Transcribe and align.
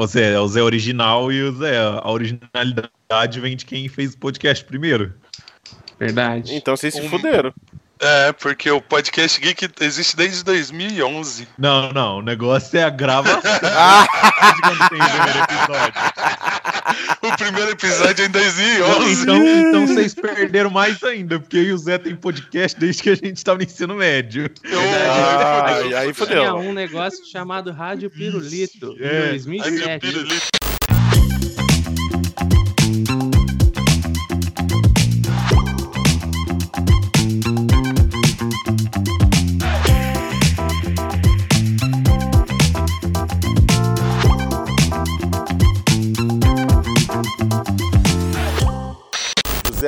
O 0.00 0.06
Zé, 0.06 0.40
o 0.40 0.48
Zé 0.48 0.62
original 0.62 1.30
e 1.30 1.42
o 1.42 1.52
Zé. 1.52 1.76
A 1.76 2.10
originalidade 2.10 3.38
vem 3.38 3.54
de 3.54 3.66
quem 3.66 3.86
fez 3.86 4.14
o 4.14 4.18
podcast 4.18 4.64
primeiro. 4.64 5.12
Verdade. 5.98 6.54
Então 6.54 6.74
vocês 6.74 6.94
se 6.94 7.06
fuderam. 7.06 7.52
É, 8.02 8.32
porque 8.32 8.70
o 8.70 8.80
podcast 8.80 9.38
Geek 9.40 9.68
existe 9.80 10.16
desde 10.16 10.42
2011. 10.42 11.46
Não, 11.58 11.92
não. 11.92 12.18
O 12.18 12.22
negócio 12.22 12.78
é 12.78 12.84
a 12.84 12.88
gravação 12.90 13.40
de 13.52 14.60
quando 14.62 14.88
tem 14.88 14.98
o 15.00 15.10
primeiro 15.10 15.38
episódio. 15.38 15.94
O 17.22 17.36
primeiro 17.36 17.70
episódio 17.70 18.22
é 18.24 18.26
em 18.26 18.30
2011. 18.30 19.22
Então, 19.22 19.46
então 19.46 19.86
vocês 19.86 20.14
perderam 20.14 20.70
mais 20.70 21.02
ainda, 21.04 21.38
porque 21.38 21.58
eu 21.58 21.62
e 21.64 21.72
o 21.72 21.78
Zé 21.78 21.98
tem 21.98 22.16
podcast 22.16 22.78
desde 22.80 23.02
que 23.02 23.10
a 23.10 23.14
gente 23.14 23.36
estava 23.36 23.58
no 23.58 23.64
ensino 23.64 23.94
médio. 23.94 24.50
Ah, 24.66 25.80
e 25.82 25.94
aí 25.94 26.12
Tinha 26.12 26.14
fudeu. 26.14 26.56
um 26.56 26.72
negócio 26.72 27.24
chamado 27.30 27.70
Rádio 27.70 28.10
Pirulito, 28.10 28.96
em 28.98 29.04
É. 29.04 29.28
2007. 29.30 30.06
Zé 30.10 30.59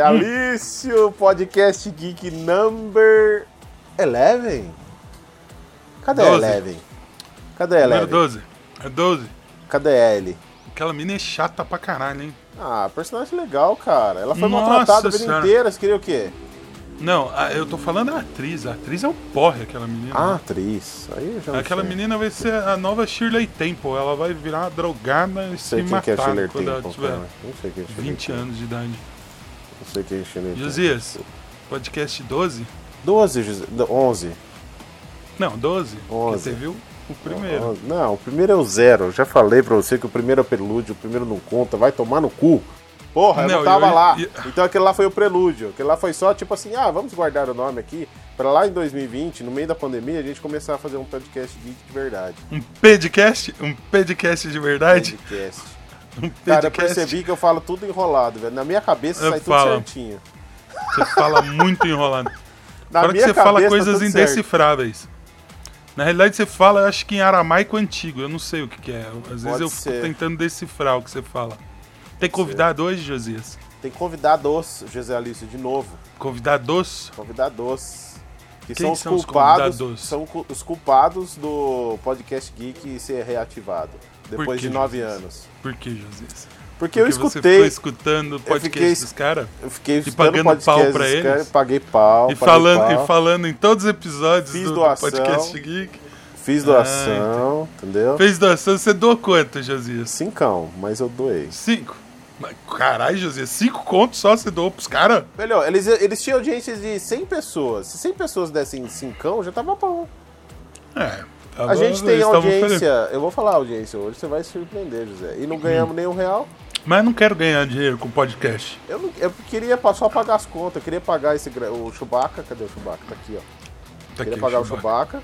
Alício, 0.02 1.12
podcast 1.12 1.88
Geek 1.91 2.30
number 2.30 3.47
11. 3.98 4.65
Cadê 6.05 6.23
a 6.23 6.30
Doze. 6.30 6.47
11? 6.47 6.77
Cadê 7.56 7.77
a 7.83 7.87
Número 7.87 8.02
11? 8.05 8.10
12. 8.10 8.41
É 8.84 8.88
12. 8.88 9.27
Cadê 9.69 9.88
a 9.91 10.15
L? 10.16 10.37
Aquela 10.74 10.93
mina 10.93 11.12
é 11.12 11.19
chata 11.19 11.65
pra 11.65 11.79
caralho, 11.79 12.23
hein? 12.23 12.34
Ah, 12.59 12.91
personagem 12.95 13.38
legal, 13.38 13.77
cara. 13.77 14.21
Ela 14.21 14.35
foi 14.35 14.49
Nossa 14.49 14.66
maltratada 14.66 15.09
a 15.09 15.10
vida 15.10 15.24
Senhora. 15.24 15.46
inteira. 15.46 15.71
Você 15.71 15.79
queria 15.79 15.96
o 15.96 16.01
quê? 16.01 16.30
Não, 17.01 17.30
a- 17.35 17.52
eu 17.52 17.65
tô 17.66 17.76
falando 17.79 18.10
a 18.15 18.19
atriz. 18.21 18.66
A 18.66 18.73
atriz 18.73 19.02
é 19.04 19.09
o 19.09 19.15
porre, 19.32 19.63
aquela 19.63 19.87
menina. 19.87 20.15
Ah, 20.15 20.35
atriz. 20.37 21.09
Aí 21.16 21.35
eu 21.37 21.41
já 21.41 21.59
Aquela 21.59 21.82
sei. 21.82 21.88
menina 21.88 22.16
vai 22.19 22.30
ser 22.30 22.52
a 22.54 22.76
nova 22.76 23.07
Shirley 23.07 23.46
Temple. 23.46 23.91
Ela 23.91 24.15
vai 24.16 24.32
virar 24.35 24.60
uma 24.63 24.71
drogada 24.71 25.46
e 25.48 25.59
se 25.59 25.69
sei 25.69 25.82
que 25.82 25.88
é 25.88 25.91
matar 25.91 26.16
Shirley 26.24 26.48
quando 26.48 26.69
ela 26.69 26.76
Temple, 26.82 26.95
tiver 26.95 27.09
cara. 27.09 27.29
Não 27.45 27.52
sei 27.60 27.71
quem 27.71 27.85
é 27.85 27.87
Shirley 27.87 28.10
20 28.10 28.26
Temple. 28.26 28.43
anos 28.43 28.57
de 28.59 28.65
idade. 28.65 28.91
Não 29.85 29.93
sei 29.93 30.02
quem 30.02 30.19
é 30.21 30.23
Temple. 30.23 30.55
Josias, 30.63 31.19
podcast 31.69 32.23
12? 32.23 32.66
12, 33.05 33.43
José. 33.43 33.65
11. 33.91 34.30
Não, 35.38 35.57
12. 35.59 35.97
Porque 35.97 36.15
11. 36.15 36.38
Você 36.43 36.51
viu 36.52 36.77
o 37.11 37.15
primeiro. 37.15 37.65
11. 37.71 37.80
Não, 37.87 38.15
o 38.15 38.16
primeiro 38.16 38.53
é 38.53 38.55
o 38.55 38.65
zero. 38.65 39.05
Eu 39.07 39.13
já 39.13 39.25
falei 39.25 39.63
pra 39.63 39.75
você 39.75 39.99
que 39.99 40.07
o 40.07 40.09
primeiro 40.09 40.41
é 40.41 40.43
o 40.43 40.45
prelúdio, 40.45 40.93
o 40.93 40.97
primeiro 40.97 41.25
não 41.27 41.38
conta. 41.41 41.77
Vai 41.77 41.91
tomar 41.91 42.21
no 42.21 42.30
cu. 42.30 42.63
Porra, 43.13 43.43
eu 43.43 43.49
não 43.49 43.57
Não, 43.59 43.65
tava 43.65 43.88
eu- 43.88 43.95
lá. 43.95 44.16
Então 44.47 44.65
aquele 44.65 44.85
lá 44.85 44.95
foi 44.95 45.05
o 45.05 45.10
prelúdio. 45.10 45.69
Aquele 45.71 45.87
lá 45.88 45.97
foi 45.99 46.13
só 46.15 46.33
tipo 46.33 46.55
assim, 46.55 46.75
ah, 46.75 46.91
vamos 46.91 47.13
guardar 47.13 47.49
o 47.51 47.55
nome 47.55 47.79
aqui. 47.80 48.09
Pra 48.37 48.51
lá 48.51 48.66
em 48.66 48.71
2020, 48.71 49.43
no 49.43 49.51
meio 49.51 49.66
da 49.66 49.75
pandemia, 49.75 50.19
a 50.19 50.23
gente 50.23 50.41
começar 50.41 50.77
a 50.77 50.79
fazer 50.79 50.97
um 50.97 51.05
podcast 51.05 51.55
geek 51.63 51.77
de 51.87 51.93
verdade. 51.93 52.37
Um 52.51 52.60
podcast? 52.80 53.55
Um 53.60 53.75
podcast 53.91 54.49
de 54.49 54.59
verdade? 54.59 55.13
Podcast. 55.29 55.60
Cara, 56.45 56.66
eu 56.66 56.71
percebi 56.71 57.23
que 57.24 57.30
eu 57.30 57.37
falo 57.37 57.60
tudo 57.60 57.87
enrolado, 57.87 58.38
velho. 58.38 58.55
Na 58.55 58.65
minha 58.65 58.80
cabeça 58.80 59.24
Eu 59.24 59.30
sai 59.30 59.41
tudo 59.41 59.63
certinho. 59.63 60.21
Você 60.95 61.04
fala 61.15 61.43
muito 61.43 61.87
enrolado. 61.87 62.30
Na 62.91 63.01
Fora 63.01 63.13
que 63.13 63.19
minha 63.19 63.29
você 63.29 63.35
fala 63.35 63.52
cabeça, 63.54 63.69
coisas 63.71 63.99
certo. 63.99 64.10
indecifráveis. 64.10 65.09
Na 65.97 66.04
realidade, 66.04 66.37
você 66.37 66.47
fala, 66.47 66.81
eu 66.82 66.87
acho 66.87 67.04
que 67.06 67.16
em 67.16 67.21
aramaico 67.21 67.77
antigo. 67.77 68.21
Eu 68.21 68.28
não 68.28 68.38
sei 68.38 68.62
o 68.62 68.69
que, 68.69 68.81
que 68.81 68.93
é. 68.93 69.06
Às 69.27 69.43
vezes 69.43 69.44
Pode 69.44 69.62
eu 69.62 69.69
ser. 69.69 69.91
fico 69.93 70.03
tentando 70.03 70.37
decifrar 70.37 70.97
o 70.99 71.03
que 71.03 71.10
você 71.10 71.22
fala. 71.22 71.56
Tem 72.19 72.31
convidado 72.31 72.82
hoje, 72.84 73.03
Josias? 73.03 73.59
Tem 73.81 73.91
convidados, 73.91 74.84
José 74.93 75.16
Alício, 75.16 75.47
de 75.47 75.59
novo. 75.59 75.99
Convidados? 76.19 77.10
Convidados. 77.16 78.12
Que 78.66 78.75
Quem 78.75 78.86
são 78.86 78.92
os 78.92 78.98
são 79.00 79.15
os 79.16 79.25
culpados. 79.25 79.76
convidados? 79.78 80.00
São 80.03 80.28
os 80.48 80.62
culpados 80.62 81.34
do 81.36 81.98
podcast 82.04 82.53
Geek 82.56 83.00
ser 83.00 83.25
reativado. 83.25 83.91
Depois 84.38 84.60
que, 84.60 84.69
de 84.69 84.72
nove 84.72 84.98
Josias? 85.00 85.19
anos. 85.20 85.43
Por 85.62 85.75
que, 85.75 85.91
Josias? 85.91 86.48
Porque, 86.78 86.98
eu 87.00 87.04
Porque 87.04 87.19
você 87.19 87.26
escutei. 87.28 87.53
ficou 87.53 87.66
escutando 87.66 88.32
o 88.37 88.41
podcast 88.41 88.70
fiquei- 88.81 88.94
dos 88.94 89.12
caras? 89.12 89.47
Eu 89.62 89.70
fiquei 89.70 89.97
E 89.97 89.98
escutando 90.00 90.26
pagando 90.26 90.44
podcast 90.44 90.82
pau 90.82 90.93
pra 90.93 91.09
eles? 91.09 91.22
caras, 91.22 91.48
Paguei 91.48 91.81
pau. 91.81 92.31
E 92.32 92.34
paguei 92.34 92.48
falando, 92.54 92.78
pau, 92.81 92.92
e 93.04 93.06
falando 93.06 93.47
em 93.48 93.54
todos 93.54 93.84
os 93.84 93.91
episódios 93.91 94.50
Fiz 94.50 94.62
do, 94.65 94.69
do 94.71 94.75
doação. 94.75 95.10
podcast 95.10 95.60
Geek. 95.60 96.00
Fiz 96.42 96.65
doação, 96.65 97.69
entendeu? 97.76 98.16
Fez 98.19 98.37
doação, 98.37 98.76
você 98.76 98.92
doou 98.92 99.16
quanto, 99.16 99.62
Josias? 99.62 100.10
Cincão, 100.10 100.71
mas 100.78 100.98
eu 100.98 101.09
doei. 101.09 101.47
Cinco. 101.53 101.94
Mas, 102.41 102.56
Caralho, 102.76 103.16
Josias, 103.16 103.48
cinco 103.50 103.84
contos 103.84 104.19
só 104.19 104.37
você 104.37 104.50
doou 104.50 104.69
pros 104.69 104.88
caras? 104.88 105.22
Melhor, 105.38 105.65
eles, 105.69 105.87
eles 105.87 106.21
tinham 106.21 106.38
audiências 106.38 106.81
de 106.81 106.98
100 106.98 107.26
pessoas. 107.26 107.87
Se 107.87 107.98
100 107.98 108.15
pessoas 108.15 108.50
dessem 108.50 108.88
cincão, 108.88 109.44
já 109.44 109.53
tava 109.53 109.76
bom. 109.76 110.09
É. 110.97 111.22
A 111.56 111.74
gente 111.74 112.02
tem 112.02 112.22
audiência. 112.22 113.08
Eu 113.12 113.20
vou 113.20 113.30
falar 113.30 113.54
audiência 113.56 113.98
hoje, 113.98 114.18
você 114.18 114.26
vai 114.26 114.42
se 114.42 114.50
surpreender, 114.52 115.06
José. 115.06 115.36
E 115.38 115.46
não 115.46 115.58
ganhamos 115.58 115.94
nenhum 115.94 116.14
real. 116.14 116.48
Mas 116.84 116.98
eu 116.98 117.04
não 117.04 117.12
quero 117.12 117.34
ganhar 117.34 117.64
dinheiro 117.66 117.96
com 117.98 118.10
podcast. 118.10 118.80
Eu, 118.88 118.98
não- 118.98 119.10
eu 119.18 119.30
queria 119.48 119.78
só 119.94 120.08
pagar 120.08 120.34
as 120.36 120.46
contas, 120.46 120.76
eu 120.76 120.82
queria 120.82 121.00
pagar 121.00 121.36
esse 121.36 121.48
o 121.50 121.92
Chewbacca, 121.92 122.42
cadê 122.48 122.64
o 122.64 122.68
Chewbacca? 122.68 123.02
Tá 123.08 123.14
aqui, 123.14 123.36
ó. 123.36 123.41
Tá 124.16 124.24
queria 124.24 124.32
aqui, 124.32 124.41
pagar 124.41 124.60
o 124.60 124.64
Chewbacca. 124.64 125.22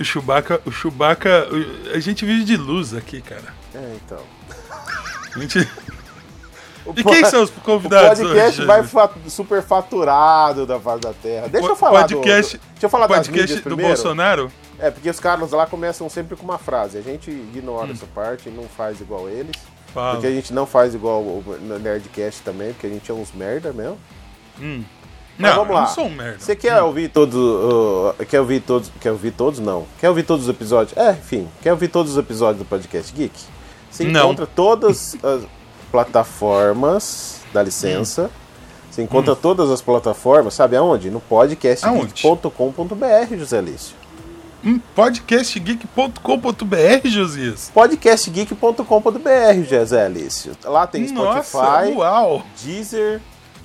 O 0.00 0.04
Chewbacca, 0.04 0.60
o 0.64 0.70
Chewbacca, 0.72 1.48
o- 1.52 1.94
a 1.94 2.00
gente 2.00 2.24
vive 2.24 2.44
de 2.44 2.56
luz 2.56 2.94
aqui, 2.94 3.20
cara. 3.20 3.54
É, 3.74 3.96
então. 4.04 4.18
A 5.34 5.38
gente... 5.38 5.68
O 6.86 6.92
E 6.96 7.04
quem 7.04 7.22
são 7.26 7.42
os 7.42 7.50
O 7.50 7.60
convidados 7.60 8.18
podcast 8.18 8.60
hoje? 8.60 8.66
vai 8.66 8.82
Jesus? 8.82 9.32
super 9.34 9.62
faturado 9.62 10.64
da 10.64 10.80
face 10.80 11.00
da 11.02 11.12
Terra. 11.12 11.46
Deixa 11.46 11.68
eu 11.68 11.72
O 11.72 11.76
falar 11.76 12.00
podcast- 12.08 12.56
do, 12.56 12.60
do- 12.62 12.66
Deixa 12.72 12.86
eu 12.86 12.88
falar 12.90 13.08
podcast 13.08 13.56
do 13.56 13.62
primeiro. 13.62 13.88
Bolsonaro? 13.92 14.50
É, 14.80 14.90
porque 14.90 15.10
os 15.10 15.18
caras 15.18 15.50
lá 15.50 15.66
começam 15.66 16.08
sempre 16.08 16.36
com 16.36 16.44
uma 16.44 16.58
frase. 16.58 16.98
A 16.98 17.02
gente 17.02 17.30
ignora 17.30 17.88
Hum. 17.88 17.92
essa 17.92 18.06
parte 18.14 18.48
e 18.48 18.52
não 18.52 18.64
faz 18.64 19.00
igual 19.00 19.28
eles. 19.28 19.56
Fala. 19.92 20.12
Porque 20.12 20.26
a 20.26 20.30
gente 20.30 20.52
não 20.52 20.66
faz 20.66 20.94
igual 20.94 21.20
o 21.22 21.42
Nerdcast 21.82 22.42
também, 22.42 22.72
porque 22.72 22.86
a 22.86 22.90
gente 22.90 23.10
é 23.10 23.14
uns 23.14 23.32
merda 23.32 23.72
mesmo. 23.72 23.98
Hum. 24.60 24.84
Mas 25.36 25.50
Não, 25.50 25.58
vamos 25.60 25.74
lá. 25.74 25.80
não 25.82 25.88
sou 25.88 26.06
um 26.06 26.10
merda. 26.10 26.38
Você 26.40 26.56
quer 26.56 26.80
ouvir 26.82 27.08
todos. 27.10 27.34
uh, 27.36 28.12
quer 28.28 28.40
ouvir 28.40 28.60
todos. 28.60 28.90
Quer 29.00 29.12
ouvir 29.12 29.30
todos? 29.30 29.60
Não. 29.60 29.86
Quer 30.00 30.08
ouvir 30.08 30.24
todos 30.24 30.44
os 30.44 30.50
episódios? 30.50 30.96
É, 30.98 31.12
enfim. 31.12 31.48
Quer 31.62 31.70
ouvir 31.72 31.88
todos 31.88 32.12
os 32.12 32.18
episódios 32.18 32.58
do 32.58 32.64
Podcast 32.68 33.12
Geek? 33.14 33.38
Você 33.90 34.04
Não. 34.04 34.24
encontra 34.26 34.46
todas 34.46 35.16
as 35.24 35.42
plataformas. 35.90 37.40
Dá 37.52 37.62
licença. 37.62 38.30
Você 38.90 39.02
encontra 39.02 39.34
todas 39.36 39.70
as 39.70 39.80
plataformas, 39.80 40.54
sabe 40.54 40.76
aonde? 40.76 41.08
No 41.08 41.20
podcastgeek.com.br, 41.20 43.36
José 43.38 43.60
Lício. 43.60 43.94
Hum, 44.64 44.80
podcastgeek.com.br, 44.94 47.06
Josias. 47.08 47.70
Podcastgeek.com.br, 47.72 49.64
José 49.68 50.08
Lício. 50.08 50.52
Lá 50.64 50.86
tem 50.86 51.06
Nossa, 51.12 51.42
Spotify, 51.58 51.92
uau. 51.96 52.42
Deezer, 52.62 53.20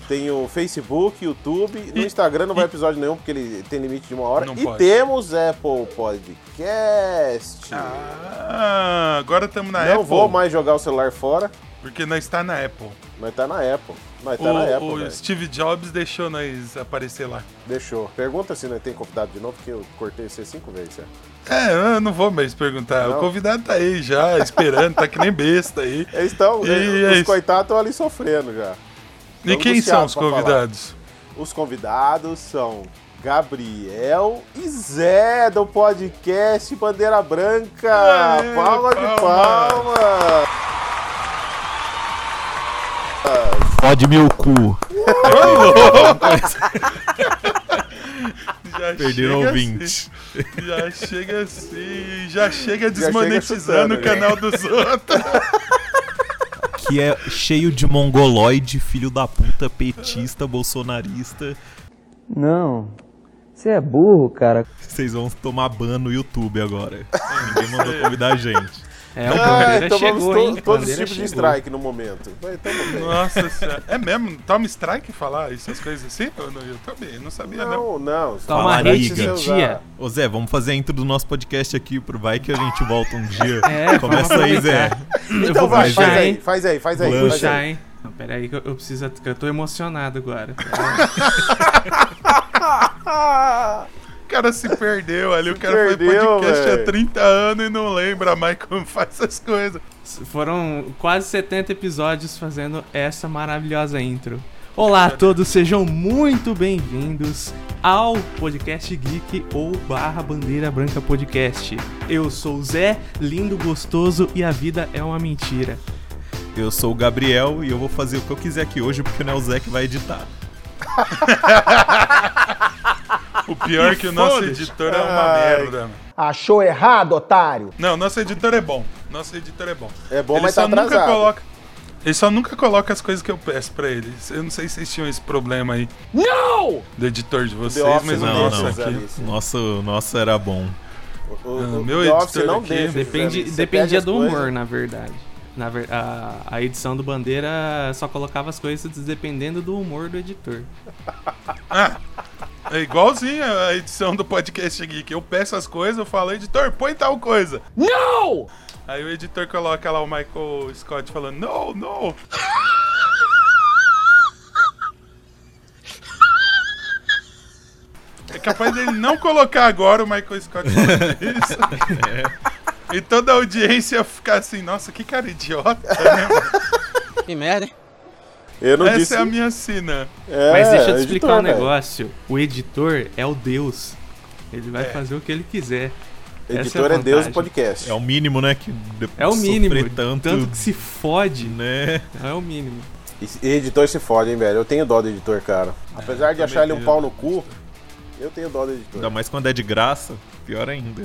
tem 0.08 0.30
o 0.30 0.48
Facebook, 0.48 1.26
YouTube. 1.26 1.80
No 1.96 2.02
E- 2.02 2.06
Instagram 2.06 2.46
não 2.46 2.54
vai 2.54 2.66
e- 2.66 2.68
episódio 2.68 3.00
nenhum, 3.02 3.16
porque 3.16 3.32
ele 3.32 3.64
tem 3.70 3.80
limite 3.80 4.08
de 4.08 4.14
uma 4.14 4.28
hora. 4.28 4.46
Não 4.46 4.54
e 4.54 4.64
pode. 4.64 4.78
temos 4.78 5.34
Apple 5.34 5.88
Podcast. 5.96 7.74
Ah, 7.74 9.18
agora 9.20 9.46
estamos 9.46 9.72
na 9.72 9.84
não 9.86 9.94
Apple. 9.94 10.06
vou 10.06 10.30
mais 10.30 10.52
jogar 10.52 10.76
o 10.76 10.80
celular 10.80 11.12
fora. 11.12 11.50
Porque 11.84 12.06
nós 12.06 12.24
está 12.24 12.44
na 12.44 12.64
Apple. 12.66 12.90
Nós 13.20 13.36
tá 13.36 13.46
na 13.46 13.56
Apple. 13.76 13.94
Nós 14.24 14.40
O, 14.40 14.44
tá 14.44 14.54
na 14.54 14.64
Apple, 14.64 14.88
o 14.90 14.96
velho. 14.98 15.12
Steve 15.12 15.48
Jobs 15.48 15.92
deixou 15.92 16.30
nós 16.30 16.76
aparecer 16.78 17.28
lá. 17.28 17.44
Deixou. 17.68 18.10
Pergunta 18.16 18.56
se 18.56 18.68
nós 18.68 18.82
tem 18.82 18.94
convidado 18.94 19.32
de 19.34 19.40
novo, 19.40 19.54
porque 19.58 19.72
eu 19.72 19.86
cortei 20.00 20.28
você 20.30 20.44
cinco 20.46 20.72
vezes. 20.72 20.96
já. 20.96 21.56
É, 21.56 21.74
eu 21.96 22.00
não 22.02 22.14
vou 22.14 22.32
mais 22.32 22.54
perguntar. 22.54 23.08
Não? 23.10 23.18
O 23.18 23.20
convidado 23.20 23.64
tá 23.64 23.74
aí 23.74 24.02
já, 24.02 24.40
esperando, 24.40 24.96
tá 24.96 25.08
que 25.10 25.20
nem 25.20 25.30
besta 25.32 25.82
aí. 25.82 26.08
Eles 26.14 26.32
estão. 26.32 26.60
E 26.66 26.70
Os 26.70 26.70
é 26.70 27.14
isso. 27.16 27.26
coitados 27.26 27.64
estão 27.64 27.78
ali 27.78 27.92
sofrendo 27.92 28.56
já. 28.56 28.74
E 29.44 29.58
quem 29.58 29.82
são 29.82 30.06
os 30.06 30.14
pra 30.16 30.24
falar. 30.24 30.42
convidados? 30.42 30.96
Os 31.36 31.52
convidados 31.52 32.40
são 32.40 32.84
Gabriel 33.22 34.42
e 34.56 34.70
Zé 34.70 35.50
do 35.50 35.66
podcast 35.66 36.74
Bandeira 36.78 37.22
Branca. 37.22 37.94
Aê, 38.40 38.56
palma 38.56 38.90
de 38.96 39.22
palma. 39.22 39.94
Pode 43.80 44.08
meu 44.08 44.30
cu. 44.30 44.78
Já 48.80 48.96
Perderam 48.96 49.40
chega 49.40 49.48
ouvinte. 49.48 49.84
assim, 49.84 50.10
já 50.66 50.92
chega 50.92 51.42
assim, 51.42 52.30
já 52.30 52.52
chega 52.52 52.92
desmonetizando 52.92 53.96
o 53.96 54.02
canal 54.02 54.36
dos 54.36 54.64
outros. 54.66 55.22
Que 56.88 57.00
é 57.00 57.16
cheio 57.30 57.72
de 57.72 57.88
mongoloide, 57.88 58.80
filho 58.80 59.10
da 59.10 59.28
puta, 59.28 59.70
petista, 59.70 60.46
bolsonarista. 60.46 61.56
Não. 62.30 62.90
Você 63.54 63.70
é 63.70 63.80
burro, 63.80 64.30
cara. 64.30 64.66
Vocês 64.82 65.14
vão 65.14 65.30
tomar 65.30 65.70
ban 65.70 65.98
no 65.98 66.12
YouTube 66.12 66.60
agora. 66.60 67.06
Ninguém 67.56 67.72
mandou 67.72 67.94
convidar 68.02 68.34
a 68.34 68.36
gente. 68.36 68.84
É, 69.16 69.30
o 69.30 69.34
Ah, 69.36 69.90
tomamos 69.90 70.00
chegou, 70.00 70.34
to- 70.34 70.40
hein? 70.40 70.56
todos 70.64 70.90
os 70.90 70.96
tipos 70.96 71.14
de 71.16 71.24
strike 71.26 71.70
no 71.70 71.78
momento. 71.78 72.32
Nossa 73.00 73.48
senhora. 73.50 73.84
É 73.88 73.98
mesmo? 73.98 74.38
Toma 74.48 74.66
strike 74.66 75.12
falar 75.12 75.54
essas 75.54 75.80
coisas 75.80 76.06
assim? 76.08 76.32
Eu 76.36 76.50
não, 76.52 76.62
eu 76.62 76.76
também, 76.86 77.20
não 77.20 77.30
sabia 77.30 77.64
não. 77.66 78.00
Não, 78.00 78.02
não. 78.34 78.38
Toma 78.48 78.82
de 78.84 79.10
tia. 79.36 79.82
Ô 80.00 80.10
Zé, 80.10 80.28
vamos 80.28 80.50
fazer 80.50 80.72
a 80.72 80.76
intro 80.76 80.94
do 80.96 81.06
nosso 81.06 81.28
podcast 81.28 81.76
aqui, 81.76 82.00
pro 82.00 82.18
vai 82.18 82.40
que 82.40 82.52
a 82.52 82.56
gente 82.56 82.84
volta 82.86 83.16
um 83.16 83.26
dia. 83.28 83.62
É, 83.70 84.00
Começa 84.00 84.30
vamos 84.30 84.44
aí, 84.46 84.62
Zé. 84.62 84.86
aproveitar. 84.86 85.20
Eu 85.30 85.50
Então 85.50 85.68
vou 85.68 85.70
vai, 85.70 85.90
puxar, 85.90 86.02
faz 86.06 86.18
aí, 86.18 86.36
faz 86.42 86.66
aí, 86.66 86.80
faz 86.80 87.02
aí. 87.02 87.10
Vou 87.12 87.20
Vou 87.20 87.30
faz 87.30 87.42
puxar, 87.42 87.56
aí. 87.56 87.70
hein? 87.70 87.80
Não, 88.04 88.12
pera 88.12 88.34
aí 88.36 88.50
que 88.50 88.56
eu, 88.56 88.62
eu 88.66 88.76
preciso... 88.76 89.12
Eu 89.24 89.36
tô 89.36 89.48
emocionado 89.48 90.18
agora. 90.18 90.54
O 94.34 94.36
cara 94.36 94.52
se 94.52 94.68
perdeu 94.78 95.32
ali, 95.32 95.52
o 95.52 95.56
cara 95.56 95.76
perdeu, 95.76 96.10
foi 96.10 96.40
podcast 96.40 96.66
velho. 96.66 96.82
há 96.82 96.86
30 96.86 97.22
anos 97.22 97.66
e 97.68 97.70
não 97.70 97.94
lembra 97.94 98.36
mais 98.36 98.58
como 98.58 98.84
faz 98.84 99.10
essas 99.10 99.38
coisas. 99.38 99.80
Foram 100.26 100.86
quase 100.98 101.28
70 101.28 101.72
episódios 101.72 102.36
fazendo 102.36 102.84
essa 102.92 103.28
maravilhosa 103.28 104.02
intro. 104.02 104.44
Olá 104.76 105.06
a 105.06 105.12
todos, 105.12 105.48
sejam 105.48 105.86
muito 105.86 106.56
bem-vindos 106.56 107.54
ao 107.84 108.16
Podcast 108.40 108.96
Geek 108.96 109.46
ou 109.54 109.78
barra 109.88 110.24
Bandeira 110.24 110.72
Branca 110.72 111.00
Podcast. 111.00 111.78
Eu 112.10 112.32
sou 112.32 112.56
o 112.56 112.64
Zé, 112.64 112.98
lindo, 113.22 113.56
gostoso 113.56 114.28
e 114.34 114.44
a 114.44 114.50
vida 114.50 114.90
é 114.96 115.04
uma 115.04 115.20
mentira. 115.20 115.78
Eu 116.58 116.72
sou 116.72 116.92
o 116.92 116.96
Gabriel 116.96 117.64
e 117.64 117.70
eu 117.70 117.78
vou 117.78 117.88
fazer 117.88 118.18
o 118.18 118.22
que 118.22 118.32
eu 118.32 118.38
quiser 118.38 118.64
aqui 118.64 118.82
hoje, 118.82 119.04
porque 119.04 119.24
não 119.24 119.34
é 119.34 119.36
o 119.36 119.42
Zé 119.42 119.60
que 119.60 119.70
vai 119.70 119.84
editar. 119.84 120.26
O 123.48 123.56
pior 123.56 123.92
é 123.94 123.96
que 123.96 124.08
o 124.08 124.12
nosso 124.12 124.44
editor 124.46 124.94
é 124.94 124.98
uma 125.02 125.34
merda. 125.34 125.82
mano. 125.82 125.94
Achou 126.16 126.62
errado, 126.62 127.14
otário? 127.14 127.72
Não, 127.78 127.98
nosso 127.98 128.20
editor 128.20 128.54
é 128.54 128.62
bom. 128.62 128.86
Nosso 129.10 129.36
editor 129.36 129.68
é 129.68 129.74
bom. 129.76 129.90
É 130.12 130.22
bom, 130.22 130.36
ele 130.36 130.44
mas 130.44 130.54
só 130.54 130.62
tá 130.64 130.68
nunca 130.68 130.84
atrasado. 130.84 131.08
coloca. 131.12 131.42
Ele 132.06 132.14
só 132.14 132.30
nunca 132.30 132.56
coloca 132.56 132.92
as 132.94 133.02
coisas 133.02 133.22
que 133.22 133.32
eu 133.32 133.38
peço 133.38 133.72
pra 133.72 133.88
ele. 133.90 134.14
Eu 134.30 134.44
não 134.44 134.50
sei 134.52 134.68
se 134.68 134.76
vocês 134.76 134.94
tinham 134.94 135.08
esse 135.08 135.22
problema 135.22 135.74
aí 135.76 135.88
Não! 136.14 136.82
do 136.98 137.06
editor 137.08 137.48
de 137.48 137.56
vocês, 137.56 137.84
Office 137.86 138.06
mas 138.06 138.22
o 138.22 138.26
não 138.26 138.50
não. 138.50 138.68
aqui. 138.68 139.08
Nosso, 139.22 139.82
nosso 139.84 140.18
era 140.18 140.38
bom. 140.38 140.68
O, 141.46 141.50
o, 141.50 141.60
Ah, 141.60 141.80
o 141.80 141.86
meu 141.86 142.04
editor 142.06 142.46
não 142.46 142.58
aqui 142.60 142.68
deixa. 142.70 142.92
Depende, 142.92 143.44
dependia 143.52 144.02
do 144.02 144.18
humor, 144.18 144.32
coisas- 144.32 144.54
na 144.54 144.64
verdade. 144.66 145.14
Na 145.56 145.70
ver, 145.70 145.88
a, 145.92 146.36
a 146.48 146.62
edição 146.62 146.98
do 146.98 147.04
Bandeira 147.04 147.48
só 147.94 148.08
colocava 148.08 148.50
as 148.50 148.60
coisas 148.60 148.92
dependendo 148.98 149.62
do 149.62 149.80
humor 149.80 150.10
do 150.10 150.18
editor. 150.18 150.64
Ah, 151.70 151.98
é 152.74 152.82
igualzinho 152.82 153.44
a 153.44 153.76
edição 153.76 154.16
do 154.16 154.26
podcast 154.26 154.84
Geek. 154.86 155.14
Eu 155.14 155.22
peço 155.22 155.56
as 155.56 155.68
coisas, 155.68 156.00
eu 156.00 156.06
falo, 156.06 156.32
editor, 156.32 156.72
põe 156.72 156.96
tal 156.96 157.20
coisa. 157.20 157.62
Não! 157.78 158.48
Aí 158.88 159.04
o 159.04 159.10
editor 159.10 159.48
coloca 159.48 159.92
lá 159.92 160.02
o 160.02 160.08
Michael 160.08 160.74
Scott 160.74 161.12
falando, 161.12 161.38
não, 161.38 161.74
não. 161.74 162.16
É 168.34 168.40
capaz 168.40 168.74
dele 168.74 168.92
não 168.92 169.18
colocar 169.18 169.68
agora 169.68 170.04
o 170.04 170.08
Michael 170.08 170.42
Scott 170.42 170.70
falando 170.70 171.18
isso. 171.22 171.58
E 172.92 173.02
toda 173.02 173.32
a 173.32 173.36
audiência 173.36 174.04
ficar 174.04 174.36
assim, 174.36 174.62
nossa, 174.62 174.92
que 174.92 175.04
cara 175.04 175.28
idiota, 175.28 175.80
né? 175.82 176.28
Que 177.26 177.34
merda, 177.34 177.66
hein? 177.66 177.74
Eu 178.62 178.78
não 178.78 178.88
Essa 178.88 178.98
disse. 179.00 179.14
é 179.14 179.18
a 179.18 179.26
minha 179.26 179.52
sina. 179.52 180.08
É, 180.30 180.52
Mas 180.52 180.70
deixa 180.70 180.84
eu 180.84 180.86
te 180.86 180.90
editor, 180.92 181.00
explicar 181.00 181.40
um 181.40 181.44
velho. 181.44 181.56
negócio. 181.56 182.12
O 182.30 182.40
editor 182.40 183.08
é 183.18 183.26
o 183.26 183.34
Deus. 183.36 183.94
Ele 184.52 184.70
vai 184.72 184.84
É. 184.84 184.86
fazer 184.86 185.16
o 185.16 185.20
que 185.22 185.32
ele 185.32 185.46
quiser. 185.50 185.92
Essa 186.50 186.60
Editor 186.62 186.92
é 186.92 186.96
é 186.96 186.98
Deus 187.00 187.26
do 187.28 187.32
podcast. 187.34 187.90
É 187.90 187.94
o 187.94 188.00
mínimo, 188.02 188.42
né? 188.42 188.54
Que 188.54 188.72
de- 188.72 189.10
É 189.18 189.26
o 189.28 189.36
mínimo. 189.36 189.76
tanto, 189.90 190.24
Tanto 190.30 190.48
que 190.48 190.58
se 190.58 190.74
fode, 190.74 191.46
né? 191.48 192.02
é 192.24 192.34
o 192.34 192.42
mínimo. 192.42 192.80
E 193.42 193.48
editor 193.48 193.88
se 193.88 193.98
fode, 194.00 194.30
hein, 194.32 194.36
velho. 194.36 194.58
Eu 194.58 194.66
tenho 194.66 194.86
dó 194.86 195.02
do 195.02 195.08
editor, 195.08 195.40
cara. 195.42 195.74
Apesar 195.96 196.34
de 196.34 196.40
eu 196.40 196.46
achar 196.46 196.64
ele 196.64 196.74
um 196.74 196.84
pau 196.84 197.02
no 197.02 197.10
cu, 197.10 197.44
eu 198.20 198.30
tenho 198.30 198.50
dó 198.50 198.66
do 198.66 198.74
editor. 198.74 198.96
Ainda 198.96 199.10
mais 199.10 199.30
quando 199.30 199.48
é 199.48 199.54
de 199.54 199.64
graça, 199.64 200.14
pior 200.46 200.70
ainda. 200.70 201.04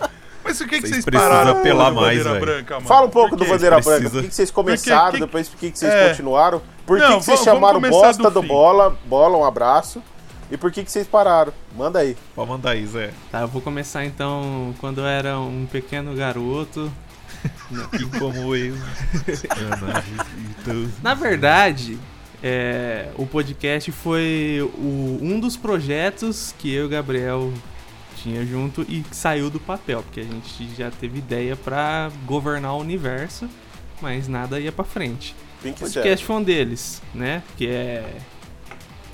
Mas 0.48 0.58
por 0.58 0.68
que, 0.68 0.82
que 0.82 0.88
Vocês 0.88 1.06
pararam 1.06 1.51
apelar 1.60 1.92
o 1.92 1.96
mais. 1.96 2.24
Branca, 2.24 2.75
mano? 2.75 2.88
Fala 2.88 3.06
um 3.08 3.10
pouco 3.10 3.36
do? 3.36 3.46
Bandeira 3.46 3.75
Precisa. 3.75 4.00
Branca. 4.00 4.10
Por 4.12 4.22
que, 4.22 4.27
que 4.30 4.36
vocês 4.36 4.51
começaram, 4.51 5.12
que- 5.12 5.20
depois 5.20 5.50
por 5.50 5.60
que, 5.60 5.72
que 5.72 5.80
vocês 5.80 5.92
É. 5.94 6.10
continuaram? 6.10 6.62
Por 6.86 6.98
que, 6.98 7.04
Não, 7.04 7.20
que 7.20 7.25
vocês 7.25 7.42
chamaram 7.42 7.82
bosta 7.82 8.24
do 8.30 8.42
do, 8.42 8.44
bola? 8.44 8.98
Bola, 9.06 9.38
um 9.38 9.44
abraço. 9.44 10.01
E 10.50 10.56
por 10.56 10.72
que, 10.72 10.84
que 10.84 10.89
vocês 10.92 11.06
pararam? 11.06 11.51
Manda 11.75 12.00
aí. 12.00 12.16
Pode 12.34 12.50
mandar 12.50 12.70
aí, 12.72 12.86
Zé. 12.88 13.12
Tá, 13.30 13.42
eu 13.42 13.48
vou 13.50 13.62
começar 13.62 14.06
então 14.06 14.74
quando 14.80 15.01
eu 15.01 15.06
era 15.06 15.38
um 15.38 15.66
pequeno 15.70 16.16
garoto. 16.16 16.89
E 18.00 18.18
como 18.18 18.56
eu. 18.56 18.74
Na 21.04 21.13
verdade, 21.13 21.98
é, 22.42 23.10
o 23.16 23.25
podcast 23.25 23.92
foi 23.92 24.60
o- 24.75 25.20
um 25.22 25.39
dos 25.39 25.58
projetos 25.58 26.54
que 26.58 26.74
eu 26.74 26.84
e 26.84 26.86
o 26.86 26.89
Gabriel 26.89 27.51
tinha 28.27 28.46
junto 28.46 28.86
e 28.89 29.03
saiu 29.12 29.50
do 29.50 29.60
papel, 29.60 30.03
porque 30.03 30.19
a 30.19 30.24
gente 30.24 30.69
já 30.75 30.91
teve 30.91 31.19
ideia 31.19 31.55
pra 31.55 32.12
governar 32.25 32.74
o 32.74 32.81
universo, 32.81 33.50
mas 34.01 34.27
nada 34.27 34.60
ia 34.60 34.72
pra 34.72 34.84
frente. 34.84 35.34
O 35.63 35.72
podcast 35.74 36.25
foi 36.25 36.36
um 36.36 36.43
deles, 36.43 37.01
né? 37.15 37.41
Que 37.55 37.67
é 37.67 38.17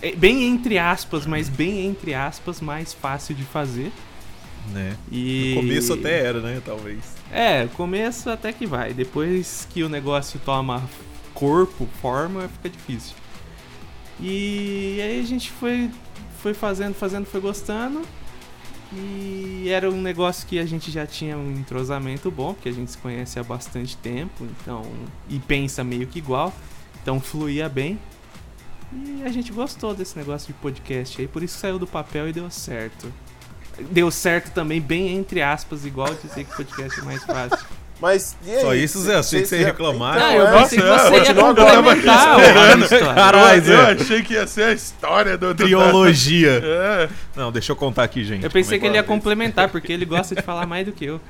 é 0.02 0.12
bem 0.12 0.44
entre 0.44 0.78
aspas, 0.78 1.26
mas 1.26 1.48
bem 1.48 1.86
entre 1.86 2.14
aspas, 2.14 2.60
mais 2.60 2.94
fácil 2.94 3.34
de 3.34 3.44
fazer. 3.44 3.92
Né? 4.74 4.98
E... 5.10 5.54
No 5.56 5.62
começo 5.62 5.94
até 5.94 6.26
era, 6.26 6.42
né? 6.42 6.62
Talvez. 6.66 7.00
É, 7.32 7.68
começo 7.68 8.30
até 8.30 8.52
que 8.52 8.66
vai. 8.66 8.94
Depois 8.94 9.68
que 9.72 9.82
o 9.84 9.88
negócio 9.88 10.42
toma 10.44 10.84
corpo, 11.34 11.88
forma, 12.02 12.50
fica 12.50 12.70
difícil. 12.70 13.16
E 14.20 15.00
aí 15.02 15.22
a 15.22 15.26
gente 15.26 15.52
foi, 15.52 15.90
foi 16.42 16.54
fazendo, 16.54 16.94
fazendo, 16.94 17.26
foi 17.26 17.40
gostando. 17.40 18.02
E 18.96 19.70
era 19.70 19.90
um 19.90 20.02
negócio 20.02 20.48
que 20.48 20.60
a 20.60 20.66
gente 20.66 20.92
já 20.92 21.08
tinha 21.08 21.38
um 21.38 21.52
entrosamento 21.52 22.30
bom, 22.30 22.54
porque 22.54 22.70
a 22.70 22.72
gente 22.72 22.92
se 22.92 22.98
conhece 22.98 23.40
há 23.40 23.44
bastante 23.44 23.98
tempo, 23.98 24.46
então. 24.46 24.84
E 25.30 25.40
pensa 25.40 25.84
meio 25.84 26.08
que 26.08 26.20
igual. 26.20 26.54
Então 27.02 27.20
fluía 27.20 27.68
bem. 27.68 28.00
E 28.92 29.24
a 29.24 29.30
gente 29.30 29.52
gostou 29.52 29.94
desse 29.96 30.18
negócio 30.18 30.48
de 30.48 30.54
podcast 30.60 31.20
aí, 31.20 31.28
por 31.28 31.42
isso 31.42 31.58
saiu 31.58 31.80
do 31.80 31.88
papel 31.88 32.30
e 32.30 32.34
deu 32.34 32.50
certo. 32.52 33.12
Deu 33.90 34.12
certo 34.12 34.54
também, 34.54 34.80
bem 34.80 35.16
entre 35.16 35.42
aspas, 35.42 35.84
igual 35.84 36.14
dizer 36.14 36.44
que 36.44 36.56
podcast 36.56 37.00
é 37.00 37.04
mais 37.04 37.24
fácil. 37.24 37.66
Mas 38.04 38.36
e 38.46 38.52
aí? 38.52 38.60
Só 38.60 38.76
isso, 38.76 39.00
Zé, 39.00 39.16
achei 39.16 39.42
que 39.44 39.48
você 39.48 39.62
ia 39.62 39.68
reclamar. 39.68 40.18
Ah, 40.18 40.34
Então, 40.34 40.42
eu 40.42 40.48
é. 40.48 40.60
pensei 40.60 40.78
que 40.78 40.86
Nossa, 40.86 41.10
você 41.10 41.16
ia 41.16 41.34
complementar 41.34 42.40
história. 42.78 43.14
Caralho, 43.14 43.72
Eu 43.72 43.86
achei 43.86 44.22
que 44.22 44.34
ia 44.34 44.46
ser 44.46 44.64
a 44.64 44.74
história 44.74 45.38
do. 45.38 45.56
Triologia. 45.56 46.62
É. 46.84 47.10
Não, 47.36 47.50
deixa 47.50 47.72
eu 47.72 47.76
contar 47.78 48.04
aqui, 48.04 48.26
gente. 48.26 48.44
Eu 48.44 48.52
pensei 48.52 48.78
como 48.78 48.82
que 48.82 48.86
é 48.86 48.90
ele 48.90 48.98
ia 48.98 49.00
é. 49.00 49.04
complementar, 49.04 49.70
porque 49.70 49.94
ele 49.94 50.04
gosta 50.06 50.36
de 50.36 50.42
falar 50.42 50.66
mais 50.66 50.86
do 50.86 50.92
que 50.92 51.06
eu. 51.06 51.22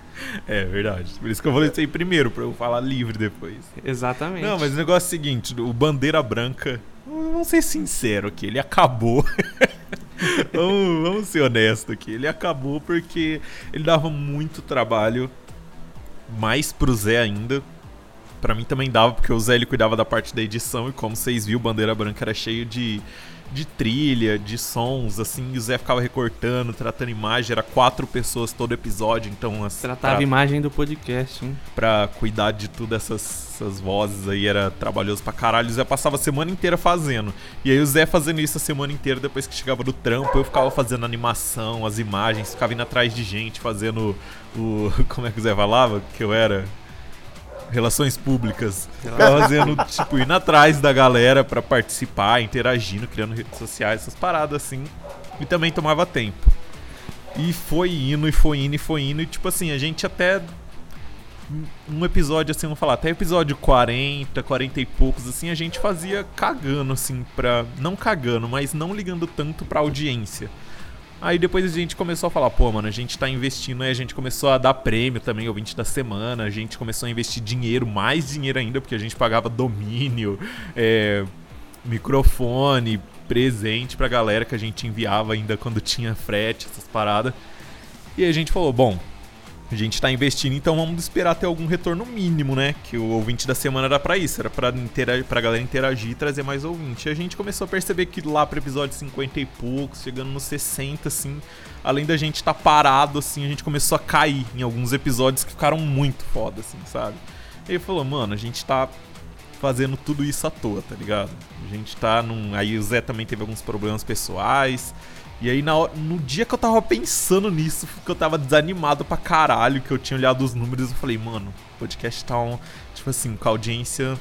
É 0.48 0.66
verdade. 0.66 1.12
Por 1.20 1.30
isso 1.30 1.42
que 1.42 1.48
eu 1.48 1.52
vou 1.52 1.64
isso 1.64 1.80
aí 1.80 1.86
primeiro, 1.86 2.32
pra 2.32 2.44
eu 2.44 2.54
falar 2.54 2.80
livre 2.80 3.18
depois. 3.18 3.58
Exatamente. 3.86 4.44
Não, 4.44 4.58
mas 4.58 4.74
o 4.74 4.76
negócio 4.76 5.06
é 5.06 5.08
o 5.08 5.10
seguinte: 5.10 5.54
o 5.60 5.72
Bandeira 5.72 6.24
Branca, 6.24 6.82
vamos 7.06 7.48
ser 7.50 7.62
sinceros 7.62 8.32
aqui, 8.32 8.48
ele 8.48 8.58
acabou. 8.58 9.24
vamos, 10.52 11.04
vamos 11.04 11.28
ser 11.28 11.42
honestos 11.42 11.94
aqui. 11.94 12.14
Ele 12.14 12.28
acabou 12.28 12.82
porque 12.82 13.42
ele 13.72 13.84
dava 13.84 14.10
muito 14.10 14.62
trabalho, 14.62 15.30
mais 16.40 16.72
pro 16.72 16.94
Zé 16.94 17.20
ainda. 17.20 17.62
Pra 18.42 18.54
mim 18.54 18.64
também 18.64 18.90
dava, 18.90 19.14
porque 19.14 19.32
o 19.32 19.40
Zé 19.40 19.56
ele 19.56 19.66
cuidava 19.66 19.96
da 19.96 20.04
parte 20.04 20.36
da 20.36 20.42
edição, 20.42 20.90
e 20.90 20.92
como 20.92 21.16
vocês 21.16 21.46
viram, 21.46 21.62
Bandeira 21.62 21.96
Branca 21.96 22.26
era 22.26 22.34
cheio 22.34 22.66
de, 22.66 23.02
de 23.52 23.66
trilha, 23.66 24.40
de 24.40 24.58
sons, 24.58 25.20
assim, 25.20 25.52
e 25.54 25.58
o 25.58 25.62
Zé 25.62 25.78
ficava 25.78 26.02
recortando, 26.02 26.74
tratando 26.74 27.10
imagem, 27.10 27.52
era 27.54 27.62
quatro 27.62 28.08
pessoas 28.08 28.52
todo 28.52 28.74
episódio, 28.74 29.32
então 29.32 29.64
as, 29.64 29.76
Tratava 29.76 30.16
pra- 30.16 30.24
imagem 30.24 30.60
do 30.60 30.72
podcast, 30.72 31.46
hein? 31.46 31.56
pra 31.76 32.10
cuidar 32.20 32.52
de 32.52 32.68
tudo 32.68 32.96
essas, 32.96 33.50
essas 33.54 33.80
vozes 33.80 34.28
aí 34.28 34.48
era 34.48 34.72
trabalhoso 34.72 35.22
pra 35.22 35.32
caralho. 35.32 35.70
O 35.70 35.72
Zé 35.72 35.84
passava 35.84 36.16
a 36.16 36.20
semana 36.20 36.50
inteira 36.50 36.78
fazendo. 36.78 37.32
E 37.64 37.70
aí 37.70 37.80
o 37.80 37.86
Zé 37.86 38.06
fazendo 38.08 38.42
isso 38.42 38.58
a 38.58 38.62
semana 38.62 38.92
inteira, 38.92 39.20
depois 39.20 39.46
que 39.46 39.54
chegava 39.54 39.84
do 39.84 39.94
trampo, 39.94 40.36
eu 40.38 40.44
ficava 40.44 40.72
fazendo 40.72 41.06
animação, 41.06 41.86
as 41.86 42.00
imagens, 42.00 42.52
ficava 42.54 42.74
indo 42.74 42.82
atrás 42.82 43.14
de 43.14 43.24
gente, 43.24 43.60
fazendo 43.60 44.16
o. 44.56 44.92
Como 45.10 45.28
é 45.28 45.32
que 45.32 45.40
o 45.40 45.44
Zé 45.44 45.56
falava? 45.56 46.02
Que 46.18 46.24
eu 46.24 46.34
era. 46.34 46.66
Relações 47.74 48.16
públicas. 48.16 48.88
Ficava 49.02 49.42
fazendo, 49.42 49.76
tipo, 49.90 50.20
indo 50.20 50.32
atrás 50.32 50.80
da 50.80 50.94
galera 50.94 51.44
pra 51.44 51.62
participar, 51.62 52.42
interagindo, 52.42 53.08
criando 53.08 53.34
redes 53.34 53.58
sociais, 53.58 54.02
essas 54.02 54.14
paradas 54.14 54.64
assim. 54.64 54.84
E 55.40 55.46
também 55.46 55.72
tomava 55.72 56.06
tempo. 56.06 56.52
E 57.36 57.52
foi 57.52 57.92
indo, 57.92 58.28
e 58.28 58.32
foi 58.32 58.60
indo, 58.60 58.76
e 58.76 58.78
foi 58.78 59.02
indo. 59.02 59.22
E 59.24 59.26
tipo 59.26 59.48
assim, 59.48 59.72
a 59.72 59.78
gente 59.78 60.06
até 60.06 60.40
um 61.90 62.06
episódio, 62.06 62.52
assim, 62.52 62.68
vamos 62.68 62.80
falar, 62.80 62.94
até 62.94 63.10
episódio 63.10 63.56
40, 63.58 64.42
40 64.42 64.80
e 64.80 64.86
poucos, 64.86 65.28
assim, 65.28 65.50
a 65.50 65.56
gente 65.56 65.80
fazia 65.80 66.26
cagando, 66.36 66.94
assim, 66.94 67.26
pra. 67.36 67.66
Não 67.80 67.96
cagando, 67.96 68.48
mas 68.48 68.74
não 68.74 68.94
ligando 68.94 69.28
tanto 69.28 69.66
pra 69.66 69.80
audiência. 69.80 70.50
Aí 71.24 71.40
depois 71.40 71.64
a 71.64 71.74
gente 71.74 71.96
começou 71.96 72.28
a 72.28 72.30
falar, 72.30 72.50
pô, 72.50 72.70
mano, 72.70 72.86
a 72.86 72.92
gente 72.92 73.18
tá 73.18 73.30
investindo, 73.30 73.82
aí 73.82 73.90
a 73.90 73.94
gente 73.94 74.14
começou 74.14 74.50
a 74.50 74.58
dar 74.58 74.74
prêmio 74.74 75.22
também, 75.22 75.48
ouvinte 75.48 75.74
da 75.74 75.86
semana, 75.86 76.44
a 76.44 76.50
gente 76.50 76.78
começou 76.78 77.08
a 77.08 77.10
investir 77.10 77.42
dinheiro, 77.42 77.88
mais 77.88 78.28
dinheiro 78.34 78.60
ainda, 78.60 78.82
porque 78.82 78.94
a 78.94 78.98
gente 78.98 79.16
pagava 79.16 79.48
domínio, 79.48 80.38
é, 80.76 81.24
microfone, 81.86 83.00
presente 83.26 83.96
pra 83.96 84.10
galera 84.10 84.44
que 84.44 84.54
a 84.54 84.58
gente 84.58 84.86
enviava 84.86 85.32
ainda 85.32 85.56
quando 85.56 85.80
tinha 85.80 86.14
frete, 86.14 86.68
essas 86.70 86.84
paradas. 86.90 87.34
E 88.18 88.26
a 88.26 88.32
gente 88.34 88.52
falou, 88.52 88.74
bom, 88.74 89.00
a 89.74 89.78
gente 89.78 90.00
tá 90.02 90.12
investindo, 90.12 90.54
então 90.54 90.76
vamos 90.76 91.04
esperar 91.04 91.36
ter 91.36 91.46
algum 91.46 91.66
retorno 91.66 92.06
mínimo, 92.06 92.56
né? 92.56 92.76
Que 92.84 92.98
o 92.98 93.06
ouvinte 93.06 93.48
da 93.48 93.56
semana 93.56 93.88
era 93.88 94.00
pra 94.00 94.18
isso, 94.18 94.42
era 94.42 94.50
pra, 94.50 94.70
interagir, 94.70 95.26
pra 95.26 95.42
galera 95.42 95.64
interagir 95.64 96.12
e 96.12 96.16
trazer 96.16 96.44
mais 96.44 96.64
ouvinte. 96.64 97.08
E 97.08 97.12
a 97.12 97.16
gente 97.16 97.36
começou 97.36 97.66
a 97.66 97.68
perceber 97.68 98.06
que 98.08 98.22
lá 98.22 98.46
pro 98.46 98.60
episódio 98.60 98.96
50 98.96 99.40
e 99.40 99.46
poucos, 99.46 100.02
chegando 100.02 100.30
nos 100.32 100.44
60, 100.44 101.08
assim, 101.08 101.42
além 101.84 102.06
da 102.06 102.18
gente 102.18 102.44
tá 102.44 102.54
parado, 102.54 103.20
assim, 103.20 103.46
a 103.46 103.48
gente 103.48 103.64
começou 103.64 103.96
a 103.96 104.00
cair 104.00 104.46
em 104.56 104.62
alguns 104.62 104.94
episódios 104.94 105.44
que 105.44 105.52
ficaram 105.52 105.78
muito 105.78 106.24
foda, 106.26 106.62
assim, 106.62 106.78
sabe? 106.86 107.16
E 107.68 107.74
aí 107.74 107.80
falou, 107.80 108.04
mano, 108.04 108.34
a 108.34 108.38
gente 108.38 108.64
tá 108.66 108.90
fazendo 109.64 109.96
tudo 109.96 110.26
isso 110.26 110.46
à 110.46 110.50
toa, 110.50 110.82
tá 110.82 110.94
ligado? 110.94 111.32
A 111.66 111.74
gente 111.74 111.96
tá 111.96 112.22
num. 112.22 112.54
Aí 112.54 112.78
o 112.78 112.84
Zé 112.84 113.00
também 113.00 113.26
teve 113.26 113.42
alguns 113.42 113.62
problemas 113.62 114.04
pessoais. 114.04 114.94
E 115.44 115.50
aí, 115.50 115.62
na 115.62 115.74
no 115.90 116.18
dia 116.20 116.46
que 116.46 116.54
eu 116.54 116.58
tava 116.58 116.82
pensando 116.82 117.52
nisso, 117.52 117.86
que 118.06 118.10
eu 118.10 118.16
tava 118.16 118.38
desanimado 118.38 119.04
pra 119.04 119.18
caralho, 119.18 119.82
que 119.82 119.92
eu 119.92 119.98
tinha 119.98 120.18
olhado 120.18 120.42
os 120.42 120.54
números, 120.54 120.90
eu 120.90 120.96
falei, 120.96 121.18
mano, 121.18 121.54
o 121.76 121.80
podcast 121.80 122.24
tá, 122.24 122.40
um, 122.40 122.58
tipo 122.96 123.10
assim, 123.10 123.36
com 123.36 123.50
a 123.50 123.52
audiência 123.52 124.18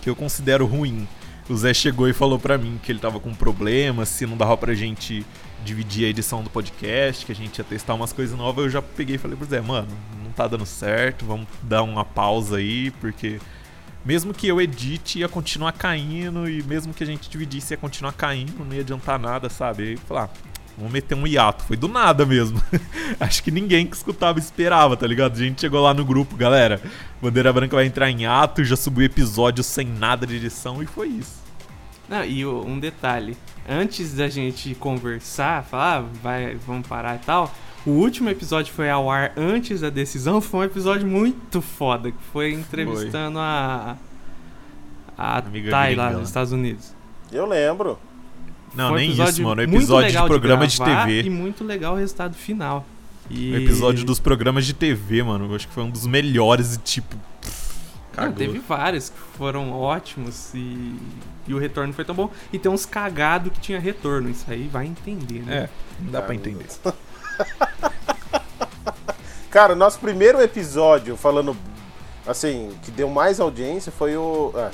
que 0.00 0.08
eu 0.08 0.14
considero 0.14 0.64
ruim. 0.64 1.08
O 1.50 1.56
Zé 1.56 1.74
chegou 1.74 2.08
e 2.08 2.12
falou 2.12 2.38
pra 2.38 2.56
mim 2.56 2.78
que 2.80 2.92
ele 2.92 3.00
tava 3.00 3.18
com 3.18 3.34
problema, 3.34 4.06
se 4.06 4.24
não 4.24 4.36
dava 4.36 4.56
pra 4.56 4.72
gente 4.72 5.26
dividir 5.64 6.06
a 6.06 6.08
edição 6.10 6.44
do 6.44 6.48
podcast, 6.48 7.26
que 7.26 7.32
a 7.32 7.34
gente 7.34 7.58
ia 7.58 7.64
testar 7.64 7.94
umas 7.94 8.12
coisas 8.12 8.38
novas. 8.38 8.66
Eu 8.66 8.70
já 8.70 8.80
peguei 8.80 9.16
e 9.16 9.18
falei 9.18 9.36
pro 9.36 9.44
Zé, 9.44 9.60
mano, 9.60 9.88
não 10.22 10.30
tá 10.30 10.46
dando 10.46 10.64
certo, 10.64 11.26
vamos 11.26 11.48
dar 11.64 11.82
uma 11.82 12.04
pausa 12.04 12.58
aí, 12.58 12.92
porque 13.00 13.40
mesmo 14.04 14.32
que 14.32 14.46
eu 14.46 14.60
edite, 14.60 15.18
ia 15.18 15.28
continuar 15.28 15.72
caindo, 15.72 16.48
e 16.48 16.62
mesmo 16.62 16.94
que 16.94 17.02
a 17.02 17.06
gente 17.06 17.28
dividisse, 17.28 17.74
ia 17.74 17.78
continuar 17.78 18.12
caindo, 18.12 18.64
não 18.64 18.72
ia 18.72 18.82
adiantar 18.82 19.18
nada, 19.18 19.48
sabe? 19.48 19.94
Eu 19.94 19.98
falei, 19.98 20.22
ah, 20.22 20.51
vamos 20.76 20.92
meter 20.92 21.14
um 21.14 21.26
hiato. 21.26 21.64
Foi 21.64 21.76
do 21.76 21.88
nada 21.88 22.24
mesmo. 22.24 22.62
Acho 23.20 23.42
que 23.42 23.50
ninguém 23.50 23.86
que 23.86 23.96
escutava 23.96 24.38
esperava, 24.38 24.96
tá 24.96 25.06
ligado? 25.06 25.34
A 25.34 25.38
gente 25.38 25.60
chegou 25.60 25.82
lá 25.82 25.94
no 25.94 26.04
grupo, 26.04 26.36
galera, 26.36 26.80
Bandeira 27.20 27.52
Branca 27.52 27.76
vai 27.76 27.86
entrar 27.86 28.10
em 28.10 28.26
ato, 28.26 28.64
já 28.64 28.76
subiu 28.76 29.04
episódio 29.04 29.62
sem 29.62 29.86
nada 29.86 30.26
de 30.26 30.36
edição, 30.36 30.82
e 30.82 30.86
foi 30.86 31.08
isso. 31.08 31.42
Não, 32.08 32.24
e 32.24 32.44
um 32.44 32.78
detalhe. 32.78 33.36
Antes 33.68 34.14
da 34.14 34.28
gente 34.28 34.74
conversar, 34.74 35.64
falar, 35.64 35.98
ah, 35.98 36.04
vai, 36.22 36.56
vamos 36.66 36.86
parar 36.86 37.16
e 37.16 37.20
tal. 37.20 37.52
O 37.84 37.90
último 37.90 38.28
episódio 38.28 38.72
foi 38.72 38.88
ao 38.88 39.10
ar 39.10 39.32
antes 39.36 39.80
da 39.80 39.90
decisão. 39.90 40.40
Foi 40.40 40.60
um 40.60 40.64
episódio 40.64 41.06
muito 41.06 41.60
foda. 41.60 42.12
Que 42.12 42.22
foi 42.32 42.52
entrevistando 42.52 43.38
a. 43.38 43.96
A 45.18 45.38
Amiga 45.38 45.70
Thay 45.70 45.94
lá 45.94 46.10
nos? 46.10 46.28
Estados 46.28 46.52
Unidos. 46.52 46.94
Eu 47.30 47.46
lembro. 47.46 47.98
Não, 48.74 48.88
Foi 48.88 48.96
um 48.96 49.00
nem 49.00 49.10
isso, 49.10 49.42
mano. 49.42 49.62
Episódio 49.62 50.10
de 50.10 50.26
programa 50.26 50.66
de, 50.66 50.78
gravar 50.78 51.06
TV. 51.06 51.22
E 51.22 51.30
muito 51.30 51.62
legal 51.64 51.94
o 51.94 51.96
resultado 51.96 52.34
final. 52.34 52.84
E... 53.30 53.52
O 53.52 53.56
episódio 53.56 54.04
dos 54.04 54.18
programas 54.18 54.64
de 54.66 54.72
TV, 54.72 55.22
mano. 55.22 55.50
Eu 55.50 55.56
acho 55.56 55.68
que 55.68 55.74
foi 55.74 55.82
um 55.82 55.90
dos 55.90 56.06
melhores 56.06 56.74
e 56.74 56.78
tipo. 56.78 57.16
pff, 57.40 57.74
Não, 58.16 58.32
teve 58.32 58.58
vários 58.58 59.10
que 59.10 59.18
foram 59.36 59.72
ótimos 59.72 60.52
e... 60.54 60.94
e 61.46 61.54
o 61.54 61.58
retorno 61.58 61.92
foi 61.92 62.04
tão 62.04 62.14
bom. 62.14 62.30
E 62.52 62.58
tem 62.58 62.70
uns 62.70 62.86
cagados 62.86 63.52
que 63.52 63.60
tinha 63.60 63.78
retorno. 63.78 64.30
Isso 64.30 64.46
aí 64.48 64.68
vai 64.68 64.86
entender, 64.86 65.42
né? 65.42 65.56
É, 65.56 65.68
não 66.00 66.12
dá 66.12 66.22
pra 66.22 66.34
entender. 66.34 66.66
Cara, 69.50 69.74
nosso 69.74 69.98
primeiro 69.98 70.40
episódio 70.40 71.14
falando 71.14 71.54
assim, 72.26 72.70
que 72.82 72.90
deu 72.90 73.10
mais 73.10 73.38
audiência 73.38 73.92
foi 73.92 74.16
o. 74.16 74.52
Ah, 74.54 74.70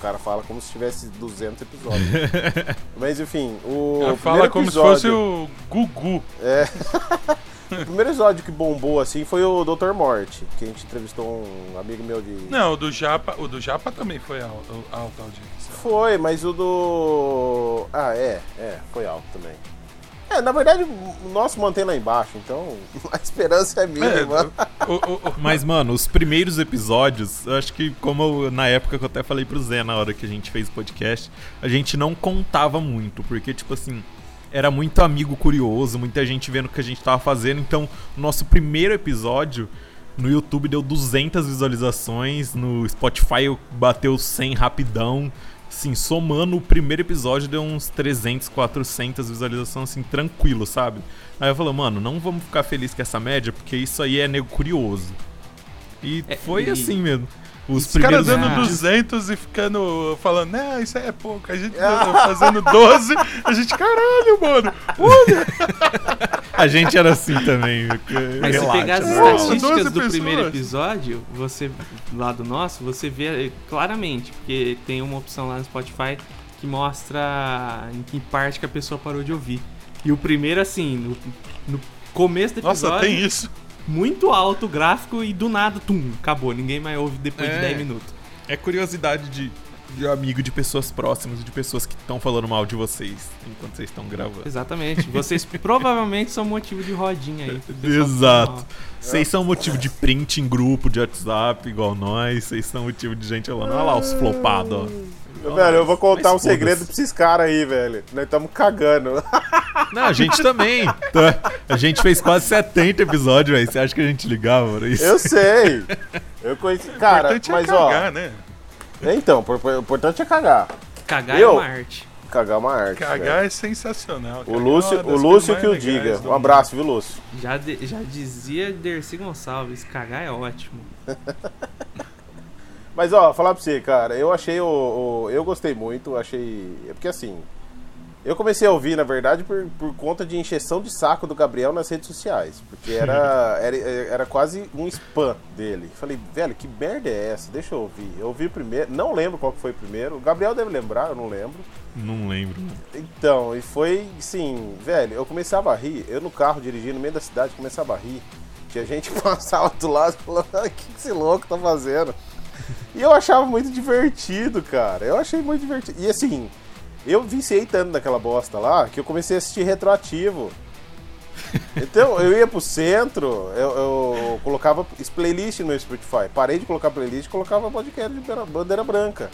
o 0.00 0.02
cara 0.02 0.18
fala 0.18 0.42
como 0.42 0.60
se 0.62 0.72
tivesse 0.72 1.06
200 1.08 1.60
episódios. 1.60 2.08
Mas 2.96 3.20
enfim, 3.20 3.58
o. 3.64 4.00
Ela 4.02 4.16
fala 4.16 4.48
como 4.48 4.64
se 4.64 4.78
episódio- 4.78 4.92
fosse 4.94 5.08
o 5.08 5.48
Gugu. 5.68 6.22
É. 6.42 6.66
o 7.70 7.76
primeiro 7.84 8.08
episódio 8.08 8.42
que 8.42 8.50
bombou 8.50 8.98
assim 8.98 9.26
foi 9.26 9.44
o 9.44 9.62
Dr. 9.62 9.92
Morte, 9.92 10.44
que 10.58 10.64
a 10.64 10.68
gente 10.68 10.84
entrevistou 10.86 11.26
um 11.74 11.78
amigo 11.78 12.02
meu 12.02 12.22
de. 12.22 12.30
Não, 12.50 12.72
o 12.72 12.76
do 12.78 12.90
Japa, 12.90 13.34
o 13.38 13.46
do 13.46 13.60
Japa 13.60 13.92
também 13.92 14.18
foi 14.18 14.40
alta, 14.40 14.72
alta 14.90 15.22
audiência. 15.22 15.72
Foi, 15.82 16.16
mas 16.16 16.44
o 16.44 16.52
do. 16.54 17.86
Ah, 17.92 18.14
é, 18.16 18.40
é, 18.58 18.78
foi 18.92 19.06
alto 19.06 19.24
também. 19.34 19.52
É, 20.30 20.40
na 20.40 20.52
verdade, 20.52 20.84
o 20.84 21.28
nosso 21.30 21.58
mantém 21.60 21.82
lá 21.84 21.96
embaixo, 21.96 22.30
então 22.36 22.76
a 23.12 23.16
esperança 23.16 23.80
é 23.80 23.84
É, 23.84 23.86
mínima. 23.86 24.50
o- 24.86 24.92
o- 25.12 25.14
o- 25.28 25.34
Mas, 25.38 25.64
mano, 25.64 25.92
os 25.92 26.06
primeiros 26.06 26.58
episódios, 26.58 27.44
eu 27.46 27.56
acho 27.56 27.72
que, 27.72 27.90
como 28.00 28.44
eu- 28.44 28.50
na 28.50 28.68
época 28.68 28.96
que 28.98 29.04
eu 29.04 29.06
até 29.06 29.22
falei 29.24 29.44
pro 29.44 29.60
Zé 29.60 29.82
na 29.82 29.96
hora 29.96 30.14
que 30.14 30.24
a 30.24 30.28
gente 30.28 30.50
fez 30.50 30.68
o 30.68 30.72
podcast, 30.72 31.30
a 31.60 31.68
gente 31.68 31.96
não 31.96 32.14
contava 32.14 32.80
muito, 32.80 33.22
porque, 33.24 33.52
tipo 33.52 33.74
assim, 33.74 34.02
era 34.52 34.70
muito 34.70 35.02
amigo 35.02 35.36
curioso, 35.36 35.98
muita 35.98 36.24
gente 36.24 36.50
vendo 36.50 36.66
o 36.66 36.68
que 36.68 36.80
a 36.80 36.84
gente 36.84 37.02
tava 37.02 37.18
fazendo. 37.18 37.60
Então, 37.60 37.88
o 38.16 38.20
nosso 38.20 38.44
primeiro 38.44 38.94
episódio 38.94 39.68
no 40.16 40.28
YouTube 40.30 40.68
deu 40.68 40.82
200 40.82 41.46
visualizações, 41.46 42.54
no 42.54 42.88
Spotify 42.88 43.56
bateu 43.72 44.16
100 44.18 44.54
rapidão. 44.54 45.32
Assim, 45.70 45.94
somando 45.94 46.56
o 46.56 46.60
primeiro 46.60 47.00
episódio 47.02 47.46
deu 47.48 47.62
uns 47.62 47.88
300, 47.88 48.48
400 48.48 49.30
visualizações, 49.30 49.88
assim, 49.90 50.02
tranquilo, 50.02 50.66
sabe? 50.66 51.00
Aí 51.38 51.48
eu 51.48 51.54
falei, 51.54 51.72
mano, 51.72 52.00
não 52.00 52.18
vamos 52.18 52.42
ficar 52.42 52.64
felizes 52.64 52.92
com 52.94 53.00
essa 53.02 53.20
média, 53.20 53.52
porque 53.52 53.76
isso 53.76 54.02
aí 54.02 54.18
é 54.18 54.26
nego 54.26 54.48
curioso. 54.48 55.14
E 56.02 56.24
É, 56.28 56.36
foi 56.36 56.64
e- 56.64 56.70
assim 56.70 56.96
mesmo. 57.00 57.26
Os, 57.68 57.86
Os 57.86 57.92
caras 57.92 58.24
primeiros 58.24 58.26
dando 58.26 58.44
Ah. 58.46 58.48
vídeos- 58.48 58.68
200 58.68 59.30
e 59.30 59.36
ficando 59.36 60.18
falando, 60.20 60.50
não, 60.50 60.80
isso 60.80 60.98
aí 60.98 61.06
é 61.06 61.12
pouco. 61.12 61.52
A 61.52 61.56
gente 61.56 61.76
fazendo 62.26 62.60
12, 62.62 63.14
a 63.44 63.52
gente, 63.52 63.72
caralho, 63.78 64.40
mano. 64.40 64.72
A 66.60 66.68
gente 66.68 66.96
era 66.96 67.12
assim 67.12 67.34
também. 67.44 67.86
Mas 68.40 68.54
se 68.56 68.60
Relaxa, 68.60 68.72
pegar 68.80 68.94
as 69.02 69.08
normal. 69.08 69.34
estatísticas 69.34 69.60
12 69.70 69.84
do 69.84 69.90
pessoas. 69.92 70.12
primeiro 70.12 70.46
episódio, 70.48 71.22
você 71.34 71.70
lá 72.14 72.32
do 72.32 72.44
nosso, 72.44 72.84
você 72.84 73.08
vê 73.10 73.46
eh, 73.46 73.50
claramente, 73.68 74.32
porque 74.32 74.76
tem 74.86 75.00
uma 75.02 75.18
opção 75.18 75.48
lá 75.48 75.58
no 75.58 75.64
Spotify 75.64 76.16
que 76.60 76.66
mostra 76.66 77.88
em 77.94 78.02
que 78.02 78.20
parte 78.20 78.60
que 78.60 78.66
a 78.66 78.68
pessoa 78.68 78.98
parou 78.98 79.22
de 79.22 79.32
ouvir. 79.32 79.60
E 80.04 80.12
o 80.12 80.16
primeiro, 80.16 80.60
assim, 80.60 80.96
no, 80.96 81.16
no 81.68 81.80
começo 82.12 82.54
do 82.54 82.60
episódio, 82.60 82.88
Nossa, 82.88 83.00
tem 83.06 83.18
isso. 83.24 83.50
muito 83.88 84.30
alto 84.30 84.66
o 84.66 84.68
gráfico 84.68 85.24
e 85.24 85.32
do 85.32 85.48
nada, 85.48 85.80
tum, 85.80 86.10
acabou. 86.20 86.52
Ninguém 86.52 86.78
mais 86.80 86.98
ouve 86.98 87.16
depois 87.18 87.48
de 87.48 87.56
É. 87.56 87.60
10 87.60 87.78
minutos. 87.78 88.14
É 88.48 88.56
curiosidade 88.56 89.28
de, 89.30 89.50
de 89.96 90.06
amigo, 90.06 90.42
de 90.42 90.50
pessoas 90.50 90.90
próximas, 90.90 91.42
de 91.44 91.50
pessoas 91.50 91.86
que 91.86 91.94
estão 91.94 92.18
falando 92.20 92.48
mal 92.48 92.64
de 92.64 92.74
vocês 92.74 93.30
enquanto 93.48 93.76
vocês 93.76 93.88
estão 93.88 94.04
gravando. 94.06 94.42
Exatamente. 94.46 95.08
Vocês 95.10 95.44
provavelmente 95.62 96.30
são 96.30 96.44
motivo 96.44 96.82
de 96.82 96.92
rodinha 96.92 97.46
aí. 97.46 97.60
Exato. 97.82 98.64
Vocês 99.00 99.28
são 99.28 99.42
motivo 99.42 99.78
de 99.78 99.88
print 99.88 100.40
em 100.40 100.48
grupo 100.48 100.90
de 100.90 101.00
WhatsApp, 101.00 101.68
igual 101.68 101.94
nós. 101.94 102.44
Vocês 102.44 102.66
são 102.66 102.84
motivo 102.84 103.16
de 103.16 103.26
gente 103.26 103.50
falando. 103.50 103.72
Olha 103.72 103.82
lá 103.82 103.98
os 103.98 104.12
flopados, 104.12 104.72
ó. 104.72 104.86
Velho, 105.54 105.78
eu 105.78 105.86
vou 105.86 105.96
contar 105.96 106.34
um 106.34 106.38
segredo 106.38 106.84
pra 106.84 106.92
esses 106.92 107.12
caras 107.12 107.46
aí, 107.46 107.64
velho. 107.64 108.04
Nós 108.12 108.24
estamos 108.24 108.50
cagando. 108.52 109.22
Não, 109.92 110.04
a 110.04 110.12
gente 110.12 110.42
também. 110.42 110.84
Tá? 110.84 111.52
A 111.66 111.78
gente 111.78 112.02
fez 112.02 112.20
quase 112.20 112.46
70 112.46 113.02
episódios, 113.02 113.56
velho. 113.56 113.70
Você 113.70 113.78
acha 113.78 113.94
que 113.94 114.02
a 114.02 114.06
gente 114.06 114.28
ligava 114.28 114.78
pra 114.78 114.88
isso? 114.88 115.02
Eu 115.02 115.18
sei. 115.18 115.82
Eu 116.44 116.56
conheci. 116.56 116.88
O 116.88 116.92
Cara, 116.98 117.34
importante 117.36 117.50
mas 117.50 117.68
é 117.68 117.72
ó. 117.72 117.88
cagar, 117.88 118.12
né? 118.12 118.32
É, 119.02 119.14
Então, 119.14 119.44
o 119.46 119.78
importante 119.78 120.22
é 120.22 120.24
cagar. 120.24 120.68
Cagar 121.06 121.38
Eu? 121.40 121.50
é 121.50 121.52
uma 121.52 121.64
arte. 121.64 122.08
Cagar 122.30 122.54
é 122.54 122.58
uma 122.58 122.72
arte. 122.74 122.98
Cagar 122.98 123.18
velho. 123.18 123.46
é 123.46 123.50
sensacional. 123.50 124.42
O 124.42 124.44
Cagar 124.44 124.60
é 124.60 124.62
Lúcio, 124.64 125.00
uma 125.00 125.12
o 125.12 125.16
Lúcio 125.16 125.56
que 125.56 125.66
o 125.66 125.76
diga. 125.78 126.20
Um 126.24 126.32
abraço, 126.32 126.76
viu, 126.76 126.84
Lúcio? 126.84 127.20
Já, 127.40 127.56
de- 127.56 127.84
já 127.86 127.98
dizia 128.02 128.72
Dercy 128.72 129.16
Gonçalves, 129.16 129.82
cagar 129.84 130.22
é 130.22 130.30
ótimo. 130.30 130.80
Mas 132.94 133.12
ó, 133.12 133.32
falar 133.32 133.54
pra 133.54 133.62
você, 133.62 133.80
cara, 133.80 134.14
eu 134.16 134.32
achei 134.32 134.60
o, 134.60 134.66
o- 135.24 135.30
Eu 135.30 135.44
gostei 135.44 135.74
muito, 135.74 136.16
achei. 136.16 136.76
É 136.88 136.92
porque 136.92 137.08
assim. 137.08 137.38
Eu 138.22 138.36
comecei 138.36 138.68
a 138.68 138.70
ouvir, 138.70 138.96
na 138.96 139.02
verdade, 139.02 139.42
por, 139.42 139.66
por 139.78 139.94
conta 139.96 140.26
de 140.26 140.36
encheção 140.36 140.82
de 140.82 140.90
saco 140.90 141.26
do 141.26 141.34
Gabriel 141.34 141.72
nas 141.72 141.88
redes 141.88 142.06
sociais. 142.06 142.62
Porque 142.68 142.92
era, 142.92 143.58
era, 143.62 143.76
era 143.76 144.26
quase 144.26 144.68
um 144.74 144.86
spam 144.88 145.34
dele. 145.56 145.90
Falei, 145.94 146.18
velho, 146.34 146.54
que 146.54 146.68
merda 146.68 147.08
é 147.08 147.32
essa? 147.32 147.50
Deixa 147.50 147.74
eu 147.74 147.80
ouvir. 147.80 148.10
Eu 148.18 148.26
ouvi 148.26 148.46
o 148.46 148.50
primeiro, 148.50 148.92
não 148.92 149.14
lembro 149.14 149.38
qual 149.38 149.52
que 149.52 149.58
foi 149.60 149.70
o 149.70 149.74
primeiro. 149.74 150.16
O 150.16 150.20
Gabriel 150.20 150.54
deve 150.54 150.70
lembrar, 150.70 151.08
eu 151.08 151.14
não 151.14 151.28
lembro. 151.28 151.60
Não 151.96 152.28
lembro. 152.28 152.60
Então, 152.94 153.56
e 153.56 153.62
foi 153.62 154.06
assim, 154.18 154.76
velho, 154.84 155.14
eu 155.14 155.24
começava 155.24 155.72
a 155.72 155.74
rir, 155.74 156.04
eu 156.06 156.20
no 156.20 156.30
carro 156.30 156.60
dirigindo 156.60 156.94
no 156.94 157.00
meio 157.00 157.14
da 157.14 157.20
cidade, 157.20 157.54
começava 157.56 157.94
a 157.94 157.96
rir. 157.96 158.22
Tinha 158.68 158.84
gente 158.84 159.10
que 159.10 159.18
passava 159.22 159.72
do 159.80 159.88
lado 159.88 160.16
falando, 160.18 160.46
"Ah, 160.52 160.66
o 160.66 160.70
que 160.70 160.84
esse 160.96 161.10
louco 161.10 161.46
tá 161.48 161.56
fazendo? 161.56 162.14
E 162.94 163.00
eu 163.00 163.12
achava 163.12 163.46
muito 163.46 163.70
divertido, 163.70 164.60
cara. 164.62 165.06
Eu 165.06 165.16
achei 165.16 165.40
muito 165.40 165.62
divertido. 165.62 166.00
E 166.00 166.08
assim, 166.08 166.50
eu 167.06 167.22
viciei 167.22 167.66
tanto 167.66 167.92
naquela 167.92 168.18
bosta 168.18 168.58
lá 168.58 168.88
que 168.88 169.00
eu 169.00 169.04
comecei 169.04 169.36
a 169.36 169.38
assistir 169.38 169.62
retroativo. 169.62 170.50
Então, 171.74 172.20
eu 172.20 172.32
ia 172.36 172.46
pro 172.46 172.60
centro, 172.60 173.50
eu, 173.56 173.70
eu 173.70 174.40
colocava 174.44 174.86
playlist 175.14 175.60
no 175.60 175.66
meu 175.68 175.80
Spotify. 175.80 176.28
Parei 176.32 176.58
de 176.58 176.66
colocar 176.66 176.90
playlist 176.90 177.26
e 177.26 177.30
colocava 177.30 177.70
podcast 177.70 178.12
de 178.12 178.20
bandeira- 178.20 178.84
branca. 178.84 179.30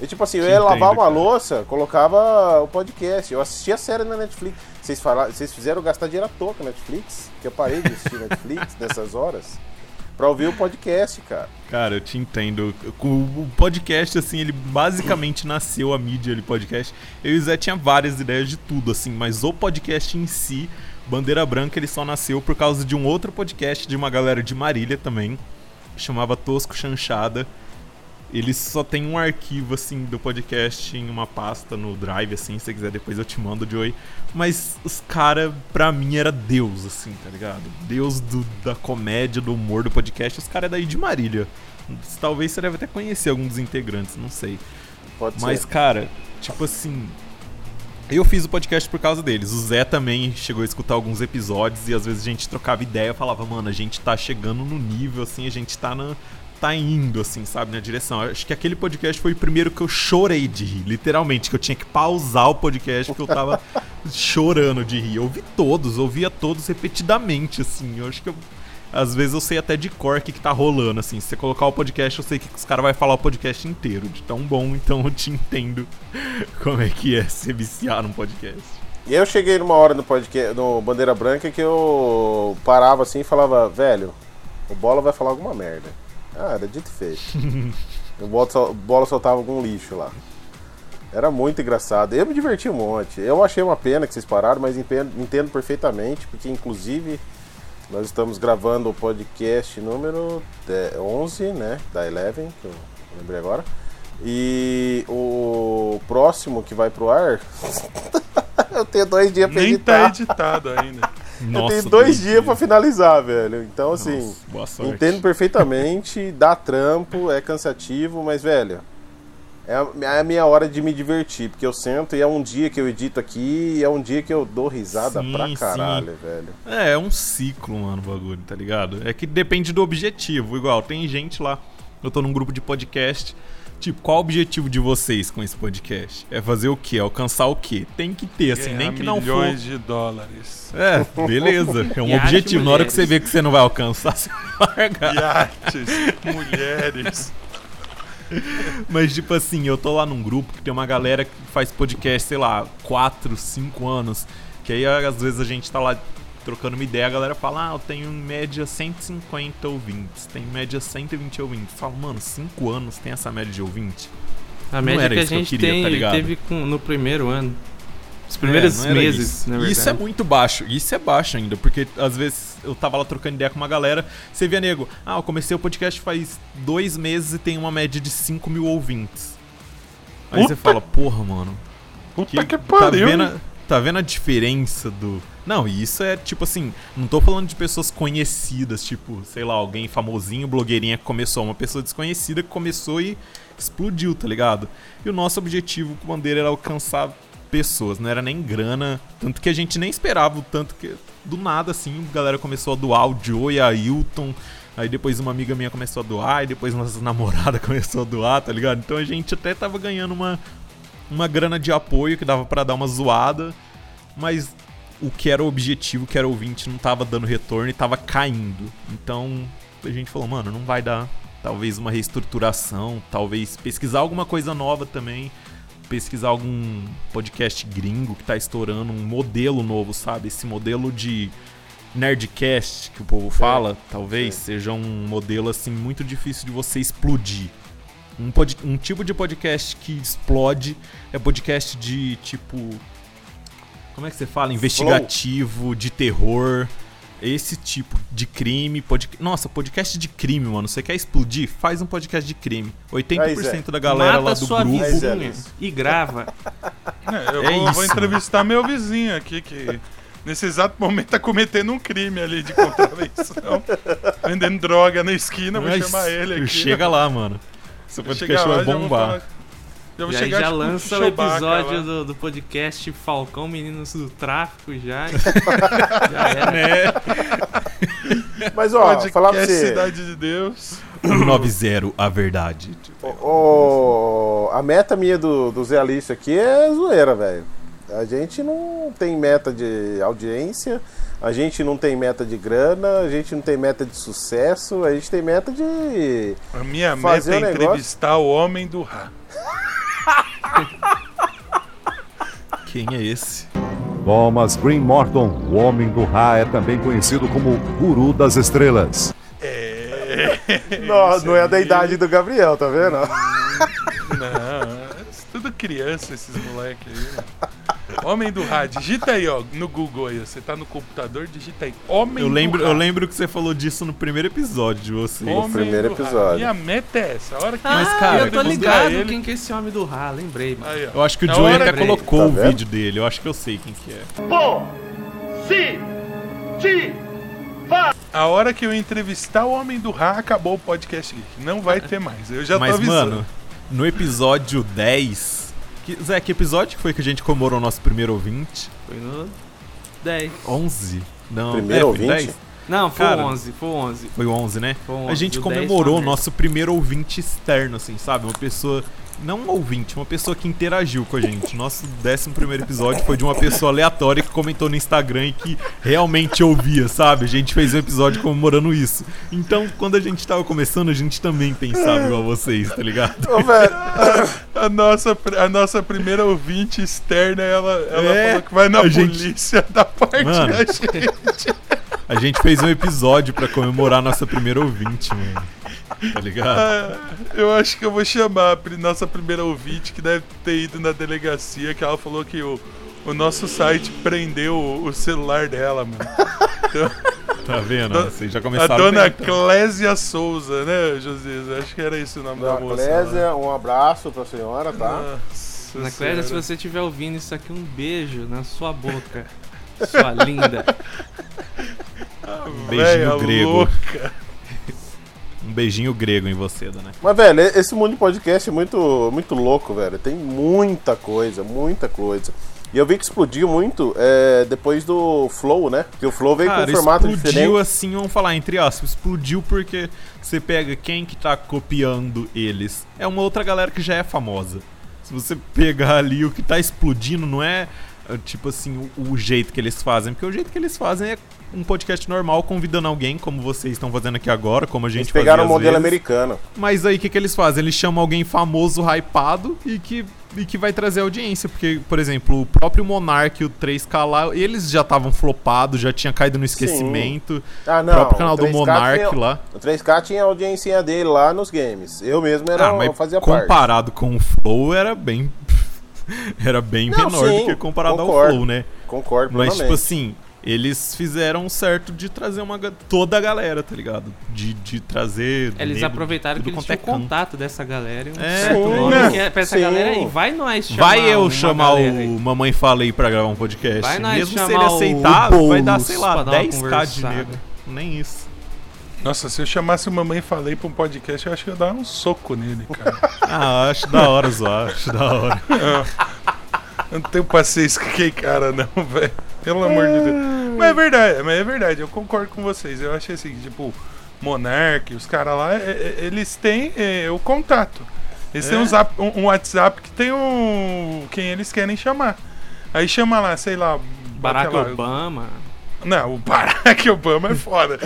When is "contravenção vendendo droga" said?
262.52-265.02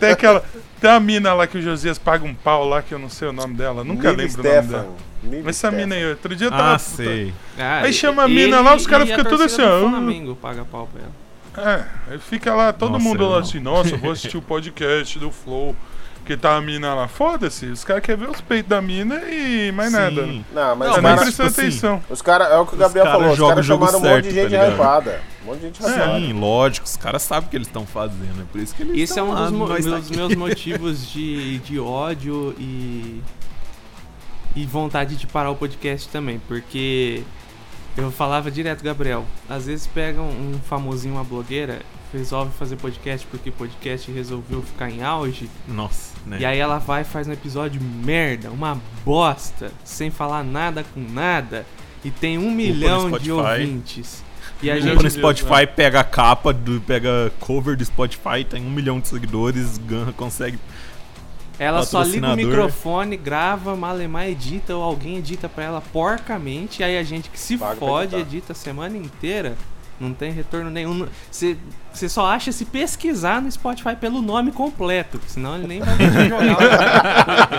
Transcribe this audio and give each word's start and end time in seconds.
Tem 0.00 0.10
aquela. 0.10 0.42
Tem 0.80 0.90
a 0.90 1.00
mina 1.00 1.32
lá 1.34 1.46
que 1.46 1.58
o 1.58 1.62
Josias 1.62 1.98
paga 1.98 2.24
um 2.24 2.34
pau 2.34 2.66
lá, 2.68 2.82
que 2.82 2.92
eu 2.92 2.98
não 2.98 3.08
sei 3.08 3.28
o 3.28 3.32
nome 3.32 3.54
dela. 3.54 3.82
Nunca 3.84 4.10
Millie 4.10 4.26
lembro 4.26 4.40
o 4.40 4.44
nome 4.44 4.56
Stefan. 4.62 4.72
dela. 4.82 4.94
Millie 5.22 5.48
Essa 5.48 5.70
mina 5.70 5.94
Stefan. 5.94 6.04
aí, 6.04 6.10
outro 6.10 6.36
dia 6.36 6.46
eu 6.46 6.50
tava. 6.50 6.74
Ah, 6.74 6.78
sei. 6.78 7.34
Ah, 7.58 7.80
Aí 7.82 7.90
e- 7.90 7.94
chama 7.94 8.22
a 8.24 8.28
mina 8.28 8.60
lá, 8.60 8.74
os 8.74 8.86
caras 8.86 9.08
ficam 9.08 9.24
tudo 9.24 9.42
assim, 9.44 9.62
ó. 9.62 9.88
Flamengo 9.88 10.36
paga 10.36 10.64
pau 10.64 10.88
pra 10.92 11.02
ela. 11.02 11.26
É, 11.58 11.84
aí 12.12 12.18
fica 12.18 12.54
lá 12.54 12.70
todo 12.72 12.92
Nossa, 12.92 13.04
mundo 13.04 13.26
lá 13.28 13.40
assim, 13.40 13.58
nossa, 13.58 13.94
eu 13.94 13.98
vou 13.98 14.10
assistir 14.12 14.36
o 14.36 14.42
podcast 14.42 15.18
do 15.18 15.30
Flow. 15.30 15.74
Que 16.26 16.36
tá 16.36 16.56
a 16.56 16.60
mina 16.60 16.92
lá. 16.92 17.06
Foda-se, 17.06 17.66
os 17.66 17.84
caras 17.84 18.02
querem 18.02 18.24
ver 18.26 18.30
os 18.32 18.40
peitos 18.40 18.68
da 18.68 18.82
mina 18.82 19.14
e 19.30 19.70
mais 19.72 19.92
nada. 19.92 20.24
Sim. 20.24 20.44
Não, 20.52 20.74
mas 20.74 20.88
Não, 20.88 20.90
os 20.90 20.96
Eu 20.96 21.02
nem 21.02 21.10
mas, 21.12 21.18
caras 21.20 21.30
tipo 21.34 21.42
assim, 21.44 21.60
atenção. 21.62 22.02
os 22.10 22.20
cara, 22.22 22.44
é 22.46 22.58
o 22.58 22.66
que 22.66 22.72
o 22.72 22.74
os 22.74 22.80
Gabriel 22.80 23.04
cara 23.06 23.18
falou. 23.18 23.32
Os 23.32 23.38
caras 23.38 23.66
chamaram 23.66 23.98
um 23.98 24.02
monte 24.02 24.22
de 24.28 24.32
certo, 24.34 24.50
gente 24.50 24.60
tá 24.60 24.68
hypada. 24.74 25.20
Um 25.42 25.46
monte 25.46 25.56
de 25.58 25.62
gente 25.66 25.80
hypada. 25.80 26.18
Sim, 26.18 26.32
lógico, 26.32 26.86
os 26.86 26.96
caras 26.96 27.22
sabem 27.22 27.46
o 27.46 27.50
que 27.50 27.56
eles 27.56 27.68
estão 27.68 27.86
fazendo, 27.86 28.42
é 28.42 28.44
por 28.50 28.60
isso 28.60 28.74
que 28.74 28.82
eles 28.82 28.98
Esse 29.10 29.18
é 29.18 29.22
um 29.22 29.32
lá, 29.32 29.42
dos 29.42 29.52
mo- 29.52 29.68
tá 29.68 29.74
meus, 29.80 30.10
meus 30.10 30.34
motivos 30.36 31.08
de, 31.12 31.58
de 31.60 31.78
ódio 31.78 32.54
e. 32.58 33.22
e 34.56 34.66
vontade 34.66 35.14
de 35.16 35.26
parar 35.28 35.50
o 35.50 35.54
podcast 35.56 36.08
também, 36.08 36.40
porque 36.48 37.22
eu 37.96 38.10
falava 38.10 38.50
direto, 38.50 38.82
Gabriel, 38.82 39.24
às 39.48 39.66
vezes 39.66 39.86
pegam 39.86 40.24
um 40.24 40.58
famosinho, 40.68 41.14
uma 41.14 41.24
blogueira, 41.24 41.80
resolve 42.16 42.52
fazer 42.58 42.76
podcast 42.76 43.26
porque 43.30 43.50
podcast 43.50 44.10
resolveu 44.10 44.62
ficar 44.62 44.90
em 44.90 45.02
auge, 45.02 45.48
Nossa, 45.68 46.14
né? 46.26 46.38
e 46.40 46.44
aí 46.44 46.58
ela 46.58 46.78
vai 46.78 47.02
e 47.02 47.04
faz 47.04 47.28
um 47.28 47.32
episódio 47.32 47.80
merda, 47.80 48.50
uma 48.50 48.80
bosta, 49.04 49.72
sem 49.84 50.10
falar 50.10 50.42
nada 50.42 50.84
com 50.94 51.00
nada, 51.00 51.66
e 52.04 52.10
tem 52.10 52.38
um 52.38 52.50
milhão 52.50 53.10
de 53.18 53.30
ouvintes. 53.32 54.24
E 54.62 54.70
a 54.70 54.80
gente 54.80 55.02
no 55.02 55.10
Spotify 55.10 55.66
pega 55.66 56.00
a 56.00 56.04
capa, 56.04 56.52
do, 56.52 56.80
pega 56.80 57.30
cover 57.40 57.76
do 57.76 57.84
Spotify, 57.84 58.44
tem 58.48 58.64
um 58.64 58.70
milhão 58.70 58.98
de 59.00 59.08
seguidores, 59.08 59.76
ganha, 59.78 60.12
consegue. 60.12 60.58
Ela 61.58 61.84
só 61.84 62.02
liga 62.02 62.32
o 62.32 62.36
microfone, 62.36 63.16
grava, 63.16 63.74
malemar 63.74 64.28
edita 64.28 64.74
ou 64.76 64.82
alguém 64.82 65.16
edita 65.16 65.48
pra 65.48 65.64
ela 65.64 65.80
porcamente, 65.80 66.82
aí 66.82 66.98
a 66.98 67.02
gente 67.02 67.30
que 67.30 67.38
se 67.38 67.56
pra 67.56 67.74
fode 67.74 68.16
edita 68.16 68.52
a 68.52 68.54
semana 68.54 68.96
inteira, 68.96 69.56
não 70.00 70.12
tem 70.12 70.30
retorno 70.32 70.70
nenhum. 70.70 71.06
Você 71.30 71.56
só 72.08 72.26
acha 72.26 72.52
se 72.52 72.64
pesquisar 72.64 73.40
no 73.40 73.50
Spotify 73.50 73.96
pelo 73.96 74.20
nome 74.20 74.52
completo, 74.52 75.20
senão 75.26 75.56
ele 75.56 75.66
nem 75.66 75.80
vai 75.80 75.96
deixar 75.96 76.28
jogar 76.28 76.52
o 76.52 76.56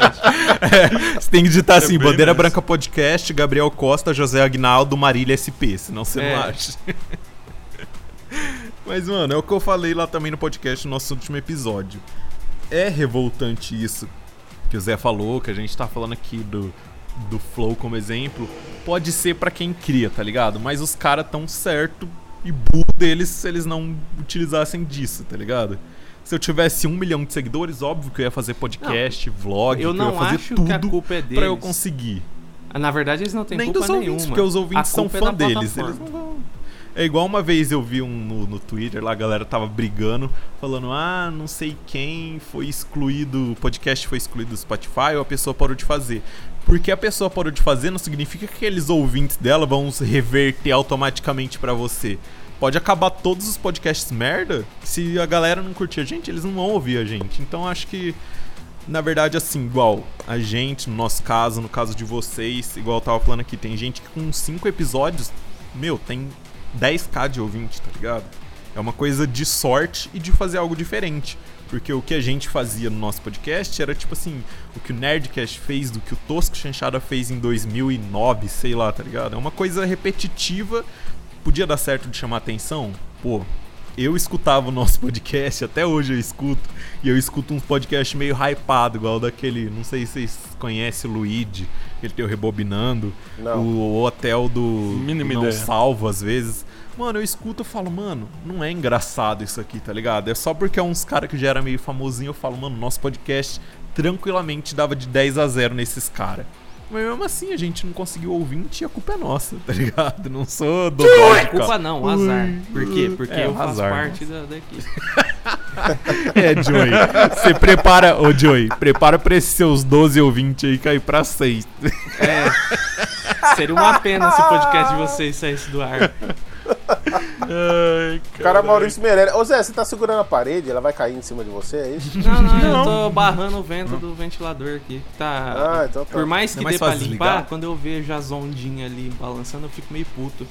podcast. 0.69 1.15
Você 1.21 1.29
tem 1.31 1.41
que 1.43 1.49
digitar 1.49 1.77
assim: 1.77 1.97
bem 1.97 2.07
Bandeira 2.07 2.31
nessa. 2.31 2.37
Branca 2.37 2.61
Podcast, 2.61 3.33
Gabriel 3.33 3.71
Costa, 3.71 4.13
José 4.13 4.41
Agnaldo, 4.43 4.95
Marília 4.95 5.35
SP, 5.35 5.77
senão 5.77 6.05
você 6.05 6.21
É. 6.21 6.35
não 6.35 6.43
acha. 6.43 6.73
Mas, 8.85 9.07
mano, 9.07 9.33
é 9.33 9.37
o 9.37 9.43
que 9.43 9.51
eu 9.51 9.59
falei 9.59 9.93
lá 9.93 10.07
também 10.07 10.31
no 10.31 10.37
podcast, 10.37 10.85
no 10.85 10.91
nosso 10.91 11.13
último 11.13 11.35
episódio. 11.37 11.99
É 12.71 12.87
revoltante 12.87 13.81
isso 13.81 14.07
que 14.69 14.77
o 14.77 14.81
Zé 14.81 14.97
falou, 14.97 15.39
que 15.41 15.49
a 15.51 15.53
gente 15.53 15.75
tá 15.75 15.87
falando 15.87 16.13
aqui 16.13 16.37
do, 16.37 16.73
do 17.29 17.39
Flow 17.39 17.75
como 17.75 17.95
exemplo. 17.95 18.47
Pode 18.85 19.11
ser 19.11 19.35
pra 19.35 19.51
quem 19.51 19.73
cria, 19.73 20.09
tá 20.09 20.21
ligado? 20.23 20.59
Mas 20.59 20.81
os 20.81 20.95
caras 20.95 21.25
tão 21.29 21.47
certo 21.47 22.07
e 22.45 22.51
burro 22.51 22.85
deles 22.97 23.29
se 23.29 23.47
eles 23.47 23.65
não 23.65 23.95
utilizassem 24.19 24.83
disso, 24.83 25.23
tá 25.23 25.35
ligado? 25.35 25.77
Se 26.23 26.35
eu 26.35 26.39
tivesse 26.39 26.87
um 26.87 26.91
milhão 26.91 27.23
de 27.23 27.31
seguidores, 27.31 27.81
óbvio 27.81 28.11
que 28.11 28.21
eu 28.21 28.25
ia 28.25 28.31
fazer 28.31 28.53
podcast, 28.53 29.29
vlog, 29.29 29.81
Eu 29.81 29.93
não 29.93 30.07
eu 30.07 30.11
ia 30.13 30.19
fazer 30.19 30.35
acho 30.35 30.55
tudo 30.55 30.67
que 30.67 30.73
a 30.73 30.79
culpa 30.79 31.13
é 31.15 31.21
deles. 31.21 31.37
pra 31.37 31.45
eu 31.45 31.57
conseguir. 31.57 32.21
Na 32.73 32.91
verdade, 32.91 33.23
eles 33.23 33.33
não 33.33 33.45
têm 33.45 33.57
Nem 33.57 33.67
culpa 33.67 33.79
dos 33.79 33.89
ouvintes, 33.89 34.09
nenhuma. 34.13 34.27
porque 34.27 34.41
os 34.41 34.55
ouvintes 34.55 34.91
são 34.91 35.05
é 35.05 35.09
fã 35.09 35.33
deles. 35.33 35.77
Eles 35.77 35.97
não 35.97 36.05
vão. 36.07 36.37
É 36.93 37.05
igual 37.05 37.25
uma 37.27 37.43
vez 37.43 37.71
eu 37.71 37.81
vi 37.81 38.01
um 38.01 38.09
no, 38.09 38.47
no 38.47 38.59
Twitter 38.59 39.03
lá, 39.03 39.11
a 39.11 39.15
galera 39.15 39.45
tava 39.45 39.67
brigando, 39.67 40.31
falando: 40.59 40.91
ah, 40.91 41.31
não 41.31 41.45
sei 41.47 41.77
quem 41.85 42.39
foi 42.39 42.65
excluído, 42.67 43.51
o 43.51 43.55
podcast 43.55 44.07
foi 44.07 44.17
excluído 44.17 44.49
do 44.49 44.57
Spotify 44.57 45.13
ou 45.15 45.21
a 45.21 45.25
pessoa 45.25 45.53
parou 45.53 45.75
de 45.75 45.85
fazer. 45.85 46.23
Porque 46.67 46.91
a 46.91 46.97
pessoa 46.97 47.29
parou 47.29 47.49
de 47.49 47.61
fazer 47.61 47.89
não 47.89 47.97
significa 47.97 48.45
que 48.45 48.53
aqueles 48.53 48.89
ouvintes 48.89 49.37
dela 49.37 49.65
vão 49.65 49.89
se 49.89 50.03
reverter 50.03 50.71
automaticamente 50.71 51.57
pra 51.57 51.73
você. 51.73 52.19
Pode 52.59 52.77
acabar 52.77 53.09
todos 53.09 53.47
os 53.47 53.55
podcasts 53.55 54.11
merda, 54.11 54.65
se 54.83 55.17
a 55.17 55.25
galera 55.25 55.61
não 55.61 55.73
curtir 55.73 56.01
a 56.01 56.03
gente, 56.03 56.29
eles 56.29 56.43
não 56.43 56.51
vão 56.51 56.65
ouvir 56.65 56.97
a 56.97 57.05
gente. 57.05 57.41
Então 57.41 57.65
acho 57.65 57.87
que 57.87 58.13
na 58.85 58.99
verdade, 58.99 59.37
assim, 59.37 59.65
igual 59.65 60.05
a 60.25 60.37
gente, 60.39 60.89
no 60.89 60.95
nosso 60.95 61.23
caso, 61.23 61.61
no 61.61 61.69
caso 61.69 61.95
de 61.95 62.03
vocês, 62.03 62.75
igual 62.75 62.97
eu 62.97 63.01
tava 63.01 63.19
falando 63.21 63.41
aqui, 63.41 63.55
tem 63.55 63.75
gente 63.77 64.01
que 64.01 64.09
com 64.09 64.31
5 64.31 64.67
episódios, 64.67 65.31
meu, 65.73 65.97
tem 65.97 66.27
10k 66.77 67.29
de 67.29 67.39
ouvinte, 67.41 67.81
tá 67.81 67.89
ligado? 67.95 68.25
É 68.75 68.79
uma 68.79 68.93
coisa 68.93 69.25
de 69.25 69.45
sorte 69.45 70.09
e 70.13 70.19
de 70.19 70.33
fazer 70.33 70.57
algo 70.57 70.75
diferente. 70.75 71.37
Porque 71.69 71.91
o 71.91 72.01
que 72.01 72.13
a 72.13 72.21
gente 72.21 72.47
fazia 72.47 72.89
no 72.89 72.97
nosso 72.97 73.21
podcast 73.21 73.81
era 73.81 73.93
tipo 73.93 74.13
assim, 74.13 74.43
o 74.75 74.79
que 74.79 74.91
o 74.91 74.95
Nerdcast 74.95 75.59
fez, 75.59 75.91
do 75.91 75.99
que 75.99 76.13
o 76.13 76.17
Tosco 76.27 76.55
Chanchada 76.55 76.99
fez 76.99 77.29
em 77.29 77.39
2009, 77.39 78.47
sei 78.47 78.73
lá, 78.73 78.91
tá 78.91 79.03
ligado? 79.03 79.35
É 79.35 79.37
uma 79.37 79.51
coisa 79.51 79.85
repetitiva, 79.85 80.85
podia 81.43 81.67
dar 81.67 81.77
certo 81.77 82.07
de 82.09 82.15
chamar 82.17 82.37
atenção? 82.37 82.93
Pô, 83.21 83.41
eu 83.97 84.15
escutava 84.15 84.69
o 84.69 84.71
nosso 84.71 84.99
podcast, 85.01 85.65
até 85.65 85.85
hoje 85.85 86.13
eu 86.13 86.19
escuto, 86.19 86.69
e 87.03 87.09
eu 87.09 87.17
escuto 87.17 87.53
uns 87.53 87.63
podcasts 87.63 88.17
meio 88.17 88.35
hypado, 88.35 88.97
igual 88.97 89.19
daquele, 89.19 89.69
não 89.69 89.83
sei 89.83 90.05
se 90.05 90.13
vocês 90.13 90.39
conhecem 90.59 91.09
o 91.09 91.13
Luigi, 91.13 91.67
ele 92.01 92.13
tem 92.13 92.23
o 92.23 92.27
Rebobinando, 92.27 93.11
Não. 93.39 93.59
o 93.59 94.03
hotel 94.03 94.47
do 94.47 94.61
Mínima 94.61 95.33
Não 95.33 95.41
ideia. 95.41 95.51
Salvo 95.51 96.07
às 96.07 96.21
vezes. 96.21 96.65
Mano, 96.97 97.19
eu 97.19 97.23
escuto 97.23 97.61
e 97.61 97.65
falo, 97.65 97.91
mano, 97.91 98.27
não 98.43 98.63
é 98.63 98.71
engraçado 98.71 99.43
isso 99.43 99.61
aqui, 99.61 99.79
tá 99.79 99.93
ligado? 99.93 100.29
É 100.31 100.35
só 100.35 100.53
porque 100.53 100.79
é 100.79 100.83
uns 100.83 101.05
caras 101.05 101.29
que 101.29 101.37
já 101.37 101.49
era 101.49 101.61
meio 101.61 101.77
famosinho, 101.77 102.29
eu 102.29 102.33
falo, 102.33 102.57
mano, 102.57 102.75
nosso 102.75 102.99
podcast 102.99 103.61
tranquilamente 103.93 104.73
dava 104.75 104.95
de 104.95 105.07
10 105.07 105.37
a 105.37 105.47
0 105.47 105.75
nesses 105.75 106.09
caras. 106.09 106.45
Mas 106.89 107.03
mesmo 107.03 107.23
assim, 107.23 107.51
a 107.53 107.57
gente 107.57 107.85
não 107.85 107.93
conseguiu 107.93 108.31
ouvinte 108.31 108.83
e 108.83 108.85
a 108.85 108.89
culpa 108.89 109.13
é 109.13 109.17
nossa, 109.17 109.57
tá 109.67 109.73
ligado? 109.73 110.29
Não 110.29 110.45
sou 110.45 110.89
do 110.89 111.03
Culpa 111.51 111.77
não, 111.77 112.07
azar. 112.07 112.49
Por 112.71 112.85
quê? 112.91 113.11
Porque 113.15 113.33
É, 113.33 113.45
eu 113.45 113.53
faço 113.53 113.69
azar, 113.71 113.91
parte 113.91 114.25
da, 114.25 114.41
daqui. 114.43 114.77
É, 116.33 116.63
Joey. 116.63 116.89
Você 117.35 117.53
prepara, 117.53 118.19
ô 118.19 118.33
Joey, 118.33 118.67
prepara 118.79 119.19
pra 119.19 119.35
esses 119.35 119.51
seus 119.51 119.83
12 119.83 120.19
ouvintes 120.19 120.67
aí 120.67 120.77
cair 120.79 120.99
pra 120.99 121.23
6. 121.23 121.67
É. 122.19 123.55
Seria 123.55 123.75
uma 123.75 123.99
pena 123.99 124.31
se 124.31 124.41
o 124.41 124.45
podcast 124.45 124.93
de 124.95 124.99
vocês 124.99 125.35
saísse 125.35 125.69
do 125.69 125.81
ar. 125.81 126.11
Ai, 126.89 128.21
O 128.39 128.43
cara 128.43 128.61
Maurício 128.61 129.01
Meirelles. 129.01 129.33
Ô 129.35 129.43
Zé, 129.43 129.61
você 129.61 129.71
tá 129.71 129.85
segurando 129.85 130.19
a 130.19 130.23
parede, 130.23 130.69
ela 130.69 130.81
vai 130.81 130.93
cair 130.93 131.15
em 131.17 131.21
cima 131.21 131.43
de 131.43 131.49
você, 131.49 131.77
é 131.77 131.89
isso? 131.89 132.17
Não, 132.19 132.41
não, 132.41 132.79
eu 132.79 132.83
tô 132.83 133.09
barrando 133.09 133.57
o 133.57 133.63
vento 133.63 133.95
do 133.97 134.13
ventilador 134.13 134.75
aqui. 134.77 135.01
Tá. 135.17 135.53
Ah, 135.81 135.87
então 135.89 136.05
tá. 136.05 136.11
Por 136.11 136.25
mais 136.25 136.53
que 136.53 136.59
É 136.59 136.63
mais 136.63 136.75
dê 136.75 136.79
pra 136.79 136.87
limpar, 136.89 136.99
desligar? 136.99 137.45
quando 137.47 137.63
eu 137.63 137.75
vejo 137.75 138.11
as 138.13 138.31
ondinhas 138.31 138.91
ali 138.91 139.09
balançando, 139.19 139.65
eu 139.65 139.69
fico 139.69 139.91
meio 139.93 140.05
puto. 140.15 140.45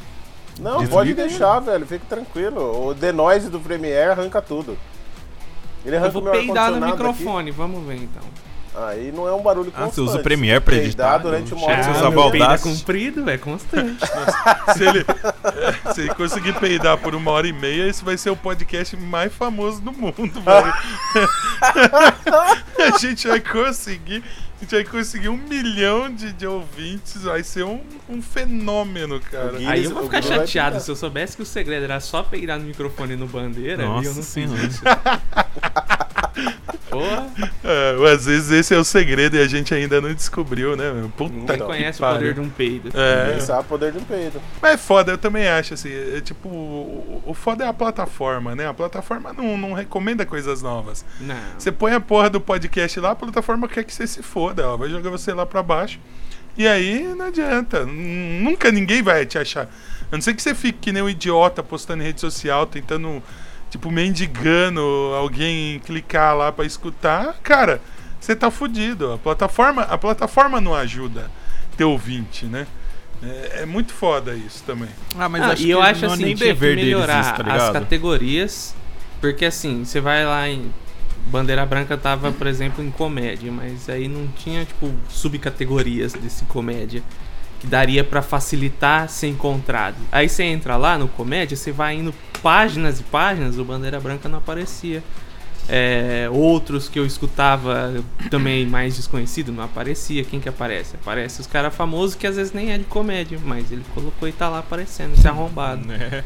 Não, 0.61 0.79
Desliga, 0.79 0.93
pode 0.93 1.15
né? 1.15 1.15
deixar, 1.27 1.61
velho. 1.61 1.87
Fique 1.87 2.07
tranquilo. 2.07 2.89
O 2.89 2.95
denoise 2.95 3.51
do 3.51 3.61
Premiere 3.61 4.11
arranca 4.13 4.41
tudo. 4.41 4.77
Ele 5.85 5.97
arranca 5.97 6.09
Eu 6.09 6.13
vou 6.13 6.23
o 6.23 6.25
meu 6.25 6.33
peidar 6.33 6.71
no 6.73 6.85
microfone, 6.85 7.51
vamos 7.51 7.87
ver 7.87 7.97
então. 7.97 8.23
Aí 8.79 9.11
não 9.11 9.27
é 9.27 9.33
um 9.33 9.41
barulho 9.43 9.73
Ah, 9.75 9.79
constante. 9.85 9.95
você 9.95 10.01
usa 10.03 10.19
o 10.19 10.23
Premiere 10.23 10.61
pra 10.61 10.73
Peidar 10.73 10.87
editar? 10.87 11.19
durante 11.19 11.55
uma 11.55 11.65
hora. 11.67 11.83
você 11.83 12.11
meu 12.11 12.31
peido 12.31 12.53
é 12.53 12.59
comprido, 12.59 13.31
é 13.31 13.39
constante. 13.39 14.05
Se 14.77 14.85
ele, 14.85 15.05
se 15.95 16.01
ele 16.03 16.15
conseguir 16.15 16.53
peidar 16.61 16.99
por 16.99 17.15
uma 17.15 17.31
hora 17.31 17.47
e 17.47 17.53
meia, 17.53 17.89
esse 17.89 18.05
vai 18.05 18.19
ser 18.19 18.31
o 18.31 18.37
podcast 18.37 18.97
mais 18.97 19.33
famoso 19.33 19.81
do 19.81 19.93
mundo, 19.93 20.15
velho. 20.43 20.75
a 22.95 22.99
gente 22.99 23.27
vai 23.29 23.41
conseguir. 23.41 24.23
A 24.59 24.61
gente 24.65 24.75
vai 24.75 24.85
conseguir 24.85 25.29
um 25.29 25.37
milhão 25.37 26.11
de, 26.13 26.33
de 26.33 26.47
ouvintes. 26.47 27.23
Vai 27.25 27.43
ser 27.43 27.65
um, 27.65 27.81
um 28.09 28.23
fenômeno, 28.23 29.21
cara. 29.21 29.53
Guinness- 29.53 29.69
Aí 29.69 29.85
eu 29.85 29.91
vou 29.93 30.05
ficar 30.05 30.23
chateado. 30.23 30.81
Se 30.81 30.91
eu 30.91 30.97
soubesse 30.97 31.37
que 31.37 31.43
o 31.43 31.47
segredo 31.47 31.85
era 31.85 32.01
só 32.01 32.23
peidar 32.23 32.59
no 32.59 32.65
microfone 32.65 33.13
e 33.13 33.17
no 33.17 33.27
bandeira, 33.27 33.83
e 33.83 33.85
eu 33.87 33.91
Nossa 33.91 34.09
não 34.09 34.15
fiz 34.17 34.25
senhora. 34.27 34.63
isso. 34.67 34.83
Porra, 36.91 37.27
É, 37.65 38.13
às 38.13 38.25
vezes 38.27 38.51
esse 38.51 38.73
é 38.75 38.79
o 38.79 38.85
segredo 38.85 39.37
e 39.37 39.41
a 39.43 39.49
gente 39.49 39.75
ainda 39.75 40.01
não 40.01 40.13
descobriu, 40.15 40.77
né? 40.77 40.91
meu? 40.93 41.09
Puta 41.11 41.35
ninguém 41.35 41.59
conhece 41.59 42.03
o 42.03 42.07
poder 42.07 42.35
de 42.35 42.41
um 42.41 42.49
peido. 42.49 42.91
É, 42.95 43.27
Ninguém 43.27 43.41
sabe 43.41 43.61
o 43.61 43.65
poder 43.65 43.93
de 43.93 43.99
um 43.99 44.05
peido. 44.05 44.41
Mas 44.63 44.73
é 44.75 44.77
foda, 44.77 45.13
eu 45.13 45.19
também 45.19 45.49
acho, 45.49 45.75
assim, 45.75 45.91
é, 45.93 46.21
tipo, 46.21 46.49
o, 46.49 47.23
o 47.27 47.35
foda 47.35 47.65
é 47.65 47.69
a 47.69 47.73
plataforma, 47.73 48.55
né? 48.55 48.67
A 48.69 48.73
plataforma 48.75 49.33
não, 49.33 49.59
não 49.59 49.73
recomenda 49.73 50.25
coisas 50.25 50.63
novas. 50.63 51.05
Não. 51.21 51.35
Você 51.59 51.73
põe 51.73 51.93
a 51.93 52.01
porra 52.01 52.31
do 52.31 52.41
podcast 52.41 52.99
lá, 53.01 53.11
a 53.11 53.17
plataforma 53.17 53.69
quer 53.69 53.83
que 53.85 53.93
você 53.93 54.07
se 54.07 54.23
foda, 54.47 54.63
ela 54.63 54.77
vai 54.77 54.89
jogar 54.89 55.11
você 55.11 55.33
lá 55.33 55.45
pra 55.45 55.63
baixo. 55.63 55.99
E 56.57 56.67
aí 56.67 57.03
não 57.17 57.27
adianta, 57.27 57.85
nunca 57.85 58.71
ninguém 58.71 59.03
vai 59.03 59.27
te 59.27 59.39
achar. 59.39 59.69
A 60.11 60.15
não 60.15 60.21
ser 60.21 60.35
que 60.35 60.43
você 60.43 60.55
fique 60.55 60.79
que 60.79 60.93
nem 60.93 61.03
um 61.03 61.09
idiota 61.09 61.63
postando 61.63 62.03
em 62.03 62.07
rede 62.07 62.21
social, 62.21 62.65
tentando, 62.65 63.23
tipo, 63.69 63.91
mendigando 63.91 64.81
alguém 65.17 65.81
clicar 65.81 66.37
lá 66.37 66.53
pra 66.53 66.65
escutar, 66.65 67.35
cara, 67.43 67.81
você 68.21 68.35
tá 68.35 68.51
fudido. 68.51 69.13
A 69.13 69.19
plataforma, 69.19 69.83
a 69.83 69.99
plataforma 69.99 70.61
não 70.61 70.75
ajuda 70.75 71.31
ter 71.77 71.85
ouvinte, 71.85 72.47
né? 72.47 72.67
É, 73.23 73.63
é 73.63 73.67
muito 73.67 73.93
foda 73.93 74.35
isso 74.35 74.63
também. 74.65 74.89
Ah, 75.19 75.29
mas 75.29 75.43
Ah, 75.43 75.49
acho 75.49 75.63
e 75.63 75.71
eu 75.71 75.81
que 75.81 75.87
acho 75.87 76.03
não 76.03 76.11
é 76.11 76.15
assim, 76.15 76.25
nem 76.25 76.35
dever 76.35 76.77
deles 76.77 76.85
melhorar 76.85 77.21
isso, 77.21 77.45
tá 77.45 77.55
as 77.55 77.71
categorias, 77.71 78.75
porque 79.21 79.45
assim, 79.45 79.85
você 79.85 80.01
vai 80.01 80.25
lá 80.25 80.49
em 80.49 80.71
Bandeira 81.27 81.67
Branca 81.67 81.97
tava, 81.97 82.31
por 82.33 82.47
exemplo, 82.47 82.85
em 82.85 82.91
comédia, 82.91 83.51
mas 83.51 83.89
aí 83.89 84.09
não 84.09 84.29
tinha 84.29 84.65
tipo 84.65 84.93
subcategorias 85.09 86.13
desse 86.13 86.45
comédia 86.45 87.03
que 87.59 87.67
daria 87.67 88.05
pra 88.05 88.23
facilitar 88.23 89.09
ser 89.09 89.29
encontrado. 89.29 89.97
Aí 90.13 90.29
você 90.29 90.45
entra 90.45 90.77
lá 90.77 90.97
no 90.99 91.09
comédia, 91.09 91.57
você 91.57 91.73
vai 91.73 91.97
indo 91.97 92.15
páginas 92.43 93.01
e 93.01 93.03
páginas, 93.03 93.59
o 93.59 93.65
Bandeira 93.65 93.99
Branca 93.99 94.29
não 94.29 94.39
aparecia. 94.39 95.03
É, 95.69 96.29
outros 96.31 96.89
que 96.89 96.97
eu 96.97 97.05
escutava 97.05 97.93
também 98.31 98.65
mais 98.65 98.95
desconhecido 98.95 99.51
não 99.51 99.65
aparecia. 99.65 100.23
Quem 100.23 100.39
que 100.39 100.49
aparece? 100.49 100.95
Aparece 100.95 101.41
os 101.41 101.47
caras 101.47 101.75
famosos 101.75 102.15
que 102.15 102.27
às 102.27 102.37
vezes 102.37 102.53
nem 102.53 102.73
é 102.73 102.79
de 102.79 102.85
comédia, 102.85 103.39
mas 103.45 103.73
ele 103.73 103.83
colocou 103.93 104.29
e 104.29 104.33
tá 104.33 104.49
lá 104.49 104.61
aparecendo, 104.61 105.15
esse 105.15 105.27
arrombado. 105.27 105.87
É. 105.93 106.23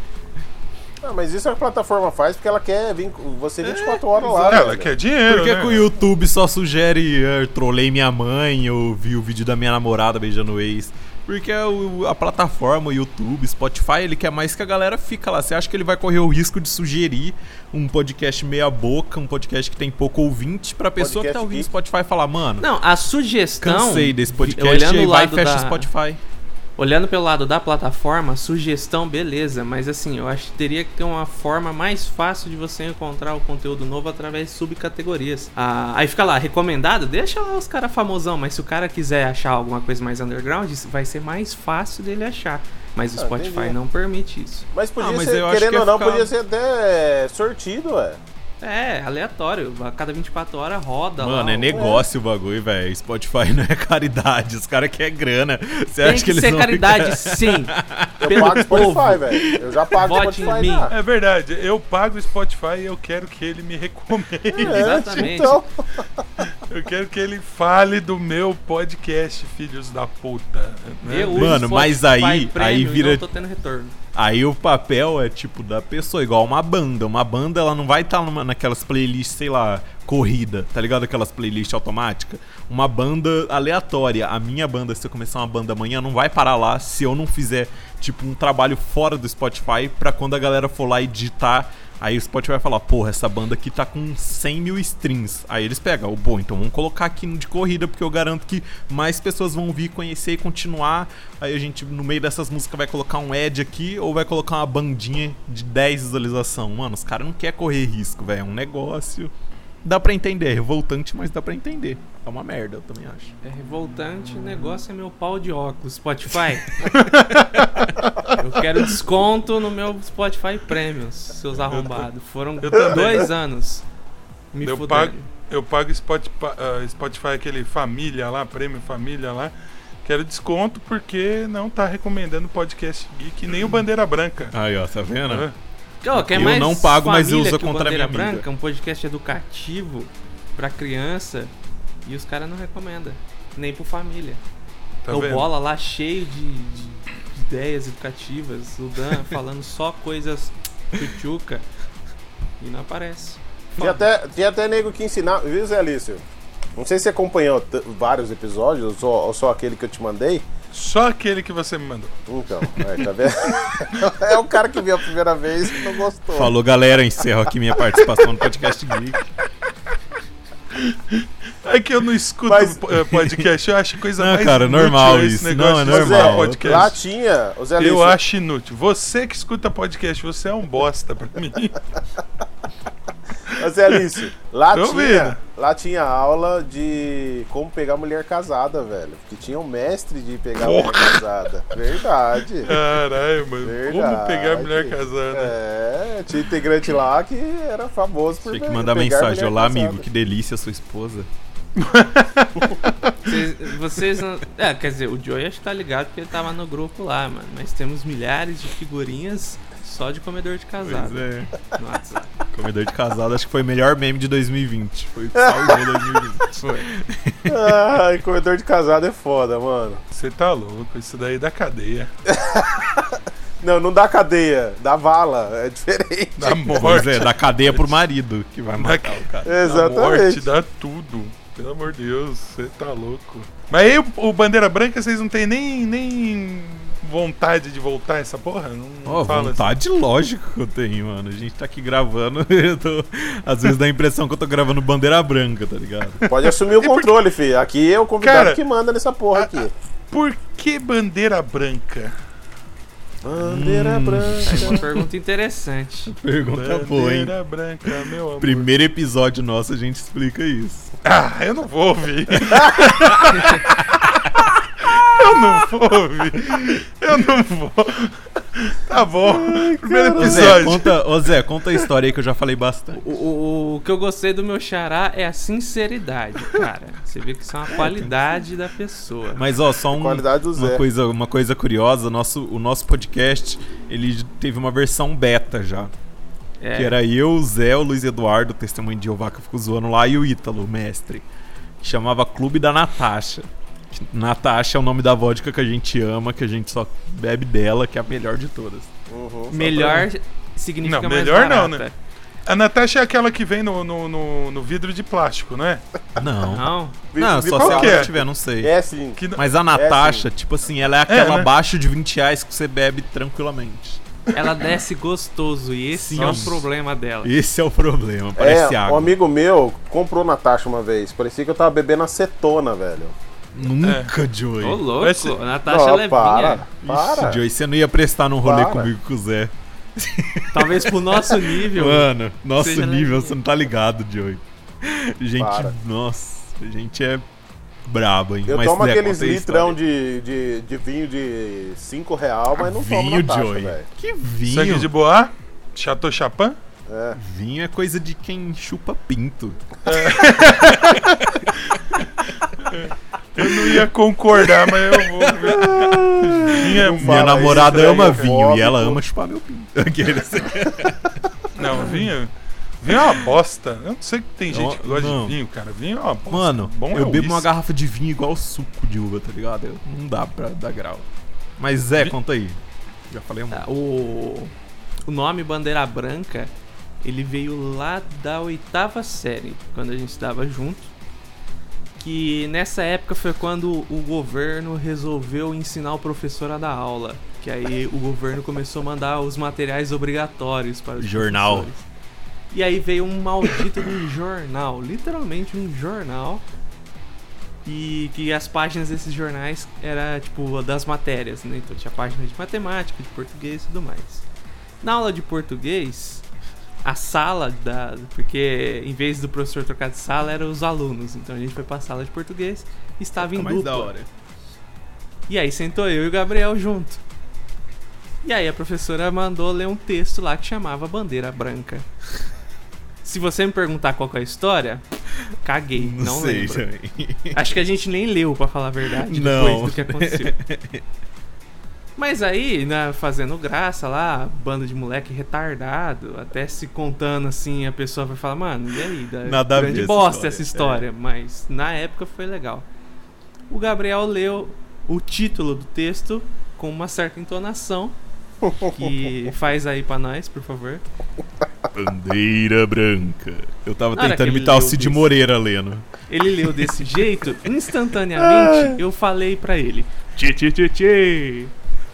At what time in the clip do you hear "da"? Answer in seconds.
9.45-9.57, 25.45-25.57, 27.45-27.61, 69.91-70.07, 75.63-75.81, 221.39-221.51, 226.39-226.49, 227.19-227.35, 229.45-229.63, 278.57-278.69, 292.59-292.71, 295.03-295.15, 378.23-378.41, 407.65-407.95, 413.63-413.77, 439.05-439.25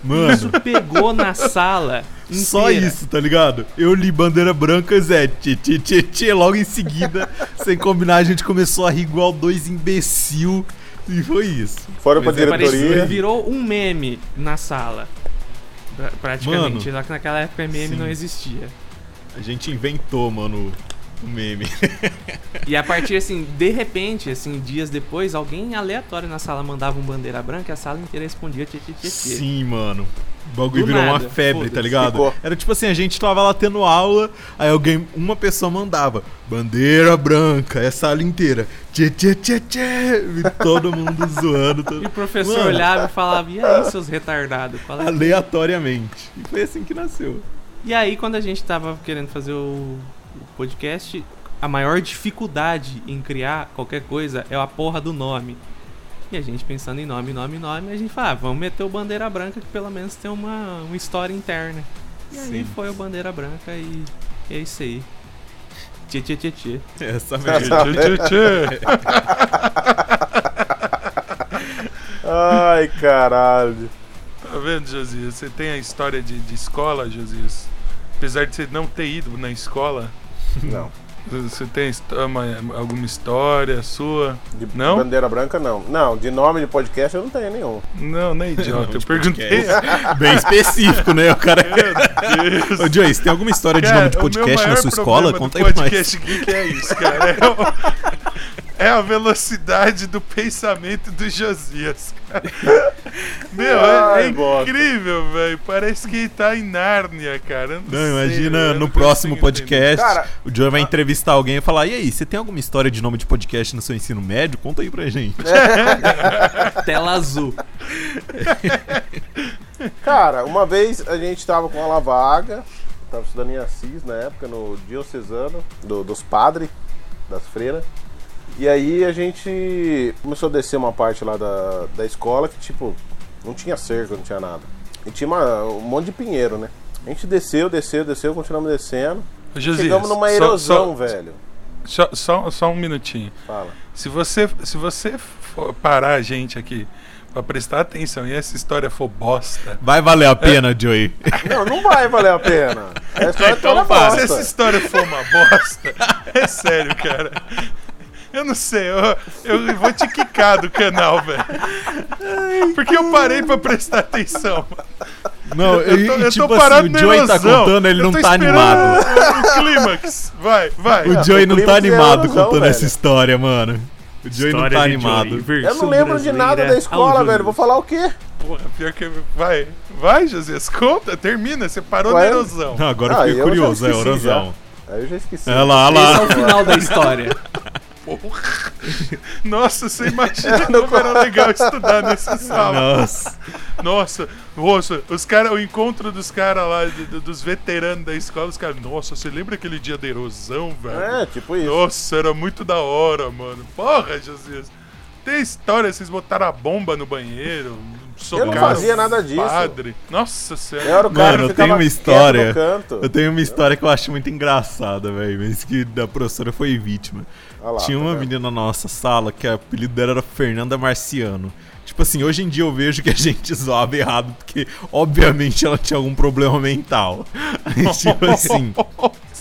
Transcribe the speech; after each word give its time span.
Isso 0.04 0.46
Mano, 0.46 0.60
pegou 0.62 1.12
na 1.12 1.34
sala. 1.34 2.04
só 2.30 2.70
inteira. 2.70 2.86
isso, 2.86 3.06
tá 3.06 3.18
ligado? 3.18 3.66
Eu 3.76 3.94
li 3.94 4.12
bandeira 4.12 4.52
branca, 4.54 5.00
Zé. 5.00 5.26
Tchê, 5.26 5.56
tchê, 5.56 5.78
tchê, 5.78 6.02
tchê. 6.02 6.32
Logo 6.32 6.54
em 6.56 6.64
seguida, 6.64 7.28
sem 7.64 7.76
combinar, 7.76 8.16
a 8.16 8.24
gente 8.24 8.44
começou 8.44 8.86
a 8.86 8.90
rir 8.90 9.02
igual 9.02 9.32
dois 9.32 9.68
imbecil. 9.68 10.64
E 11.08 11.22
foi 11.22 11.46
isso. 11.46 11.78
Fora 12.00 12.20
pra 12.20 12.30
é 12.32 12.46
Parecia, 12.46 12.78
diretoria. 12.78 13.06
virou 13.06 13.48
um 13.48 13.62
meme 13.62 14.18
na 14.36 14.56
sala. 14.56 15.08
Pra- 15.96 16.10
Praticamente. 16.20 16.68
Mano, 16.88 16.92
Só 16.92 17.02
que 17.02 17.10
naquela 17.10 17.40
época 17.40 17.66
meme 17.68 17.88
sim. 17.88 17.96
não 17.96 18.08
existia. 18.08 18.68
A 19.36 19.40
gente 19.40 19.70
inventou, 19.70 20.30
mano, 20.30 20.72
o 21.22 21.26
meme. 21.26 21.66
E 22.66 22.74
a 22.76 22.82
partir 22.82 23.16
assim, 23.16 23.46
de 23.56 23.70
repente, 23.70 24.30
assim, 24.30 24.60
dias 24.60 24.90
depois, 24.90 25.34
alguém 25.34 25.74
aleatório 25.74 26.28
na 26.28 26.38
sala 26.38 26.62
mandava 26.62 26.98
um 26.98 27.02
bandeira 27.02 27.42
branca 27.42 27.70
e 27.70 27.72
a 27.72 27.76
sala 27.76 27.98
inteira 27.98 28.24
respondia 28.24 28.64
tchê, 28.66 28.78
tchê, 28.78 28.92
tchê. 28.92 29.08
Sim, 29.10 29.64
mano. 29.64 30.06
O 30.52 30.56
bagulho 30.56 30.82
Do 30.82 30.86
virou 30.86 31.02
uma 31.02 31.12
nada, 31.14 31.28
febre, 31.28 31.68
tá 31.70 31.80
ligado? 31.80 32.12
Ficou. 32.12 32.32
Era 32.42 32.54
tipo 32.54 32.70
assim, 32.70 32.86
a 32.86 32.94
gente 32.94 33.18
tava 33.18 33.42
lá 33.42 33.52
tendo 33.52 33.82
aula, 33.82 34.30
aí 34.56 34.70
alguém, 34.70 35.06
uma 35.14 35.34
pessoa 35.34 35.68
mandava, 35.70 36.22
bandeira 36.48 37.16
branca, 37.16 37.80
essa 37.80 37.98
sala 38.08 38.22
inteira. 38.22 38.68
Tchê, 38.92 39.10
tchê, 39.10 39.34
tchê, 39.34 39.58
tchê. 39.60 40.22
E 40.38 40.50
todo 40.62 40.94
mundo 40.96 41.26
zoando. 41.40 41.82
todo- 41.82 42.02
E 42.02 42.06
o 42.06 42.10
professor 42.10 42.58
Mano, 42.58 42.68
olhava 42.68 43.06
e 43.06 43.08
falava, 43.08 43.50
e 43.50 43.58
aí, 43.60 43.90
seus 43.90 44.06
retardados? 44.08 44.80
É? 44.88 45.08
Aleatoriamente. 45.08 46.30
E 46.36 46.48
foi 46.48 46.62
assim 46.62 46.84
que 46.84 46.94
nasceu. 46.94 47.42
E 47.84 47.92
aí, 47.92 48.16
quando 48.16 48.36
a 48.36 48.40
gente 48.40 48.62
tava 48.62 48.98
querendo 49.04 49.28
fazer 49.28 49.52
o 49.52 49.96
podcast, 50.56 51.24
a 51.60 51.68
maior 51.68 52.00
dificuldade 52.00 53.02
em 53.06 53.20
criar 53.22 53.70
qualquer 53.74 54.02
coisa 54.02 54.46
é 54.50 54.56
a 54.56 54.66
porra 54.66 55.00
do 55.00 55.12
nome. 55.12 55.56
E 56.30 56.36
a 56.36 56.40
gente 56.40 56.64
pensando 56.64 57.00
em 57.00 57.06
nome, 57.06 57.32
nome, 57.32 57.58
nome, 57.58 57.92
a 57.92 57.96
gente 57.96 58.12
fala, 58.12 58.30
ah, 58.30 58.34
vamos 58.34 58.58
meter 58.58 58.82
o 58.82 58.88
Bandeira 58.88 59.30
Branca 59.30 59.60
que 59.60 59.66
pelo 59.66 59.90
menos 59.90 60.16
tem 60.16 60.30
uma, 60.30 60.82
uma 60.82 60.96
história 60.96 61.32
interna. 61.32 61.82
E 62.32 62.38
aí 62.38 62.64
Sim. 62.64 62.66
foi 62.74 62.90
o 62.90 62.94
Bandeira 62.94 63.30
Branca 63.30 63.70
e, 63.72 64.04
e 64.50 64.54
é 64.54 64.58
isso 64.58 64.82
aí. 64.82 65.02
Tchê, 66.08 66.20
tchê, 66.20 66.36
tchê, 66.36 66.50
tchê. 66.50 66.80
Essa 67.00 67.36
Essa- 67.36 67.84
mesmo. 67.84 67.92
Tchê, 67.92 68.18
tchê, 68.18 68.28
tchê. 68.28 68.86
Ai, 72.24 72.88
caralho. 73.00 73.88
Tá 74.42 74.58
vendo, 74.58 74.86
Josias? 74.88 75.34
Você 75.34 75.48
tem 75.48 75.70
a 75.70 75.76
história 75.76 76.22
de, 76.22 76.38
de 76.38 76.54
escola, 76.54 77.08
Josias? 77.08 77.66
Apesar 78.16 78.46
de 78.46 78.56
você 78.56 78.68
não 78.70 78.86
ter 78.86 79.06
ido 79.06 79.36
na 79.36 79.50
escola, 79.50 80.10
Não. 80.62 80.90
você 81.28 81.64
tem 81.66 81.90
uma- 82.24 82.44
alguma 82.78 83.04
história 83.04 83.82
sua? 83.82 84.38
De 84.58 84.68
Não? 84.74 84.96
bandeira 84.98 85.28
branca, 85.28 85.58
não. 85.58 85.80
Não, 85.88 86.16
de 86.16 86.30
nome 86.30 86.60
de 86.60 86.66
podcast 86.68 87.16
eu 87.16 87.22
não 87.24 87.30
tenho 87.30 87.50
nenhum. 87.50 87.80
Não, 87.96 88.32
nem 88.34 88.52
idiota. 88.52 88.92
Eu 88.94 88.98
de 89.00 89.06
perguntei. 89.06 89.64
Bem 90.18 90.34
específico, 90.34 91.12
né? 91.12 91.32
O 91.32 91.36
cara. 91.36 91.64
Meu 91.64 92.50
Deus. 92.50 92.80
Ô, 92.80 92.92
Joyce, 92.92 93.20
tem 93.22 93.30
alguma 93.32 93.50
história 93.50 93.80
de 93.80 93.88
Cara, 93.88 93.98
nome 94.02 94.10
de 94.10 94.16
o 94.18 94.22
meu 94.22 94.30
podcast 94.30 94.68
na 94.68 94.76
sua 94.76 94.88
escola? 94.88 95.32
do 95.32 95.38
Conta 95.38 95.58
aí 95.58 95.64
pra 95.64 95.72
nós. 95.82 95.90
podcast 95.90 96.16
geek 96.18 96.50
é 96.54 96.64
isso, 96.66 96.94
cara. 96.94 97.30
É, 97.30 97.34
o- 97.50 98.25
é 98.78 98.88
a 98.88 99.00
velocidade 99.00 100.06
do 100.06 100.20
pensamento 100.20 101.10
do 101.10 101.28
Josias, 101.30 102.14
cara. 102.28 102.42
Meu, 103.52 103.78
é, 103.78 103.98
Ai, 104.14 104.26
é 104.28 104.32
bosta. 104.32 104.70
incrível, 104.70 105.30
velho. 105.32 105.58
Parece 105.66 106.06
que 106.08 106.28
tá 106.28 106.54
em 106.54 106.62
Nárnia, 106.62 107.38
cara. 107.38 107.74
Eu 107.74 107.80
Não, 107.82 107.90
sei, 107.90 108.10
imagina 108.10 108.58
eu 108.58 108.74
no 108.74 108.80
não 108.80 108.90
próximo 108.90 109.36
podcast, 109.38 109.96
Cara, 109.96 110.28
o 110.44 110.54
Joey 110.54 110.70
vai 110.70 110.80
entrevistar 110.82 111.32
alguém 111.32 111.56
e 111.56 111.60
falar: 111.62 111.86
E 111.86 111.94
aí, 111.94 112.12
você 112.12 112.26
tem 112.26 112.36
alguma 112.38 112.58
história 112.58 112.90
de 112.90 113.02
nome 113.02 113.16
de 113.16 113.24
podcast 113.26 113.74
no 113.74 113.80
seu 113.80 113.96
ensino 113.96 114.20
médio? 114.20 114.58
Conta 114.58 114.82
aí 114.82 114.90
pra 114.90 115.08
gente. 115.08 115.36
Tela 116.84 117.12
azul. 117.12 117.54
Cara, 120.02 120.44
uma 120.44 120.64
vez 120.66 121.06
a 121.06 121.16
gente 121.16 121.46
tava 121.46 121.68
com 121.68 121.80
aula 121.82 122.00
vaga, 122.00 122.64
tava 123.10 123.22
estudando 123.24 123.50
em 123.50 123.56
Assis 123.58 124.04
na 124.04 124.14
época, 124.14 124.48
no 124.48 124.76
diocesano, 124.88 125.62
do- 125.82 126.02
dos 126.04 126.22
padres, 126.22 126.68
das 127.28 127.42
freiras. 127.48 127.84
E 128.58 128.68
aí 128.68 129.04
a 129.04 129.12
gente 129.12 130.14
começou 130.22 130.48
a 130.48 130.52
descer 130.52 130.76
uma 130.76 130.92
parte 130.92 131.24
lá 131.24 131.36
da, 131.36 131.86
da 131.96 132.06
escola 132.06 132.48
que, 132.48 132.58
tipo, 132.58 132.94
não 133.44 133.52
tinha 133.52 133.76
cerca, 133.76 134.14
não 134.16 134.22
tinha 134.22 134.40
nada. 134.40 134.62
E 135.04 135.10
tinha 135.10 135.26
uma- 135.28 135.64
um 135.64 135.80
monte 135.80 136.06
de 136.06 136.12
pinheiro, 136.12 136.56
né? 136.58 136.68
A 137.06 137.10
gente 137.10 137.26
desceu, 137.26 137.68
desceu, 137.68 138.04
desceu, 138.04 138.34
continuamos 138.34 138.70
descendo. 138.70 139.22
Josias, 139.54 139.82
Chegamos 139.84 140.08
numa 140.08 140.28
só- 140.28 140.34
erosão, 140.34 140.88
só, 140.88 140.94
velho. 140.94 141.32
Só, 141.84 142.08
só, 142.12 142.50
só 142.50 142.70
um 142.70 142.76
minutinho. 142.76 143.30
Fala. 143.46 143.68
Se 143.94 144.08
você, 144.08 144.48
se 144.64 144.76
você 144.76 145.16
for 145.18 145.72
parar 145.74 146.14
a 146.14 146.22
gente 146.22 146.58
aqui 146.58 146.86
pra 147.32 147.42
prestar 147.42 147.80
atenção 147.80 148.26
e 148.26 148.32
essa 148.34 148.56
história 148.56 148.90
for 148.90 149.06
bosta, 149.08 149.78
Vai 149.80 150.00
valer 150.02 150.26
a 150.26 150.34
pena, 150.34 150.74
Joey. 150.76 151.14
Não, 151.48 151.64
não 151.64 151.82
vai 151.82 152.08
valer 152.08 152.32
a 152.32 152.38
pena. 152.38 152.86
A 153.14 153.24
história 153.30 153.52
Então 153.52 153.74
toda 153.74 153.84
faz. 153.84 154.14
Se 154.14 154.18
essa 154.20 154.26
bosta. 154.28 154.42
história 154.42 154.80
for 154.80 155.02
uma 155.02 155.22
bosta, 155.22 155.94
é 156.34 156.46
sério, 156.46 156.94
cara. 156.96 157.30
Eu 158.36 158.44
não 158.44 158.54
sei, 158.54 158.86
eu, 158.90 159.16
eu 159.44 159.76
vou 159.76 159.92
te 159.92 160.06
quicar 160.08 160.60
do 160.60 160.68
canal, 160.70 161.22
velho. 161.22 161.44
Porque 162.74 162.94
eu 162.96 163.10
parei 163.10 163.42
pra 163.42 163.56
prestar 163.56 164.00
atenção. 164.00 164.66
Não, 165.54 165.80
Eu 165.80 166.06
tô, 166.06 166.18
e, 166.18 166.22
eu 166.24 166.30
tipo 166.30 166.46
tô 166.48 166.54
assim, 166.54 166.62
parado 166.62 166.86
o 166.86 166.90
na 166.90 166.98
Joey 166.98 167.26
tá 167.26 167.34
erosão. 167.36 167.60
contando, 167.64 167.86
ele 167.86 168.02
não 168.02 168.12
tá 168.12 168.32
animado. 168.32 169.00
O 169.00 169.60
clímax. 169.62 170.32
Vai, 170.40 170.70
vai. 170.76 171.08
O 171.08 171.18
Ah, 171.18 171.22
Joey 171.22 171.44
o 171.44 171.46
não 171.46 171.56
tá 171.64 171.72
é 171.72 171.76
animado 171.78 172.24
erosão, 172.24 172.44
contando 172.44 172.60
velho. 172.60 172.70
essa 172.70 172.84
história, 172.84 173.38
mano. 173.38 173.80
O 174.24 174.30
Joey 174.30 174.52
não 174.52 174.68
tá 174.68 174.82
animado. 174.82 175.44
Eu 175.64 175.74
não 175.76 175.88
lembro 175.88 176.20
de 176.20 176.32
nada 176.32 176.66
da 176.66 176.76
escola, 176.76 177.24
velho. 177.24 177.42
Vou 177.44 177.52
falar 177.54 177.78
o 177.78 177.82
quê? 177.82 178.10
Porra, 178.38 178.60
pior 178.76 178.92
que. 178.92 179.10
Vai, 179.34 179.66
vai, 179.98 180.26
Josias, 180.26 180.68
conta, 180.68 181.16
termina. 181.16 181.68
Você 181.68 181.80
parou 181.80 182.12
Vai. 182.12 182.24
na 182.24 182.30
erosão. 182.32 182.76
Não, 182.78 182.88
agora 182.88 183.14
Ah, 183.16 183.28
eu 183.28 183.28
fiquei 183.36 183.42
curioso, 183.44 183.86
é 183.86 183.94
orozão. 183.94 184.52
Aí 184.88 185.00
eu 185.02 185.08
já 185.08 185.16
esqueci. 185.16 185.48
Olha 185.48 185.64
lá, 185.64 185.86
olha 185.86 185.98
Esse 185.98 186.12
é 186.12 186.18
lá. 186.18 186.22
o 186.22 186.26
final 186.28 186.64
da 186.64 186.74
história. 186.76 187.36
Porra. 188.06 188.72
Nossa, 189.44 189.88
você 189.88 190.06
imagina 190.08 190.66
como 190.82 190.96
era 190.96 191.20
legal 191.20 191.50
estudar 191.50 192.02
nessa 192.02 192.36
sala. 192.38 192.98
Nossa. 192.98 193.36
Nossa, 193.82 194.28
nossa, 194.56 195.02
os 195.10 195.24
cara, 195.26 195.52
o 195.52 195.60
encontro 195.60 196.10
dos 196.10 196.30
caras 196.30 196.66
lá, 196.68 196.84
de- 196.86 197.06
de- 197.06 197.20
dos 197.20 197.42
veteranos 197.42 198.04
da 198.06 198.14
escola, 198.14 198.46
os 198.46 198.56
caras, 198.56 198.80
nossa, 198.80 199.14
você 199.14 199.28
lembra 199.28 199.56
aquele 199.56 199.78
dia 199.78 199.98
da 199.98 200.06
erosão, 200.08 200.74
velho? 200.82 200.98
É, 201.00 201.26
tipo 201.26 201.54
isso. 201.56 201.66
Nossa, 201.66 202.16
era 202.16 202.32
muito 202.32 202.64
da 202.64 202.76
hora, 202.76 203.30
mano. 203.30 203.66
Porra, 203.76 204.18
Josias. 204.18 204.70
Tem 205.24 205.40
história, 205.40 205.92
vocês 205.92 206.08
botaram 206.08 206.46
a 206.46 206.52
bomba 206.52 206.96
no 206.96 207.04
banheiro, 207.04 207.76
socaram 208.16 208.52
fazia 208.52 208.94
o 208.94 208.96
nada 208.96 209.22
disso. 209.22 209.40
Padre. 209.40 209.94
Nossa 210.10 210.56
senhora. 210.56 210.88
Eu 210.88 210.96
era 210.98 211.08
o 211.08 211.10
cara 211.10 211.32
Mano, 211.38 211.44
que 211.46 211.50
eu 211.52 211.56
tenho 211.64 211.74
uma 211.74 211.84
história. 211.84 212.54
Eu 213.02 213.08
tenho 213.08 213.30
uma 213.30 213.40
história 213.40 213.76
que 213.76 213.84
eu 213.84 213.88
acho 213.88 214.10
muito 214.10 214.28
engraçada, 214.30 215.10
velho. 215.12 215.38
Mas 215.40 215.64
que 215.64 215.84
da 215.84 216.06
professora 216.08 216.52
foi 216.52 216.76
vítima. 216.78 217.26
Lá, 217.62 217.76
Tinha 217.78 217.98
tá 217.98 218.04
uma 218.04 218.12
vendo? 218.12 218.20
menina 218.20 218.38
na 218.40 218.50
nossa 218.50 218.86
sala 218.88 219.32
que 219.32 219.46
o 219.46 219.54
apelido 219.54 219.94
dela 219.94 220.12
era 220.12 220.22
Fernanda 220.22 220.78
Marciano. 220.78 221.52
Tipo 221.84 222.02
assim, 222.02 222.22
hoje 222.22 222.42
em 222.42 222.48
dia 222.48 222.64
eu 222.64 222.72
vejo 222.72 223.02
que 223.02 223.10
a 223.10 223.14
gente 223.16 223.54
zoava 223.54 223.96
errado, 223.96 224.34
porque 224.38 224.66
obviamente 224.92 225.64
ela 225.64 225.78
tinha 225.78 225.96
algum 225.96 226.14
problema 226.14 226.58
mental. 226.60 227.24
Tipo 227.98 228.26
assim, 228.26 228.74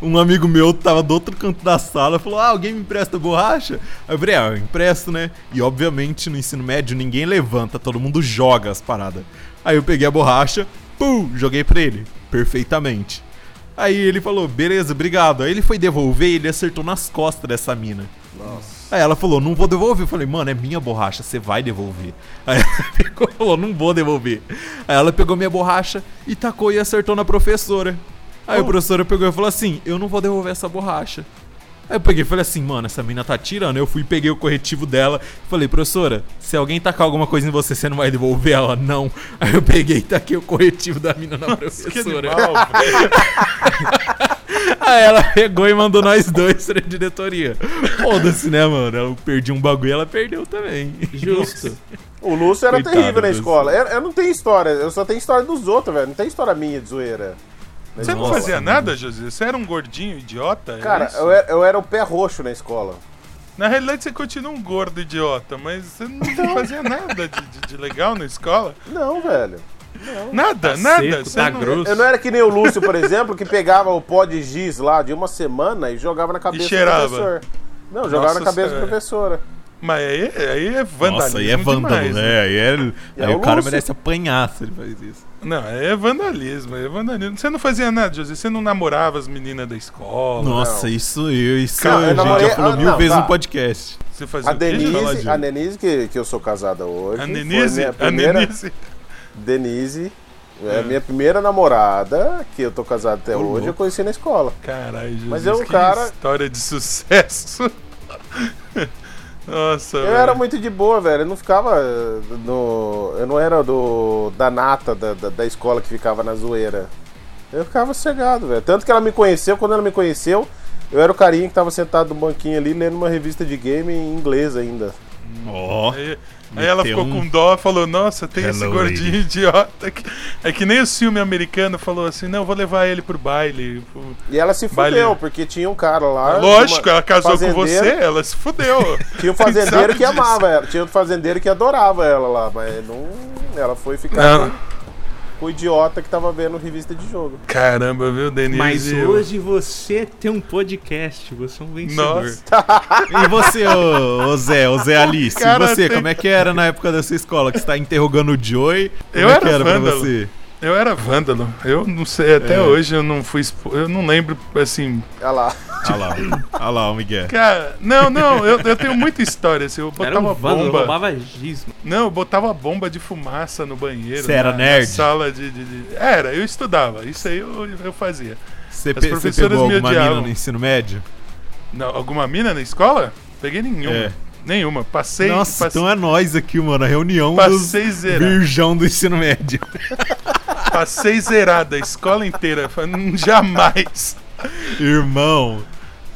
um 0.00 0.18
amigo 0.18 0.48
meu 0.48 0.72
tava 0.72 1.02
do 1.02 1.14
outro 1.14 1.36
canto 1.36 1.64
da 1.64 1.78
sala 1.78 2.18
falou: 2.18 2.38
Ah, 2.38 2.48
alguém 2.48 2.72
me 2.72 2.80
empresta 2.80 3.18
borracha? 3.18 3.80
Aí 4.08 4.14
eu 4.14 4.18
falei: 4.18 4.34
Ah, 4.34 4.48
eu 4.48 4.56
empresto, 4.56 5.12
né? 5.12 5.30
E 5.52 5.60
obviamente 5.60 6.30
no 6.30 6.38
ensino 6.38 6.62
médio 6.62 6.96
ninguém 6.96 7.26
levanta, 7.26 7.78
todo 7.78 8.00
mundo 8.00 8.22
joga 8.22 8.70
as 8.70 8.80
paradas. 8.80 9.22
Aí 9.64 9.76
eu 9.76 9.82
peguei 9.82 10.06
a 10.06 10.10
borracha, 10.10 10.66
pum, 10.98 11.30
joguei 11.34 11.64
pra 11.64 11.80
ele, 11.80 12.04
perfeitamente. 12.30 13.22
Aí 13.76 13.94
ele 13.94 14.20
falou, 14.20 14.48
beleza, 14.48 14.92
obrigado. 14.92 15.42
Aí 15.42 15.50
ele 15.50 15.60
foi 15.60 15.78
devolver 15.78 16.28
e 16.28 16.34
ele 16.36 16.48
acertou 16.48 16.82
nas 16.82 17.10
costas 17.10 17.46
dessa 17.46 17.74
mina. 17.74 18.06
Nossa. 18.38 18.94
Aí 18.94 19.00
ela 19.00 19.14
falou, 19.14 19.40
não 19.40 19.54
vou 19.54 19.68
devolver. 19.68 20.04
Eu 20.04 20.08
falei, 20.08 20.26
mano, 20.26 20.50
é 20.50 20.54
minha 20.54 20.80
borracha, 20.80 21.22
você 21.22 21.38
vai 21.38 21.62
devolver. 21.62 22.14
Aí 22.46 22.58
ela 22.58 22.92
pegou 22.96 23.28
falou, 23.36 23.56
não 23.56 23.74
vou 23.74 23.92
devolver. 23.92 24.40
Aí 24.88 24.96
ela 24.96 25.12
pegou 25.12 25.36
minha 25.36 25.50
borracha 25.50 26.02
e 26.26 26.34
tacou 26.34 26.72
e 26.72 26.78
acertou 26.78 27.14
na 27.14 27.24
professora. 27.24 27.98
Aí 28.46 28.60
a 28.60 28.64
professora 28.64 29.04
pegou 29.04 29.28
e 29.28 29.32
falou 29.32 29.48
assim, 29.48 29.80
eu 29.84 29.98
não 29.98 30.08
vou 30.08 30.20
devolver 30.20 30.52
essa 30.52 30.68
borracha. 30.68 31.24
Aí 31.88 31.96
eu 31.96 32.00
peguei 32.00 32.22
e 32.22 32.24
falei 32.24 32.42
assim, 32.42 32.60
mano, 32.62 32.86
essa 32.86 33.02
mina 33.02 33.22
tá 33.22 33.38
tirando. 33.38 33.76
Eu 33.76 33.86
fui 33.86 34.02
peguei 34.02 34.30
o 34.30 34.36
corretivo 34.36 34.84
dela 34.86 35.20
e 35.22 35.48
falei, 35.48 35.68
professora, 35.68 36.24
se 36.40 36.56
alguém 36.56 36.80
tacar 36.80 37.04
alguma 37.04 37.26
coisa 37.26 37.46
em 37.46 37.50
você, 37.50 37.74
você 37.74 37.88
não 37.88 37.96
vai 37.98 38.10
devolver 38.10 38.54
ela? 38.54 38.74
Não. 38.74 39.10
Aí 39.40 39.54
eu 39.54 39.62
peguei 39.62 39.98
e 39.98 40.02
taquei 40.02 40.36
o 40.36 40.42
corretivo 40.42 40.98
da 40.98 41.14
mina 41.14 41.38
na 41.38 41.46
Que 41.56 41.56
professora. 41.56 42.32
animal, 42.32 42.54
velho. 42.72 43.10
Aí 44.80 45.02
ela 45.04 45.22
pegou 45.22 45.68
e 45.68 45.74
mandou 45.74 46.02
nós 46.02 46.26
dois 46.30 46.66
pra 46.66 46.80
diretoria. 46.80 47.56
Foda-se, 48.02 48.48
né, 48.50 48.66
mano? 48.66 48.96
Eu 48.96 49.16
perdi 49.24 49.52
um 49.52 49.60
bagulho 49.60 49.88
e 49.88 49.92
ela 49.92 50.06
perdeu 50.06 50.44
também. 50.44 50.92
Justo. 51.12 51.76
O 52.20 52.34
Lúcio 52.34 52.66
era 52.66 52.76
Coitado 52.78 52.96
terrível 52.96 53.22
na 53.22 53.30
escola. 53.30 53.72
Eu, 53.72 53.86
eu 53.86 54.00
não 54.00 54.12
tenho 54.12 54.30
história, 54.30 54.70
eu 54.70 54.90
só 54.90 55.04
tenho 55.04 55.18
história 55.18 55.44
dos 55.44 55.68
outros, 55.68 55.94
velho. 55.94 56.08
Não 56.08 56.14
tem 56.14 56.26
história 56.26 56.54
minha 56.54 56.80
de 56.80 56.88
zoeira. 56.88 57.36
Você 57.96 58.14
não 58.14 58.28
fazia 58.28 58.60
nada, 58.60 58.94
Josias? 58.96 59.32
Você 59.34 59.44
era 59.44 59.56
um 59.56 59.64
gordinho 59.64 60.18
idiota? 60.18 60.72
É 60.74 60.78
Cara, 60.78 61.10
eu 61.14 61.30
era, 61.30 61.50
eu 61.50 61.64
era 61.64 61.78
o 61.78 61.82
pé 61.82 62.02
roxo 62.02 62.42
na 62.42 62.50
escola. 62.50 62.94
Na 63.56 63.68
realidade, 63.68 64.02
você 64.02 64.12
continua 64.12 64.52
um 64.52 64.62
gordo 64.62 65.00
idiota, 65.00 65.56
mas 65.56 65.84
você 65.84 66.04
não 66.04 66.20
fazia 66.54 66.82
nada 66.82 67.26
de, 67.26 67.40
de- 67.40 67.66
de 67.68 67.76
legal 67.78 68.14
na 68.14 68.26
escola. 68.26 68.74
Não, 68.88 69.22
velho. 69.22 69.58
Nada, 70.30 70.72
Tá 70.72 70.76
nada. 70.76 71.02
seco, 71.10 71.24
você 71.24 71.36
tá 71.36 71.50
não- 71.50 71.60
grosso. 71.60 71.90
Eu 71.90 71.96
não 71.96 72.04
era 72.04 72.18
que 72.18 72.30
nem 72.30 72.42
o 72.42 72.48
Lúcio, 72.48 72.82
por 72.82 72.94
exemplo, 72.94 73.34
que 73.34 73.46
pegava 73.46 73.88
o 73.90 74.00
pó 74.02 74.26
de 74.26 74.42
giz 74.42 74.76
lá 74.76 75.00
de 75.00 75.14
uma 75.14 75.26
semana 75.26 75.90
e 75.90 75.96
jogava 75.96 76.34
na 76.34 76.38
cabeça 76.38 76.64
do 76.64 76.68
cheirava. 76.68 77.08
professor. 77.08 77.40
Não, 77.90 78.04
jogava 78.10 78.34
Nossa 78.34 78.40
na 78.40 78.44
cabeça 78.44 78.68
Senhora. 78.68 78.80
da 78.80 78.86
professora. 78.86 79.40
Mas 79.80 80.00
aí, 80.00 80.32
aí 80.50 80.66
é 80.68 80.84
vandalismo 80.84 81.10
Nossa, 81.18 81.38
aí 81.38 81.50
é 81.50 81.56
vândalo, 81.56 81.86
demais, 82.04 82.14
né? 82.14 82.40
Aí, 82.40 82.56
é, 82.56 82.70
aí 82.72 83.32
é 83.32 83.36
o 83.36 83.40
cara 83.40 83.60
merece 83.60 83.92
apanhar 83.92 84.48
se 84.48 84.64
ele 84.64 84.72
faz 84.74 85.02
isso. 85.02 85.26
Não, 85.42 85.62
aí 85.62 85.84
é 85.86 85.94
vandalismo, 85.94 86.74
aí 86.74 86.86
é 86.86 86.88
vandalismo. 86.88 87.36
Você 87.36 87.50
não 87.50 87.58
fazia 87.58 87.92
nada, 87.92 88.12
José. 88.14 88.34
Você 88.34 88.48
não 88.48 88.62
namorava 88.62 89.18
as 89.18 89.28
meninas 89.28 89.68
da 89.68 89.76
escola. 89.76 90.42
Nossa, 90.48 90.86
não. 90.86 90.94
isso, 90.94 91.30
eu, 91.30 91.58
isso 91.58 91.82
Cara, 91.82 91.96
eu 91.96 92.04
a 92.04 92.08
gente 92.08 92.16
namorei- 92.16 92.48
já 92.48 92.56
falou 92.56 92.72
ah, 92.72 92.76
mil 92.76 92.86
não, 92.90 92.96
vezes 92.96 93.12
tá. 93.12 93.20
no 93.20 93.26
podcast. 93.26 93.98
Você 94.12 94.26
fazia 94.26 94.50
A 94.50 94.54
Denise, 94.54 95.20
Gil. 95.20 95.30
a 95.30 95.36
Denise 95.36 95.78
que, 95.78 96.08
que 96.08 96.18
eu 96.18 96.24
sou 96.24 96.40
casada 96.40 96.86
hoje. 96.86 97.20
A 97.22 97.26
foi 97.26 97.34
Denise? 97.34 97.76
minha 97.76 97.90
A 97.90 97.92
primeira- 97.92 98.32
Denise? 98.40 98.72
Denise, 99.34 100.12
é 100.64 100.78
a 100.80 100.82
minha 100.82 101.00
primeira 101.02 101.42
namorada, 101.42 102.46
que 102.56 102.62
eu 102.62 102.70
tô 102.72 102.82
casado 102.82 103.18
até 103.22 103.36
hoje, 103.36 103.66
eu 103.66 103.74
conheci 103.74 104.02
na 104.02 104.10
escola. 104.10 104.54
Caralho, 104.62 105.10
Jesus, 105.10 105.28
Mas 105.28 105.44
eu, 105.44 105.58
que 105.60 105.66
cara- 105.66 106.06
história 106.06 106.48
de 106.48 106.58
sucesso. 106.58 107.70
Nossa, 109.46 109.98
Eu 109.98 110.04
velho. 110.04 110.16
era 110.16 110.34
muito 110.34 110.58
de 110.58 110.68
boa, 110.68 111.00
velho. 111.00 111.22
Eu 111.22 111.26
não 111.26 111.36
ficava 111.36 111.76
eh, 111.78 112.20
no. 112.44 113.14
Eu 113.18 113.26
não 113.26 113.38
era 113.38 113.62
do. 113.62 114.32
da 114.36 114.50
nata 114.50 114.94
da, 114.94 115.14
da, 115.14 115.28
da 115.28 115.46
escola 115.46 115.80
que 115.80 115.88
ficava 115.88 116.22
na 116.22 116.34
zoeira. 116.34 116.88
Eu 117.52 117.64
ficava 117.64 117.94
sossegado, 117.94 118.48
velho. 118.48 118.62
Tanto 118.62 118.84
que 118.84 118.90
ela 118.90 119.00
me 119.00 119.12
conheceu, 119.12 119.56
quando 119.56 119.74
ela 119.74 119.82
me 119.82 119.92
conheceu, 119.92 120.48
eu 120.90 121.00
era 121.00 121.12
o 121.12 121.14
carinha 121.14 121.48
que 121.48 121.54
tava 121.54 121.70
sentado 121.70 122.08
no 122.08 122.14
banquinho 122.16 122.58
ali 122.58 122.72
lendo 122.72 122.96
uma 122.96 123.08
revista 123.08 123.44
de 123.44 123.56
game 123.56 123.92
em 123.92 124.14
inglês 124.14 124.56
ainda. 124.56 124.92
Ó. 125.46 125.92
Aí, 125.92 126.18
aí 126.56 126.66
ela 126.66 126.82
ficou 126.84 127.04
um- 127.04 127.10
com 127.20 127.26
dó, 127.28 127.56
falou, 127.56 127.86
nossa, 127.86 128.26
tem 128.26 128.44
esse 128.46 128.62
Hello, 128.62 128.72
gordinho 128.72 129.04
lady. 129.06 129.18
idiota. 129.18 129.90
Que... 129.90 130.02
É 130.42 130.52
que 130.52 130.64
nem 130.66 130.80
o 130.80 130.86
filme 130.86 131.20
americano 131.20 131.78
falou 131.78 132.06
assim, 132.06 132.26
não, 132.28 132.44
vou 132.44 132.54
levar 132.56 132.86
ele 132.86 133.02
pro 133.02 133.18
baile. 133.18 133.82
pro- 133.92 134.16
E 134.30 134.38
ela 134.38 134.54
se 134.54 134.68
Baile. 134.68 134.96
fudeu, 134.96 135.16
porque 135.16 135.44
tinha 135.46 135.68
um 135.68 135.74
cara 135.74 136.04
lá. 136.06 136.38
Lógico, 136.38 136.86
uma- 136.88 136.92
ela 136.92 137.02
casou 137.02 137.32
com 137.32 137.38
fazendeiro. 137.38 137.84
você, 137.84 137.88
ela 138.04 138.24
se 138.24 138.36
fudeu. 138.36 138.98
Tinha 139.20 139.32
um 139.32 139.36
fazendeiro 139.36 139.92
que 139.94 139.98
disso. 140.06 140.10
amava 140.10 140.48
ela. 140.48 140.66
Tinha 140.66 140.84
um 140.84 140.88
fazendeiro 140.88 141.40
que 141.40 141.48
adorava 141.48 142.04
ela 142.04 142.28
lá, 142.28 142.50
mas 142.54 142.86
não. 142.86 143.08
Ela 143.56 143.74
foi 143.74 143.96
ficar 143.96 144.22
Não. 144.22 144.52
O 145.40 145.50
idiota 145.50 146.00
que 146.02 146.08
tava 146.08 146.30
vendo 146.32 146.56
revista 146.56 146.94
de 146.94 147.10
jogo. 147.10 147.38
Caramba, 147.46 148.10
viu, 148.10 148.30
Denise? 148.30 148.58
Mas 148.58 148.92
hoje 149.08 149.38
você 149.38 150.06
tem 150.18 150.30
um 150.30 150.40
podcast, 150.40 151.34
você 151.34 151.62
é 151.62 151.66
um 151.66 151.72
vencedor. 151.74 152.22
Nossa. 152.24 152.42
E 153.24 153.28
você, 153.28 153.66
ô, 153.66 154.28
ô 154.28 154.36
Zé, 154.36 154.68
ô 154.68 154.78
Zé 154.78 154.96
Alice, 154.96 155.36
Cara, 155.36 155.64
e 155.64 155.68
você, 155.68 155.88
tem- 155.88 155.96
como 155.96 156.08
é 156.08 156.14
que 156.14 156.28
era 156.28 156.52
na 156.54 156.66
época 156.66 156.90
da 156.92 157.02
sua 157.02 157.16
escola? 157.16 157.52
Que 157.52 157.58
você 157.58 157.66
tá 157.66 157.76
interrogando 157.76 158.32
o 158.32 158.38
Joey? 158.42 158.90
Como 159.12 159.24
Eu 159.24 159.28
é 159.28 159.32
era 159.32 159.40
que 159.40 159.48
era 159.48 159.64
pra 159.64 159.72
vândalo. 159.78 160.00
você? 160.00 160.28
Eu 160.62 160.74
era 160.74 160.94
vândalo. 160.94 161.48
Eu 161.64 161.86
não 161.86 162.06
sei, 162.06 162.36
até 162.36 162.54
É. 162.54 162.60
hoje 162.60 162.94
eu 162.94 163.02
não 163.02 163.22
fui 163.22 163.42
expo... 163.42 163.76
Eu 163.76 163.88
não 163.88 164.06
lembro, 164.06 164.36
assim. 164.54 165.02
Olha 165.20 165.30
lá. 165.30 165.56
Olha 165.92 165.96
lá, 166.06 166.16
olha 166.52 166.68
lá 166.70 166.90
o 166.90 166.94
Miguel. 166.94 167.28
Cara, 167.28 167.76
não, 167.80 168.08
não, 168.10 168.44
eu, 168.44 168.60
eu 168.60 168.76
tenho 168.76 168.94
muita 168.94 169.22
história. 169.22 169.66
Assim, 169.66 169.80
eu 169.80 169.92
Era 170.00 170.20
botava 170.20 170.30
um 170.30 170.34
vândalo, 170.34 170.64
bomba. 170.66 170.78
roubava 170.78 171.16
giz. 171.16 171.66
Não, 171.84 172.04
eu 172.04 172.10
botava 172.10 172.52
bomba 172.54 172.88
de 172.90 172.98
fumaça 172.98 173.64
no 173.66 173.76
banheiro. 173.76 174.22
Você 174.24 174.32
era 174.32 174.52
nerd? 174.52 174.86
Sala 174.86 175.30
de, 175.32 175.50
de- 175.50 175.64
de- 175.64 175.96
Era, 175.96 176.32
eu 176.34 176.44
estudava. 176.44 177.04
Isso 177.04 177.28
aí 177.28 177.38
eu, 177.38 177.68
eu 177.84 177.92
fazia. 177.92 178.36
Você, 178.70 178.92
pe- 178.92 179.00
pegou 179.00 179.62
alguma 179.62 179.88
odiavam. 179.88 180.08
mina 180.10 180.20
no 180.20 180.28
ensino 180.28 180.58
médio? 180.58 181.02
Não, 181.72 181.88
alguma 181.88 182.26
mina 182.26 182.52
na 182.54 182.60
escola? 182.60 183.12
Peguei 183.40 183.62
nenhuma. 183.62 183.96
É. 183.96 184.12
Nenhuma. 184.44 184.84
Passei. 184.84 185.28
Nossa, 185.28 185.64
passei, 185.64 185.80
então 185.82 185.90
é 185.90 185.94
nós 185.96 186.36
aqui, 186.36 186.60
mano, 186.60 186.84
a 186.84 186.86
reunião 186.86 187.34
passei 187.34 187.84
dos 187.86 187.94
zerado. 187.96 188.24
virgão 188.38 188.76
do 188.76 188.86
ensino 188.86 189.16
médio. 189.16 189.58
Passei 190.70 191.20
zerada 191.20 191.76
a 191.76 191.78
escola 191.78 192.26
inteira. 192.26 192.68
Falei, 192.68 192.94
"Hum, 192.94 193.16
Jamais. 193.16 194.16
Irmão, 194.78 195.62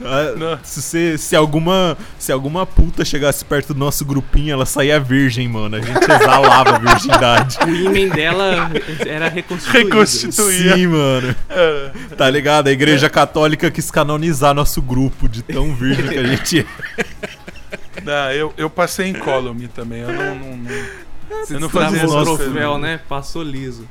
ah, 0.04 0.34
Não. 0.36 0.58
se, 0.62 0.80
você- 0.82 1.18
se 1.18 1.34
alguma 1.36 1.96
se 2.18 2.32
alguma 2.32 2.64
puta 2.66 3.04
chegasse 3.04 3.44
perto 3.44 3.74
do 3.74 3.80
nosso 3.80 4.04
grupinho, 4.04 4.52
ela 4.52 4.66
saía 4.66 4.98
virgem, 5.00 5.48
mano. 5.48 5.76
A 5.76 5.80
gente 5.80 5.98
exalava 5.98 6.76
a 6.76 6.78
virgindade. 6.78 7.58
O 7.66 7.68
ímã 7.70 8.08
dela 8.14 8.70
era 9.06 9.28
reconstituído. 9.28 9.88
Reconstituía. 9.90 10.74
Sim, 10.76 10.86
mano. 10.88 11.34
É, 11.48 11.90
Tá 12.16 12.28
ligado? 12.30 12.68
A 12.68 12.72
igreja 12.72 13.08
católica 13.10 13.70
quis 13.70 13.90
canonizar 13.90 14.54
nosso 14.54 14.80
grupo 14.82 15.28
de 15.28 15.42
tão 15.42 15.74
virgem 15.74 16.08
que 16.08 16.18
a 16.18 16.24
gente 16.26 16.60
é. 16.60 17.04
não, 18.04 18.32
eu, 18.32 18.54
eu 18.56 18.70
passei 18.70 19.08
em 19.08 19.14
column 19.14 19.68
também. 19.68 20.00
Eu 20.00 20.12
não. 20.12 20.34
não, 20.34 20.56
não- 20.56 21.10
eu 21.48 21.60
não 21.60 21.68
fazia 21.68 22.02
o 22.02 22.04
essas 22.06 22.22
troféu, 22.24 22.76
né? 22.78 23.00
Passou 23.08 23.42
liso. 23.42 23.86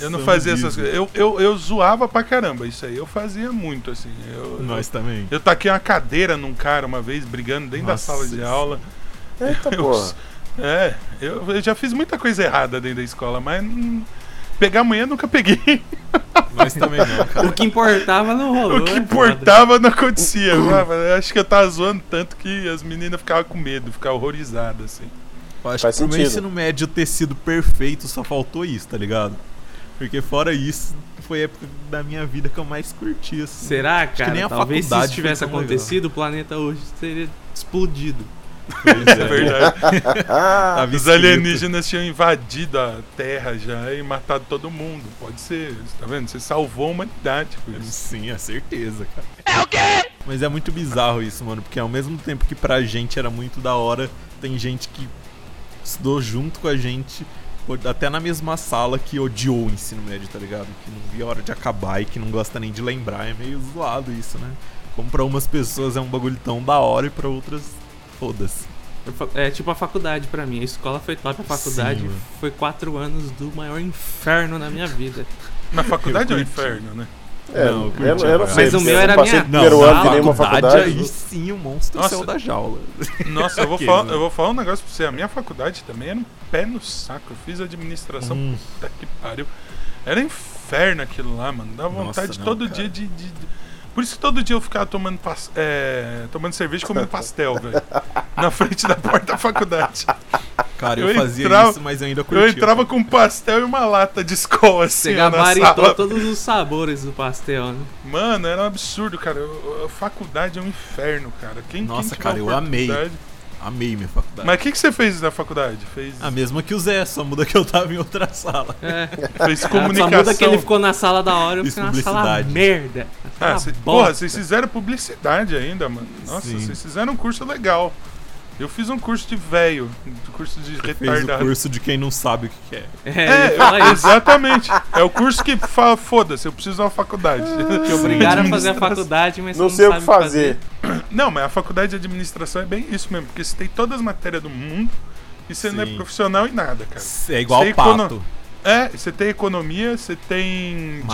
Eu 0.00 0.10
não 0.10 0.20
fazia 0.20 0.52
essas 0.54 0.74
coisas. 0.74 0.94
Eu, 0.94 1.08
eu, 1.14 1.40
eu 1.40 1.56
zoava 1.56 2.08
pra 2.08 2.22
caramba. 2.22 2.66
Isso 2.66 2.86
aí 2.86 2.96
eu 2.96 3.06
fazia 3.06 3.52
muito, 3.52 3.90
assim. 3.90 4.10
Eu, 4.34 4.60
Nós 4.62 4.88
também. 4.88 5.26
Eu 5.30 5.38
taquei 5.40 5.70
uma 5.70 5.78
cadeira 5.80 6.36
num 6.36 6.54
cara 6.54 6.86
uma 6.86 7.02
vez, 7.02 7.24
brigando 7.24 7.68
dentro 7.68 7.86
Nossa. 7.86 8.12
da 8.12 8.18
sala 8.18 8.28
de 8.28 8.42
aula. 8.42 8.80
Eita 9.40 9.68
Eu- 9.74 9.82
porra. 9.82 10.12
É, 10.58 10.94
eu, 11.20 11.50
eu 11.50 11.60
já 11.62 11.74
fiz 11.74 11.92
muita 11.92 12.16
coisa 12.16 12.42
errada 12.42 12.80
dentro 12.80 12.96
da 12.96 13.02
escola, 13.02 13.38
mas 13.42 13.62
hum, 13.62 14.02
pegar 14.58 14.82
mulher 14.82 15.06
nunca 15.06 15.28
peguei. 15.28 15.82
Nós 16.56 16.72
também 16.72 16.98
não, 16.98 17.26
cara. 17.26 17.46
O 17.46 17.52
que 17.52 17.62
importava 17.64 18.32
não 18.34 18.54
rolou. 18.54 18.78
o 18.78 18.84
que 18.84 18.92
é 18.92 18.94
foda. 18.94 18.98
importava 19.00 19.78
não 19.78 19.90
acontecia. 19.90 20.54
Eu 20.54 21.14
acho 21.18 21.30
que 21.30 21.38
eu 21.38 21.44
tava 21.44 21.68
zoando 21.68 22.02
tanto 22.10 22.36
que 22.36 22.66
as 22.70 22.82
meninas 22.82 23.20
ficavam 23.20 23.44
com 23.44 23.58
medo, 23.58 23.92
ficavam 23.92 24.16
horrorizadas, 24.16 24.86
assim. 24.86 25.10
Eu 25.62 25.70
acho 25.70 25.82
Faz 25.82 25.96
que 25.96 26.00
pro 26.02 26.08
meu 26.08 26.16
sentido. 26.16 26.30
ensino 26.32 26.50
médio 26.50 26.86
ter 26.86 27.04
sido 27.04 27.34
perfeito 27.34 28.08
só 28.08 28.24
faltou 28.24 28.64
isso, 28.64 28.88
tá 28.88 28.96
ligado? 28.96 29.36
Porque 29.98 30.20
fora 30.20 30.52
isso, 30.52 30.94
foi 31.22 31.40
a 31.40 31.44
época 31.44 31.66
da 31.90 32.02
minha 32.02 32.24
vida 32.26 32.48
que 32.48 32.58
eu 32.58 32.64
mais 32.64 32.92
curti, 32.92 33.42
assim. 33.42 33.66
Será, 33.66 34.06
que 34.06 34.18
cara? 34.18 34.32
nem 34.32 34.42
a 34.42 34.48
Talvez 34.48 34.84
se 34.84 34.90
faculdade 34.90 35.12
isso 35.12 35.14
tivesse 35.14 35.38
tão 35.40 35.48
legal. 35.48 35.60
acontecido, 35.62 36.04
o 36.06 36.10
planeta 36.10 36.56
hoje 36.58 36.80
teria 37.00 37.28
explodido. 37.54 38.24
Pois 38.82 39.06
É 39.06 39.14
verdade. 39.28 39.76
Ah, 40.28 40.74
Tava 40.78 40.96
Os 40.96 41.08
alienígenas 41.08 41.88
tinham 41.88 42.04
invadido 42.04 42.78
a 42.78 42.98
Terra 43.16 43.56
já 43.56 43.92
e 43.94 44.02
matado 44.02 44.44
todo 44.48 44.70
mundo. 44.70 45.04
Pode 45.20 45.40
ser, 45.40 45.74
tá 46.00 46.06
vendo? 46.06 46.28
Você 46.28 46.40
salvou 46.40 46.88
a 46.88 46.90
humanidade 46.90 47.56
com 47.64 47.70
isso. 47.72 47.90
Sim, 47.92 48.30
é 48.30 48.36
certeza, 48.38 49.06
cara. 49.14 49.26
É 49.58 49.62
o 49.62 49.66
quê? 49.68 50.10
Mas 50.26 50.42
é 50.42 50.48
muito 50.48 50.72
bizarro 50.72 51.22
isso, 51.22 51.44
mano, 51.44 51.62
porque 51.62 51.78
ao 51.78 51.88
mesmo 51.88 52.18
tempo 52.18 52.44
que 52.44 52.54
pra 52.56 52.82
gente 52.82 53.18
era 53.18 53.30
muito 53.30 53.60
da 53.60 53.76
hora, 53.76 54.10
tem 54.40 54.58
gente 54.58 54.88
que 54.88 55.08
estudou 55.84 56.20
junto 56.20 56.58
com 56.58 56.66
a 56.66 56.76
gente, 56.76 57.24
até 57.88 58.08
na 58.08 58.20
mesma 58.20 58.56
sala, 58.56 58.98
que 58.98 59.18
odiou 59.18 59.66
o 59.66 59.70
ensino 59.70 60.02
médio, 60.02 60.28
tá 60.28 60.38
ligado? 60.38 60.66
Que 60.84 60.90
não 60.90 61.00
via 61.12 61.24
a 61.24 61.28
hora 61.28 61.42
de 61.42 61.50
acabar 61.52 62.00
e 62.00 62.04
que 62.04 62.18
não 62.18 62.30
gosta 62.30 62.60
nem 62.60 62.70
de 62.70 62.80
lembrar. 62.80 63.26
É 63.26 63.34
meio 63.34 63.60
zoado 63.72 64.12
isso, 64.12 64.38
né? 64.38 64.50
Como 64.94 65.10
pra 65.10 65.24
umas 65.24 65.46
pessoas 65.46 65.96
é 65.96 66.00
um 66.00 66.06
bagulho 66.06 66.38
tão 66.44 66.62
da 66.62 66.78
hora 66.78 67.06
e 67.06 67.10
pra 67.10 67.28
outras, 67.28 67.62
foda-se. 68.18 68.64
É 69.34 69.50
tipo 69.50 69.70
a 69.70 69.74
faculdade 69.74 70.26
pra 70.28 70.46
mim. 70.46 70.60
A 70.60 70.64
escola 70.64 70.98
foi 70.98 71.14
top, 71.16 71.40
a 71.40 71.44
faculdade 71.44 72.00
Sim, 72.00 72.10
foi 72.40 72.50
quatro 72.50 72.96
anos 72.96 73.30
do 73.32 73.54
maior 73.54 73.80
inferno 73.80 74.58
na 74.58 74.70
minha 74.70 74.86
vida. 74.86 75.24
Na 75.72 75.84
faculdade 75.84 76.32
é 76.32 76.36
um 76.36 76.38
curti. 76.38 76.50
inferno, 76.52 76.94
né? 76.94 77.06
É, 77.54 77.64
Não, 77.66 77.92
eu, 77.98 78.16
eu 78.18 78.18
eu 78.26 78.38
não 78.40 78.46
sei. 78.46 78.64
Mas 78.64 78.74
o 78.74 78.80
meu 78.80 78.94
eu 78.94 79.00
era 79.00 79.16
não 79.16 79.22
passei 79.22 79.32
minha 79.40 79.44
do 79.44 79.50
primeiro 79.50 79.82
ano 79.84 80.02
de 80.02 80.10
nenhuma 80.10 80.34
faculdade. 80.34 80.76
aí 80.82 81.04
sim 81.04 81.52
o 81.52 81.56
monstro 81.58 81.98
Nossa. 82.00 82.14
saiu 82.14 82.26
da 82.26 82.38
jaula. 82.38 82.78
Nossa, 83.26 83.60
eu 83.62 83.68
vou, 83.68 83.78
falar, 83.84 84.04
né? 84.04 84.12
eu 84.14 84.18
vou 84.18 84.30
falar 84.30 84.50
um 84.50 84.54
negócio 84.54 84.84
pra 84.84 84.94
você. 84.94 85.04
A 85.04 85.12
minha 85.12 85.28
faculdade 85.28 85.84
também 85.86 86.08
era 86.10 86.18
um 86.18 86.24
pé 86.50 86.66
no 86.66 86.80
saco. 86.80 87.22
Eu 87.30 87.36
fiz 87.44 87.60
administração, 87.60 88.36
Hum. 88.36 88.56
puta 88.74 88.90
que 88.98 89.06
pariu. 89.22 89.46
Era 90.04 90.20
inferno 90.20 91.02
aquilo 91.02 91.36
lá, 91.36 91.50
mano. 91.52 91.72
Dá 91.76 91.84
Nossa, 91.84 91.94
vontade 92.22 92.38
não, 92.38 92.44
todo 92.44 92.64
cara. 92.68 92.74
dia 92.74 92.88
de, 92.88 93.06
de- 93.06 93.26
de- 93.28 93.46
Por 93.94 94.02
isso 94.04 94.14
que 94.16 94.20
todo 94.20 94.42
dia 94.42 94.54
eu 94.54 94.60
ficava 94.60 94.84
tomando, 94.86 95.18
pas- 95.18 95.50
é, 95.56 96.24
tomando 96.30 96.52
cerveja 96.52 96.84
e 96.84 96.86
comendo 96.86 97.06
pastel, 97.08 97.54
velho. 97.54 97.82
Na 98.36 98.50
frente 98.50 98.86
da 98.86 98.94
porta 98.96 99.32
da 99.32 99.38
faculdade. 99.38 100.04
Cara, 100.88 101.00
eu, 101.00 101.08
Eu 101.08 101.14
fazia 101.14 101.44
entrava- 101.46 101.70
isso, 101.70 101.80
mas 101.80 102.00
eu 102.00 102.08
ainda 102.08 102.24
curtia. 102.24 102.44
Eu 102.46 102.50
entrava 102.50 102.86
com 102.86 102.96
um 102.96 103.04
pastel 103.04 103.60
e 103.60 103.62
uma 103.64 103.84
lata 103.84 104.22
de 104.24 104.34
escola 104.34 104.84
assim, 104.86 105.10
Você 105.10 105.14
gabaritou 105.14 105.94
todos 105.94 106.24
os 106.24 106.38
sabores 106.38 107.02
do 107.02 107.12
pastel, 107.12 107.72
né? 107.72 107.78
Mano, 108.04 108.46
era 108.46 108.62
um 108.62 108.66
absurdo, 108.66 109.18
cara. 109.18 109.38
Eu- 109.38 109.82
A 109.86 109.88
faculdade 109.88 110.58
é 110.58 110.62
um 110.62 110.66
inferno, 110.68 111.32
cara. 111.40 111.62
Quem, 111.68 111.82
Nossa, 111.82 112.10
quem 112.14 112.18
cara, 112.22 112.38
eu 112.38 112.50
amei. 112.50 112.90
Amei 113.58 113.96
minha 113.96 114.06
faculdade. 114.08 114.46
Mas 114.46 114.56
o 114.56 114.58
que, 114.62 114.70
que 114.70 114.78
você 114.78 114.92
fez 114.92 115.20
na 115.20 115.30
faculdade? 115.30 115.78
Fez, 115.94 116.14
A 116.20 116.30
mesma 116.30 116.62
que 116.62 116.72
o 116.74 116.78
Zé, 116.78 117.04
só 117.04 117.24
muda 117.24 117.44
que 117.44 117.56
eu 117.56 117.64
tava 117.64 117.92
em 117.92 117.96
outra 117.98 118.28
sala. 118.32 118.76
É. 118.82 119.08
fez 119.44 119.60
Só 119.60 119.68
comunicação. 119.68 120.18
muda 120.18 120.34
que 120.34 120.44
ele 120.44 120.58
ficou 120.58 120.78
na 120.78 120.92
sala 120.92 121.22
da 121.22 121.34
hora, 121.34 121.60
eu 121.60 121.64
Fiz 121.64 121.74
fiquei 121.74 121.90
na 121.90 122.02
sala 122.02 122.20
publicidade. 122.20 122.52
merda. 122.52 123.06
Na 123.40 123.54
Ah, 123.54 123.58
cê, 123.58 123.72
porra, 123.84 124.14
vocês 124.14 124.32
fizeram 124.34 124.68
publicidade 124.68 125.56
ainda, 125.56 125.88
mano. 125.88 126.06
Nossa, 126.26 126.46
vocês 126.46 126.80
fizeram 126.80 127.14
um 127.14 127.16
curso 127.16 127.44
legal. 127.44 127.92
Eu 128.58 128.68
fiz 128.70 128.88
um 128.88 128.98
curso 128.98 129.28
de 129.28 129.36
velho, 129.36 129.90
um 130.06 130.32
curso 130.32 130.58
de 130.60 130.76
Fez 130.80 130.98
o 131.00 131.04
retardado. 131.04 131.44
curso 131.44 131.68
de 131.68 131.78
quem 131.78 131.98
não 131.98 132.10
sabe 132.10 132.46
o 132.46 132.50
que 132.70 132.76
é. 132.76 132.84
É, 133.04 133.24
É, 133.24 133.78
isso. 133.92 134.06
exatamente. 134.06 134.70
É 134.94 135.02
o 135.02 135.10
curso 135.10 135.44
que 135.44 135.56
fala, 135.58 135.94
foda-se, 135.96 136.48
eu 136.48 136.52
preciso 136.52 136.76
de 136.76 136.80
uma 136.82 136.88
faculdade. 136.90 137.44
Te 137.86 137.92
obrigaram 137.92 138.42
a 138.42 138.46
fazer 138.46 138.70
a 138.70 138.74
faculdade, 138.74 139.42
mas 139.42 139.58
Não 139.58 139.68
você 139.68 139.76
sei 139.76 139.88
não 139.88 139.96
o 139.96 139.98
que 139.98 140.04
sabe 140.06 140.22
fazer. 140.22 140.56
Não, 141.10 141.30
mas 141.30 141.44
a 141.44 141.48
faculdade 141.50 141.90
de 141.90 141.96
administração 141.96 142.62
é 142.62 142.64
bem 142.64 142.86
isso 142.90 143.08
mesmo, 143.10 143.26
porque 143.26 143.44
você 143.44 143.54
tem 143.56 143.68
todas 143.68 143.96
as 143.96 144.02
matérias 144.02 144.42
do 144.42 144.48
mundo 144.48 144.90
e 145.50 145.54
você 145.54 145.70
não 145.70 145.82
é 145.82 145.86
Sim. 145.86 145.96
profissional 145.96 146.46
em 146.46 146.52
nada, 146.52 146.86
cara. 146.88 147.04
É 147.28 147.40
igual 147.40 147.62
o 147.62 147.74
pato. 147.74 147.90
quando- 147.90 148.22
É, 148.64 148.88
você 148.88 149.12
tem 149.12 149.28
economia, 149.28 149.96
você 149.98 150.16
tem 150.16 151.02
Marketing. 151.04 151.08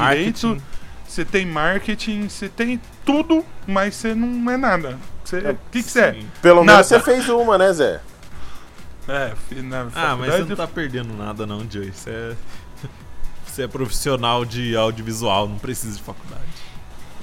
direito, 0.54 0.62
você 1.06 1.24
tem 1.24 1.44
marketing, 1.44 2.28
você 2.28 2.48
tem 2.48 2.80
tudo, 3.04 3.44
mas 3.66 3.94
você 3.96 4.14
não 4.14 4.50
é 4.50 4.56
nada. 4.56 4.96
Você- 5.24 5.38
O 5.38 5.58
que 5.70 5.82
que 5.82 5.90
você 5.90 6.00
é? 6.00 6.22
Pelo 6.40 6.64
Nada. 6.64 6.72
menos 6.78 6.86
você 6.88 7.00
fez 7.00 7.28
uma, 7.28 7.56
né, 7.58 7.72
Zé? 7.72 8.00
É, 9.08 9.32
na 9.62 9.88
Ah, 9.94 10.16
mas 10.16 10.32
você 10.34 10.44
não 10.44 10.56
tá 10.56 10.66
perdendo 10.66 11.12
nada 11.16 11.44
não, 11.46 11.66
Joey. 11.68 11.92
Você 11.92 12.10
é... 12.10 12.36
Você 13.46 13.62
é 13.64 13.68
profissional 13.68 14.44
de 14.46 14.74
audiovisual, 14.74 15.46
não 15.46 15.58
precisa 15.58 15.94
de 15.96 16.02
faculdade. 16.02 16.40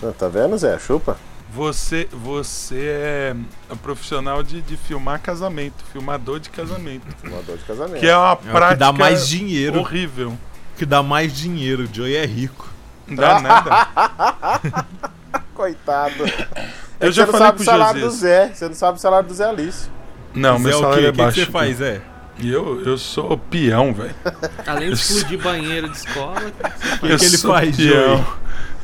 Ah, 0.03 0.11
Tá 0.17 0.27
vendo, 0.27 0.55
Zé? 0.57 0.77
Chupa. 0.77 1.17
Você, 1.51 2.07
você 2.11 2.77
é 2.77 3.35
profissional 3.81 4.43
de, 4.43 4.61
de 4.61 4.77
filmar 4.77 5.19
casamento, 5.19 5.83
filmador 5.91 6.39
de 6.39 6.51
casamento. 6.51 7.07
Filmador 7.19 7.57
de 7.57 7.63
casamento. 7.63 7.99
Que 7.99 8.07
é 8.07 8.15
uma 8.15 8.35
que 8.37 8.47
prática 8.49 8.75
dá 8.75 8.91
mais 8.93 9.27
dinheiro. 9.27 9.79
horrível. 9.79 10.37
Que 10.77 10.85
dá 10.85 11.01
mais 11.01 11.33
dinheiro. 11.35 11.85
O 11.85 11.89
Joey 11.91 12.15
é 12.15 12.25
rico. 12.27 12.67
Não 13.07 13.15
dá 13.15 13.39
nada. 13.39 14.85
Coitado. 15.55 16.23
É 16.99 17.07
Eu 17.07 17.11
já 17.11 17.25
você 17.25 17.31
não 17.31 17.39
falei 17.39 17.47
sabe 17.47 17.55
pro 17.57 17.61
o 17.61 17.65
salário 17.65 18.01
do. 18.01 18.11
Zé. 18.11 18.51
Você 18.53 18.67
não 18.67 18.73
sabe 18.75 18.97
o 18.97 19.01
salário 19.01 19.27
do 19.27 19.33
Zé 19.33 19.45
Alice. 19.45 19.89
Não, 20.33 20.57
Zé, 20.57 20.63
meu 20.63 20.77
o 20.77 20.81
salário 20.81 21.01
quê? 21.01 21.05
é 21.05 21.09
O 21.09 21.11
que 21.13 21.17
que 21.17 21.23
baixo. 21.23 21.39
você 21.39 21.45
faz, 21.51 21.81
é? 21.81 22.01
E 22.41 22.49
eu, 22.51 22.81
eu 22.85 22.97
sou 22.97 23.37
peão, 23.37 23.93
velho. 23.93 24.15
Além 24.65 24.89
de 24.89 24.95
explodir 24.95 25.41
banheiro 25.41 25.89
de 25.89 25.97
escola, 25.97 26.41
Eu 27.03 27.17
que 27.17 27.25
ele 27.25 27.37
faz, 27.37 27.75
peão. 27.75 28.25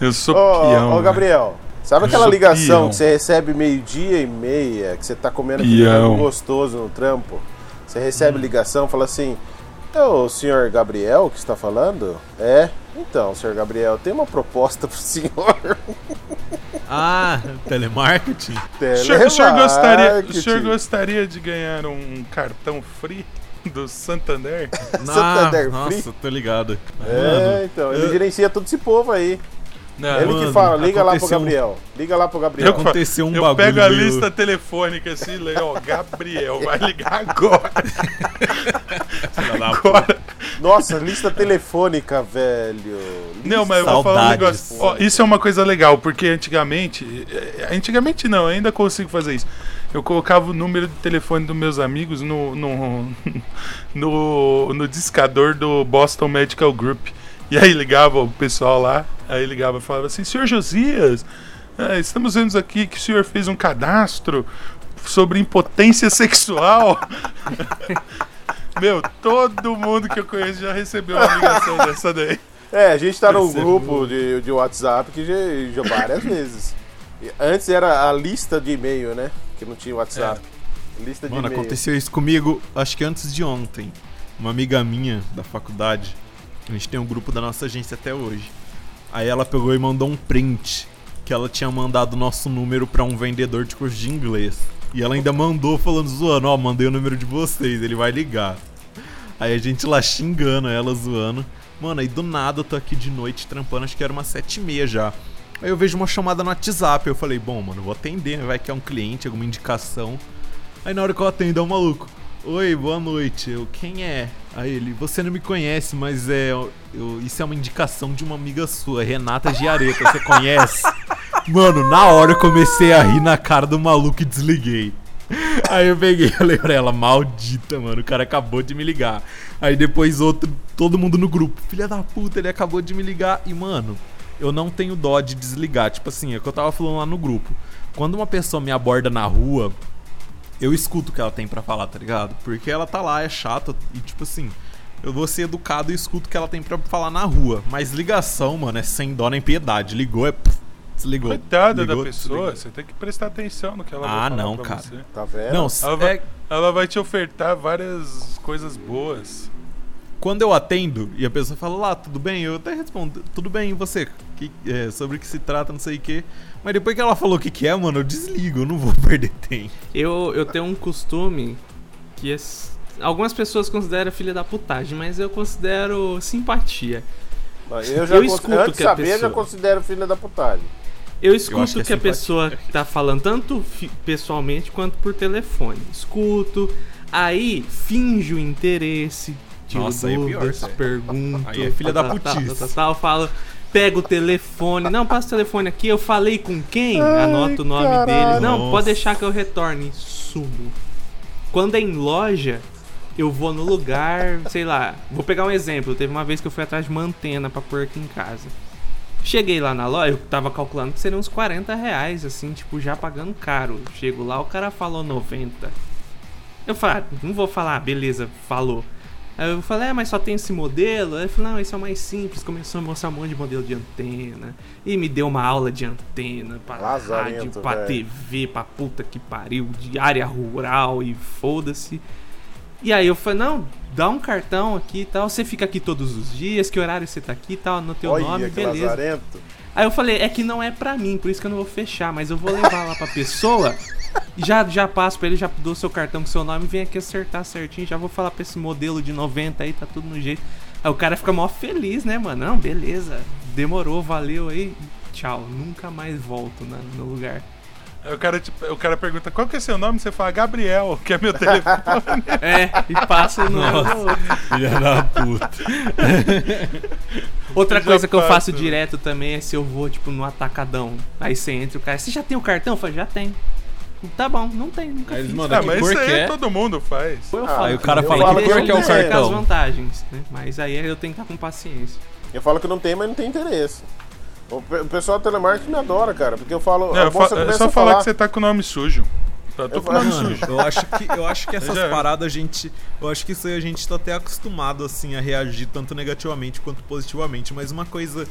Eu 0.02 0.12
sou 0.14 0.36
Ô, 0.36 0.62
peão. 0.70 0.88
ô, 0.88 0.92
velho. 0.92 1.04
Gabriel. 1.04 1.58
Sabe 1.84 2.04
Eu 2.04 2.08
aquela 2.08 2.28
ligação 2.28 2.80
peão. 2.82 2.90
que 2.90 2.96
você 2.96 3.12
recebe 3.12 3.54
meio-dia 3.54 4.20
e 4.20 4.26
meia, 4.28 4.98
que 4.98 5.06
você 5.06 5.16
tá 5.16 5.30
comendo 5.32 5.64
aquele 5.64 6.18
gostoso 6.18 6.78
no 6.78 6.90
trampo? 6.90 7.40
Você 7.88 8.00
recebe 8.00 8.38
ligação, 8.40 8.88
fala 8.90 9.06
assim: 9.06 9.38
É 9.94 10.02
o 10.02 10.28
senhor 10.28 10.70
Gabriel 10.70 11.30
que 11.32 11.38
está 11.38 11.56
falando? 11.56 12.18
É? 12.40 12.70
Então, 12.98 13.34
senhor 13.36 13.56
Gabriel, 13.56 13.98
tem 14.04 14.12
uma 14.12 14.26
proposta 14.26 14.86
pro 14.88 14.98
senhor. 14.98 15.78
Ah, 16.90 17.42
telemarketing? 17.68 18.54
O 18.54 18.98
senhor, 18.98 19.26
o 19.26 19.30
senhor 19.30 19.54
gostaria, 19.54 20.06
o 20.06 20.08
Telemarketing. 20.08 20.42
senhor 20.42 20.62
gostaria 20.62 21.28
de 21.28 21.40
ganhar 21.40 21.86
um 21.86 22.24
cartão 22.32 22.82
free 22.82 23.26
do 23.66 23.88
Santander? 23.88 24.70
Santander 25.04 25.70
ah, 25.74 25.86
Free? 25.88 25.96
nossa, 25.98 26.14
tô 26.22 26.30
ligado. 26.30 26.78
É, 27.06 27.66
então, 27.66 27.94
ele 27.94 28.06
eu- 28.06 28.12
gerencia 28.12 28.50
todo 28.50 28.66
esse 28.66 28.78
povo 28.78 29.12
aí. 29.12 29.40
Não, 29.98 30.18
ele 30.18 30.26
mano, 30.34 30.48
que 30.48 30.52
fala, 30.54 30.76
liga 30.86 31.02
lá 31.04 31.12
pro 31.12 31.18
aconteceu 31.18 31.38
um- 31.38 31.42
Gabriel. 31.42 31.78
Liga 31.98 32.18
lá 32.18 32.28
pro 32.28 32.40
Gabriel. 32.40 32.68
Eu, 32.68 32.74
Aconteceu 32.82 33.26
um 33.28 33.34
eu 33.36 33.42
bagulho 33.42 33.56
pego 33.56 33.82
a 33.82 33.88
lista 33.88 34.30
telefônica 34.30 35.12
assim, 35.14 35.38
legal, 35.38 35.74
ó, 35.76 35.80
Gabriel, 35.80 36.60
vai 36.60 36.78
ligar 36.80 37.24
agora. 37.28 37.72
Agora. 39.62 40.18
Nossa, 40.60 40.98
lista 40.98 41.32
telefônica, 41.32 42.22
velho. 42.24 43.00
Não, 43.44 43.66
mas 43.66 43.80
eu 43.80 43.86
vou 43.86 44.04
falar 44.04 44.28
um 44.28 44.30
negócio. 44.30 44.76
Ó, 44.80 44.96
isso 45.00 45.22
é 45.22 45.26
uma 45.26 45.40
coisa 45.40 45.64
legal, 45.64 45.98
porque 45.98 46.28
antigamente. 46.28 47.26
eh, 47.32 47.70
Antigamente 47.72 48.28
não, 48.28 48.44
eu 48.44 48.48
ainda 48.48 48.72
consigo 48.72 49.10
fazer 49.10 49.36
isso. 49.36 49.48
Eu 49.94 50.04
colocava 50.04 50.52
o 50.52 50.54
número 50.54 50.88
de 50.88 50.94
telefone 50.96 51.46
dos 51.46 51.56
meus 51.56 51.80
amigos 51.80 52.22
no, 52.22 52.54
no, 52.56 53.08
no, 53.94 54.74
no 54.74 54.88
discador 54.88 55.54
do 55.54 55.84
Boston 55.86 56.28
Medical 56.28 56.72
Group. 56.74 57.00
E 57.50 57.58
aí 57.58 57.74
ligava 57.74 58.20
o 58.22 58.30
pessoal 58.30 58.82
lá, 58.82 59.06
aí 59.30 59.46
ligava 59.46 59.78
e 59.78 59.82
falava 59.82 60.08
assim, 60.08 60.24
senhor 60.24 60.48
Josias, 60.48 61.26
eh, 61.78 62.00
estamos 62.00 62.34
vendo 62.34 62.58
aqui 62.58 62.88
que 62.88 62.98
o 62.98 63.00
senhor 63.00 63.24
fez 63.24 63.48
um 63.48 63.56
cadastro 63.56 64.46
sobre 65.06 65.40
impotência 65.40 66.10
sexual. 66.10 67.00
Meu, 68.82 69.02
todo 69.22 69.76
mundo 69.76 70.10
que 70.10 70.20
eu 70.20 70.26
conheço 70.26 70.60
já 70.62 70.74
recebeu 70.74 71.18
uma 71.18 71.36
ligação 71.36 71.78
dessa 71.78 72.14
daí. 72.14 72.40
É, 72.72 72.92
a 72.92 72.98
gente 72.98 73.18
tá 73.20 73.32
num 73.32 73.52
grupo 73.54 74.06
de, 74.06 74.42
de 74.42 74.52
WhatsApp 74.52 75.12
que 75.12 75.24
já, 75.24 75.34
já 75.74 75.82
várias 75.88 76.24
vezes. 76.24 76.76
Antes 77.40 77.70
era 77.70 78.10
a 78.10 78.12
lista 78.12 78.60
de 78.60 78.72
e-mail, 78.72 79.16
né? 79.16 79.32
Que 79.58 79.64
não 79.64 79.76
tinha 79.76 79.96
WhatsApp. 79.96 80.42
Lista 81.00 81.28
de 81.28 81.34
Mano, 81.34 81.48
e-mail. 81.48 81.62
aconteceu 81.62 81.96
isso 81.96 82.12
comigo, 82.12 82.62
acho 82.76 82.98
que 82.98 83.04
antes 83.04 83.34
de 83.34 83.44
ontem. 83.44 83.94
Uma 84.38 84.50
amiga 84.50 84.84
minha 84.84 85.22
da 85.34 85.44
faculdade, 85.44 86.14
a 86.68 86.72
gente 86.72 86.90
tem 86.90 87.00
um 87.00 87.06
grupo 87.06 87.32
da 87.32 87.42
nossa 87.42 87.66
agência 87.66 87.96
até 87.96 88.14
hoje. 88.14 88.52
Aí 89.12 89.28
ela 89.28 89.46
pegou 89.46 89.74
e 89.74 89.80
mandou 89.80 90.10
um 90.10 90.16
print 90.16 90.88
que 91.24 91.34
ela 91.34 91.48
tinha 91.50 91.70
mandado 91.72 92.16
nosso 92.16 92.50
número 92.50 92.86
pra 92.86 93.04
um 93.04 93.16
vendedor 93.16 93.66
de 93.66 93.76
curso 93.76 93.96
de 93.96 94.10
inglês. 94.10 94.60
E 94.94 95.04
ela 95.04 95.16
ainda 95.16 95.34
mandou 95.34 95.78
falando 95.78 96.08
zoando, 96.08 96.48
ó, 96.48 96.58
mandei 96.58 96.88
o 96.88 96.92
número 96.92 97.18
de 97.18 97.26
vocês, 97.26 97.82
ele 97.82 97.96
vai 97.96 98.12
ligar. 98.12 98.58
Aí 99.40 99.54
a 99.54 99.58
gente 99.58 99.86
lá 99.86 100.02
xingando 100.02 100.68
ela, 100.68 100.94
zoando. 100.94 101.46
Mano, 101.82 102.00
aí 102.00 102.08
do 102.08 102.24
nada 102.24 102.62
eu 102.62 102.64
tô 102.64 102.76
aqui 102.76 102.96
de 102.96 103.10
noite 103.10 103.48
trampando, 103.48 103.84
acho 103.84 103.98
que 103.98 104.04
era 104.04 104.14
umas 104.14 104.28
sete 104.28 104.60
e 104.60 104.64
meia 104.64 104.88
já. 104.88 105.14
Aí 105.62 105.70
eu 105.70 105.78
vejo 105.78 105.98
uma 105.98 106.08
chamada 106.08 106.44
no 106.44 106.50
WhatsApp, 106.50 107.08
eu 107.08 107.16
falei, 107.16 107.40
bom, 107.40 107.62
mano, 107.62 107.82
vou 107.82 107.92
atender, 107.92 108.40
vai 108.40 108.58
que 108.58 108.72
é 108.72 108.74
um 108.74 108.80
cliente, 108.80 109.28
alguma 109.28 109.46
indicação. 109.46 110.18
Aí 110.84 110.94
na 110.94 111.02
hora 111.04 111.14
que 111.14 111.22
eu 111.22 111.28
atendo 111.28 111.60
é 111.60 111.64
um 111.64 111.68
maluco. 111.68 112.08
Oi, 112.46 112.76
boa 112.76 113.00
noite. 113.00 113.50
Eu, 113.50 113.68
quem 113.72 114.04
é? 114.04 114.30
Aí 114.56 114.72
ele, 114.72 114.94
você 114.94 115.24
não 115.24 115.32
me 115.32 115.40
conhece, 115.40 115.96
mas 115.96 116.30
é. 116.30 116.52
eu- 116.52 116.72
isso 117.22 117.42
é 117.42 117.46
uma 117.46 117.56
indicação 117.56 118.14
de 118.14 118.24
uma 118.24 118.36
amiga 118.36 118.68
sua, 118.68 119.04
Renata 119.04 119.54
Giareta, 119.54 120.12
você 120.12 120.20
conhece? 120.20 120.84
Mano, 121.48 121.88
na 121.90 122.06
hora 122.06 122.32
eu 122.34 122.40
comecei 122.40 122.94
a 122.94 123.04
rir 123.04 123.20
na 123.20 123.38
cara 123.38 123.66
do 123.68 123.78
maluco 123.80 124.22
e 124.22 124.26
desliguei. 124.26 124.94
Aí 125.70 125.88
eu 125.88 125.98
peguei 125.98 126.28
e 126.28 126.32
falei 126.32 126.58
pra 126.58 126.74
ela, 126.74 126.92
maldita, 126.92 127.80
mano, 127.80 128.02
o 128.02 128.04
cara 128.04 128.24
acabou 128.24 128.62
de 128.62 128.74
me 128.76 128.84
ligar. 128.84 129.24
Aí 129.60 129.76
depois 129.76 130.22
outro, 130.22 130.50
todo 130.78 130.98
mundo 131.00 131.18
no 131.18 131.28
grupo, 131.28 131.60
filha 131.68 131.88
da 131.88 132.02
puta, 132.04 132.40
ele 132.40 132.48
acabou 132.48 132.82
de 132.82 132.94
me 132.94 133.02
ligar. 133.04 133.42
E, 133.46 133.54
mano, 133.54 133.96
eu 134.40 134.52
não 134.52 134.70
tenho 134.70 134.96
dó 134.96 135.20
de 135.22 135.34
desligar. 135.36 135.90
Tipo 135.92 136.10
assim, 136.10 136.34
é 136.34 136.38
o 136.38 136.42
que 136.42 136.48
eu 136.48 136.54
tava 136.54 136.72
falando 136.72 136.98
lá 136.98 137.06
no 137.06 137.18
grupo. 137.18 137.52
Quando 137.96 138.16
uma 138.16 138.28
pessoa 138.28 138.62
me 138.62 138.72
aborda 138.72 139.10
na 139.10 139.26
rua, 139.26 139.72
eu 140.62 140.74
escuto 140.74 141.12
o 141.12 141.16
que 141.16 141.22
ela 141.22 141.32
tem 141.32 141.48
pra 141.48 141.62
falar, 141.62 141.88
tá 141.88 142.00
ligado? 142.00 142.36
Porque 142.44 142.70
ela 142.72 142.86
tá 142.88 143.02
lá, 143.02 143.22
é 143.24 143.30
chata 143.30 143.76
e 143.94 144.00
tipo 144.00 144.24
assim, 144.24 144.50
eu 145.04 145.12
vou 145.14 145.28
ser 145.28 145.44
educado 145.44 145.92
e 145.92 145.96
escuto 145.96 146.28
o 146.28 146.30
que 146.30 146.38
ela 146.38 146.48
tem 146.48 146.62
pra 146.64 146.78
falar 146.78 147.12
na 147.12 147.24
rua. 147.24 147.64
Mas 147.70 147.92
ligação, 147.92 148.58
mano, 148.58 148.78
é 148.78 148.84
sem 148.84 149.14
dó 149.14 149.30
nem 149.30 149.42
piedade. 149.42 149.96
Ligou, 149.96 150.26
é. 150.28 150.32
pff, 150.32 150.56
Desligou. 150.96 151.30
Coitada 151.30 151.82
Ligou, 151.82 151.98
da 151.98 152.04
pessoa, 152.04 152.52
desligou. 152.52 152.56
você 152.56 152.70
tem 152.70 152.86
que 152.86 152.94
prestar 152.94 153.28
atenção 153.28 153.76
no 153.76 153.84
que 153.84 153.94
ela 153.94 154.08
vai 154.08 154.18
Ah, 154.18 154.30
falar 154.30 154.36
não, 154.44 154.56
pra 154.56 154.66
cara. 154.66 154.82
você. 154.82 154.98
Tá 155.14 155.26
vendo? 155.26 155.54
Não, 155.54 155.68
Ela 155.84 155.96
vai, 155.98 156.16
é, 156.16 156.22
ela 156.50 156.72
vai 156.72 156.88
te 156.88 156.98
ofertar 156.98 157.54
várias 157.58 158.40
coisas 158.42 158.78
boas. 158.78 159.52
quando 160.22 160.42
eu 160.42 160.54
atendo 160.54 161.12
e 161.18 161.26
a 161.26 161.30
pessoa 161.30 161.58
fala, 161.58 161.76
lá, 161.76 161.96
tudo 161.96 162.18
bem? 162.18 162.44
Eu 162.44 162.56
até 162.56 162.74
respondo, 162.74 163.22
tudo 163.36 163.50
bem, 163.50 163.72
e 163.72 163.74
você? 163.74 164.08
Que, 164.38 164.50
é, 164.66 164.90
sobre 164.90 165.18
o 165.18 165.20
que 165.20 165.28
se 165.28 165.38
trata, 165.38 165.74
não 165.74 165.80
sei 165.80 165.98
o 165.98 166.00
quê. 166.00 166.24
Mas 166.66 166.74
depois 166.74 166.96
que 166.96 167.02
ela 167.02 167.16
falou 167.16 167.38
o 167.38 167.40
que, 167.40 167.50
que 167.52 167.68
é, 167.68 167.76
mano, 167.76 168.00
eu 168.00 168.04
desligo, 168.04 168.60
eu 168.62 168.66
não 168.66 168.78
vou 168.78 168.92
perder 169.08 169.30
tempo. 169.48 169.70
eu, 169.94 170.34
eu 170.36 170.46
tenho 170.46 170.66
um 170.66 170.74
costume 170.76 171.56
que 172.18 172.30
es- 172.34 172.72
algumas 173.00 173.32
pessoas 173.34 173.70
consideram 173.70 174.12
filha 174.12 174.34
da 174.34 174.44
putagem, 174.44 174.98
mas 174.98 175.20
eu 175.20 175.30
considero 175.30 176.20
simpatia. 176.20 177.04
Eu 177.70 178.06
já 178.08 178.16
Eu 178.16 178.24
escuto 178.24 178.54
antes 178.60 178.78
que 178.78 178.84
a 178.84 178.90
saber, 178.90 179.04
eu 179.04 179.08
já 179.08 179.14
pessoa- 179.14 179.32
considero 179.32 179.82
filha 179.84 180.08
da 180.08 180.16
putagem. 180.16 180.66
Eu 181.22 181.34
escuto 181.36 181.74
que 181.76 181.80
é 181.82 181.84
que, 181.84 181.94
a 181.94 181.98
pessoa 181.98 182.52
tá 182.72 182.84
falando 182.84 183.22
tanto 183.22 183.64
pessoalmente 184.06 184.72
quanto 184.72 184.98
por 184.98 185.14
telefone. 185.14 185.80
Escuto, 185.92 186.70
aí 187.12 187.64
finjo 187.70 188.38
interesse, 188.38 189.36
tiro 189.68 189.84
Nossa, 189.84 190.08
aí 190.08 190.14
é 190.14 190.18
pior, 190.18 190.40
dúvidas, 190.42 190.72
pergunto. 190.76 191.48
Aí 191.50 191.64
é 191.64 191.72
filha 191.72 191.94
da 191.94 192.04
tal, 192.04 192.20
tal, 192.20 192.34
putice. 192.36 192.48
tal, 192.60 192.68
tal, 192.68 192.76
tal, 192.76 192.96
falo, 192.96 193.30
pego 193.76 194.00
o 194.00 194.02
telefone. 194.02 194.90
Não, 194.90 195.06
passa 195.06 195.28
o 195.28 195.30
telefone 195.32 195.68
aqui, 195.68 195.90
eu 195.90 195.98
falei 195.98 196.38
com 196.38 196.64
quem? 196.64 197.02
Anoto 197.02 197.64
o 197.64 197.66
nome 197.66 197.86
caralho. 197.86 198.06
deles. 198.06 198.42
Não, 198.42 198.58
Nossa. 198.58 198.72
pode 198.72 198.86
deixar 198.86 199.16
que 199.18 199.24
eu 199.24 199.30
retorne. 199.30 199.92
Sumo. 199.94 200.72
Quando 201.52 201.76
é 201.76 201.82
em 201.82 201.92
loja, 201.92 202.62
eu 203.18 203.30
vou 203.30 203.54
no 203.54 203.64
lugar, 203.64 204.40
sei 204.50 204.64
lá. 204.64 204.96
Vou 205.12 205.26
pegar 205.26 205.44
um 205.44 205.52
exemplo. 205.52 205.94
Teve 205.94 206.10
uma 206.10 206.24
vez 206.24 206.40
que 206.40 206.48
eu 206.48 206.52
fui 206.52 206.64
atrás 206.64 206.86
de 206.86 206.92
uma 206.92 207.02
antena 207.02 207.50
pra 207.50 207.62
pôr 207.62 207.84
aqui 207.84 208.00
em 208.00 208.08
casa. 208.08 208.48
Cheguei 209.26 209.60
lá 209.60 209.74
na 209.74 209.88
loja, 209.88 210.14
eu 210.14 210.18
tava 210.30 210.50
calculando 210.50 210.94
que 210.94 211.00
seriam 211.02 211.20
uns 211.20 211.28
40 211.28 211.76
reais, 211.76 212.24
assim, 212.24 212.54
tipo, 212.54 212.80
já 212.80 212.96
pagando 212.96 213.34
caro. 213.34 213.82
Chego 213.96 214.24
lá, 214.24 214.40
o 214.40 214.46
cara 214.46 214.72
falou 214.72 215.04
90. 215.04 215.70
Eu 216.66 216.76
falei, 216.76 217.02
ah, 217.02 217.04
não 217.22 217.34
vou 217.34 217.48
falar, 217.48 217.82
beleza, 217.82 218.30
falou. 218.48 218.86
Aí 219.38 219.52
eu 219.52 219.62
falei, 219.62 219.90
é, 219.90 219.94
mas 219.94 220.08
só 220.10 220.18
tem 220.18 220.36
esse 220.36 220.54
modelo? 220.54 221.16
Aí 221.16 221.24
ele 221.24 221.28
falou, 221.30 221.52
não, 221.52 221.60
esse 221.60 221.74
é 221.74 221.78
o 221.78 221.80
mais 221.80 222.00
simples. 222.00 222.42
Começou 222.42 222.80
a 222.80 222.82
mostrar 222.82 223.10
um 223.10 223.12
monte 223.12 223.30
de 223.30 223.36
modelo 223.36 223.64
de 223.64 223.74
antena. 223.74 224.56
E 224.86 224.96
me 224.96 225.10
deu 225.10 225.28
uma 225.28 225.44
aula 225.44 225.72
de 225.72 225.86
antena 225.86 226.60
pra 226.66 226.78
Lazarento, 226.78 227.38
rádio, 227.38 227.62
pra 227.62 227.76
velho. 227.76 227.88
TV, 227.88 228.48
pra 228.48 228.64
puta 228.64 229.04
que 229.04 229.20
pariu, 229.20 229.70
de 229.80 230.00
área 230.00 230.26
rural 230.26 231.04
e 231.04 231.14
foda-se. 231.14 232.00
E 232.82 232.94
aí 232.94 233.08
eu 233.08 233.16
falei, 233.16 233.40
não, 233.40 233.68
dá 233.94 234.08
um 234.08 234.20
cartão 234.20 234.76
aqui 234.76 235.02
e 235.02 235.06
tal. 235.06 235.30
Você 235.30 235.44
fica 235.44 235.66
aqui 235.66 235.80
todos 235.80 236.16
os 236.16 236.32
dias, 236.38 236.70
que 236.70 236.80
horário 236.80 237.06
você 237.08 237.20
tá 237.20 237.34
aqui 237.34 237.54
e 237.54 237.58
tal, 237.58 237.82
no 237.82 237.94
teu 237.94 238.12
Olha 238.12 238.24
nome, 238.24 238.50
beleza. 238.50 238.86
lazarento. 238.86 239.40
Aí 239.76 239.86
eu 239.86 239.92
falei, 239.92 240.18
é 240.18 240.30
que 240.30 240.44
não 240.44 240.64
é 240.64 240.72
pra 240.72 240.98
mim, 240.98 241.18
por 241.18 241.30
isso 241.30 241.42
que 241.42 241.48
eu 241.48 241.52
não 241.52 241.58
vou 241.58 241.66
fechar, 241.66 242.14
mas 242.14 242.30
eu 242.30 242.38
vou 242.38 242.52
levar 242.52 242.86
lá 242.86 242.96
pra 242.96 243.08
pessoa. 243.08 243.76
Já, 244.38 244.64
já 244.64 244.88
passo 244.88 245.20
pra 245.20 245.28
ele, 245.28 245.36
já 245.36 245.50
dou 245.58 245.76
seu 245.76 245.90
cartão 245.90 246.22
com 246.22 246.28
seu 246.28 246.44
nome, 246.46 246.66
vem 246.66 246.82
aqui 246.82 246.98
acertar 246.98 247.44
certinho, 247.44 247.86
já 247.86 247.98
vou 247.98 248.08
falar 248.08 248.32
pra 248.32 248.42
esse 248.42 248.58
modelo 248.58 249.02
de 249.02 249.12
90 249.12 249.64
aí, 249.64 249.74
tá 249.74 249.86
tudo 249.86 250.08
no 250.08 250.20
jeito. 250.20 250.42
Aí 250.82 250.90
o 250.90 250.94
cara 250.94 251.18
fica 251.18 251.34
mó 251.34 251.48
feliz, 251.50 252.06
né, 252.06 252.18
mano? 252.18 252.46
Não, 252.46 252.58
beleza, 252.58 253.20
demorou, 253.54 254.02
valeu 254.02 254.48
aí, 254.48 254.74
tchau, 255.12 255.42
nunca 255.50 255.92
mais 255.92 256.22
volto 256.22 256.64
no 256.64 257.04
lugar. 257.04 257.42
O 258.14 258.18
cara, 258.20 258.40
tipo, 258.40 258.66
o 258.72 258.78
cara 258.78 258.96
pergunta 258.96 259.32
qual 259.32 259.48
que 259.48 259.56
é 259.56 259.60
seu 259.60 259.78
nome? 259.78 260.00
Você 260.00 260.12
fala 260.12 260.30
Gabriel, 260.32 261.00
que 261.04 261.14
é 261.14 261.18
meu 261.18 261.34
telefone. 261.34 261.76
É, 262.42 262.70
e 262.90 263.06
passa 263.08 263.50
no. 263.50 263.62
Filha 264.50 264.70
da 264.80 265.04
puta. 265.04 265.50
Outra 267.54 267.80
Já 267.80 267.86
coisa 267.86 268.08
que 268.08 268.14
eu 268.16 268.22
faço 268.28 268.52
direto 268.52 268.98
também 268.98 269.34
é 269.36 269.42
se 269.42 269.56
eu 269.56 269.64
vou, 269.64 269.90
tipo, 269.90 270.12
no 270.12 270.24
atacadão. 270.24 270.94
Aí 271.20 271.36
você 271.36 271.52
entra 271.54 271.78
e 271.78 271.82
o 271.82 271.84
cara, 271.84 271.98
você 271.98 272.12
já 272.12 272.22
tem 272.22 272.38
o 272.38 272.42
cartão? 272.42 272.74
Eu 272.74 272.78
falo, 272.78 272.94
já 272.94 273.06
tem. 273.06 273.34
Tá 274.16 274.30
bom, 274.30 274.48
não 274.54 274.70
tem, 274.70 274.90
nunca 274.90 275.16
Aí 275.16 275.22
eles 275.22 275.32
fiz. 275.32 275.36
mandam 275.40 275.58
Ah, 275.60 275.64
mas 275.64 275.80
isso 275.82 275.90
que 275.92 275.98
aí 276.12 276.20
é. 276.20 276.28
todo 276.28 276.52
mundo 276.52 276.80
faz. 276.80 277.18
Eu 277.34 277.44
Ah, 277.46 277.48
falo, 277.48 277.64
aí 277.66 277.76
o 277.76 277.80
cara 277.80 278.02
eu 278.02 278.08
fala 278.08 278.22
falo 278.26 278.38
que 278.42 278.54
que 278.54 278.62
que 278.62 278.72
é 278.72 278.76
o 278.76 278.84
cercar 278.84 278.98
as 279.06 279.10
cartão. 279.10 279.30
vantagens, 279.32 280.06
né? 280.12 280.20
Mas 280.30 280.60
aí 280.60 280.76
eu 280.76 280.96
tenho 280.96 281.14
que 281.14 281.20
estar 281.22 281.28
com 281.34 281.36
paciência. 281.38 282.00
Eu 282.34 282.42
falo 282.42 282.60
que 282.60 282.68
não 282.68 282.78
tem, 282.78 282.94
mas 282.94 283.08
não 283.08 283.16
tem 283.16 283.28
interesse. 283.30 283.82
O 284.58 284.62
pe- 284.62 284.82
o 284.82 284.86
pessoal 284.86 285.20
do 285.20 285.24
telemarketing 285.24 285.70
me 285.72 285.78
adora, 285.78 286.14
cara, 286.14 286.38
porque 286.38 286.54
eu 286.54 286.60
falo. 286.60 286.94
A 286.96 287.04
eu 287.06 287.12
fa- 287.12 287.24
é 287.26 287.52
só 287.54 287.70
falar 287.70 287.72
falar 287.72 287.96
que 287.98 288.04
você 288.04 288.14
tá 288.14 288.28
com 288.28 288.40
o 288.40 288.42
nome 288.42 288.64
sujo. 288.64 289.06
Eu 289.58 289.70
tô 289.70 289.76
Eu 289.78 289.82
com 289.82 289.90
o 289.90 289.94
nome 289.94 290.12
falo- 290.12 290.28
sujo. 290.28 290.46
Eu 290.48 290.60
acho 290.60 290.86
que, 290.86 291.06
eu 291.18 291.28
acho 291.28 291.48
que 291.48 291.56
essas 291.56 291.78
é. 291.78 291.90
paradas 291.90 292.26
a 292.26 292.30
gente. 292.30 292.72
Eu 293.02 293.10
acho 293.10 293.26
que 293.26 293.32
isso 293.32 293.48
aí 293.48 293.56
a 293.56 293.60
gente 293.60 293.88
tá 293.88 293.96
até 293.96 294.14
acostumado 294.14 294.84
assim 294.84 295.16
a 295.16 295.22
reagir 295.22 295.66
tanto 295.68 295.96
negativamente 295.96 296.60
quanto 296.62 296.84
positivamente. 296.84 297.54
Mas 297.54 297.72
uma 297.72 297.86
coisa 297.86 298.28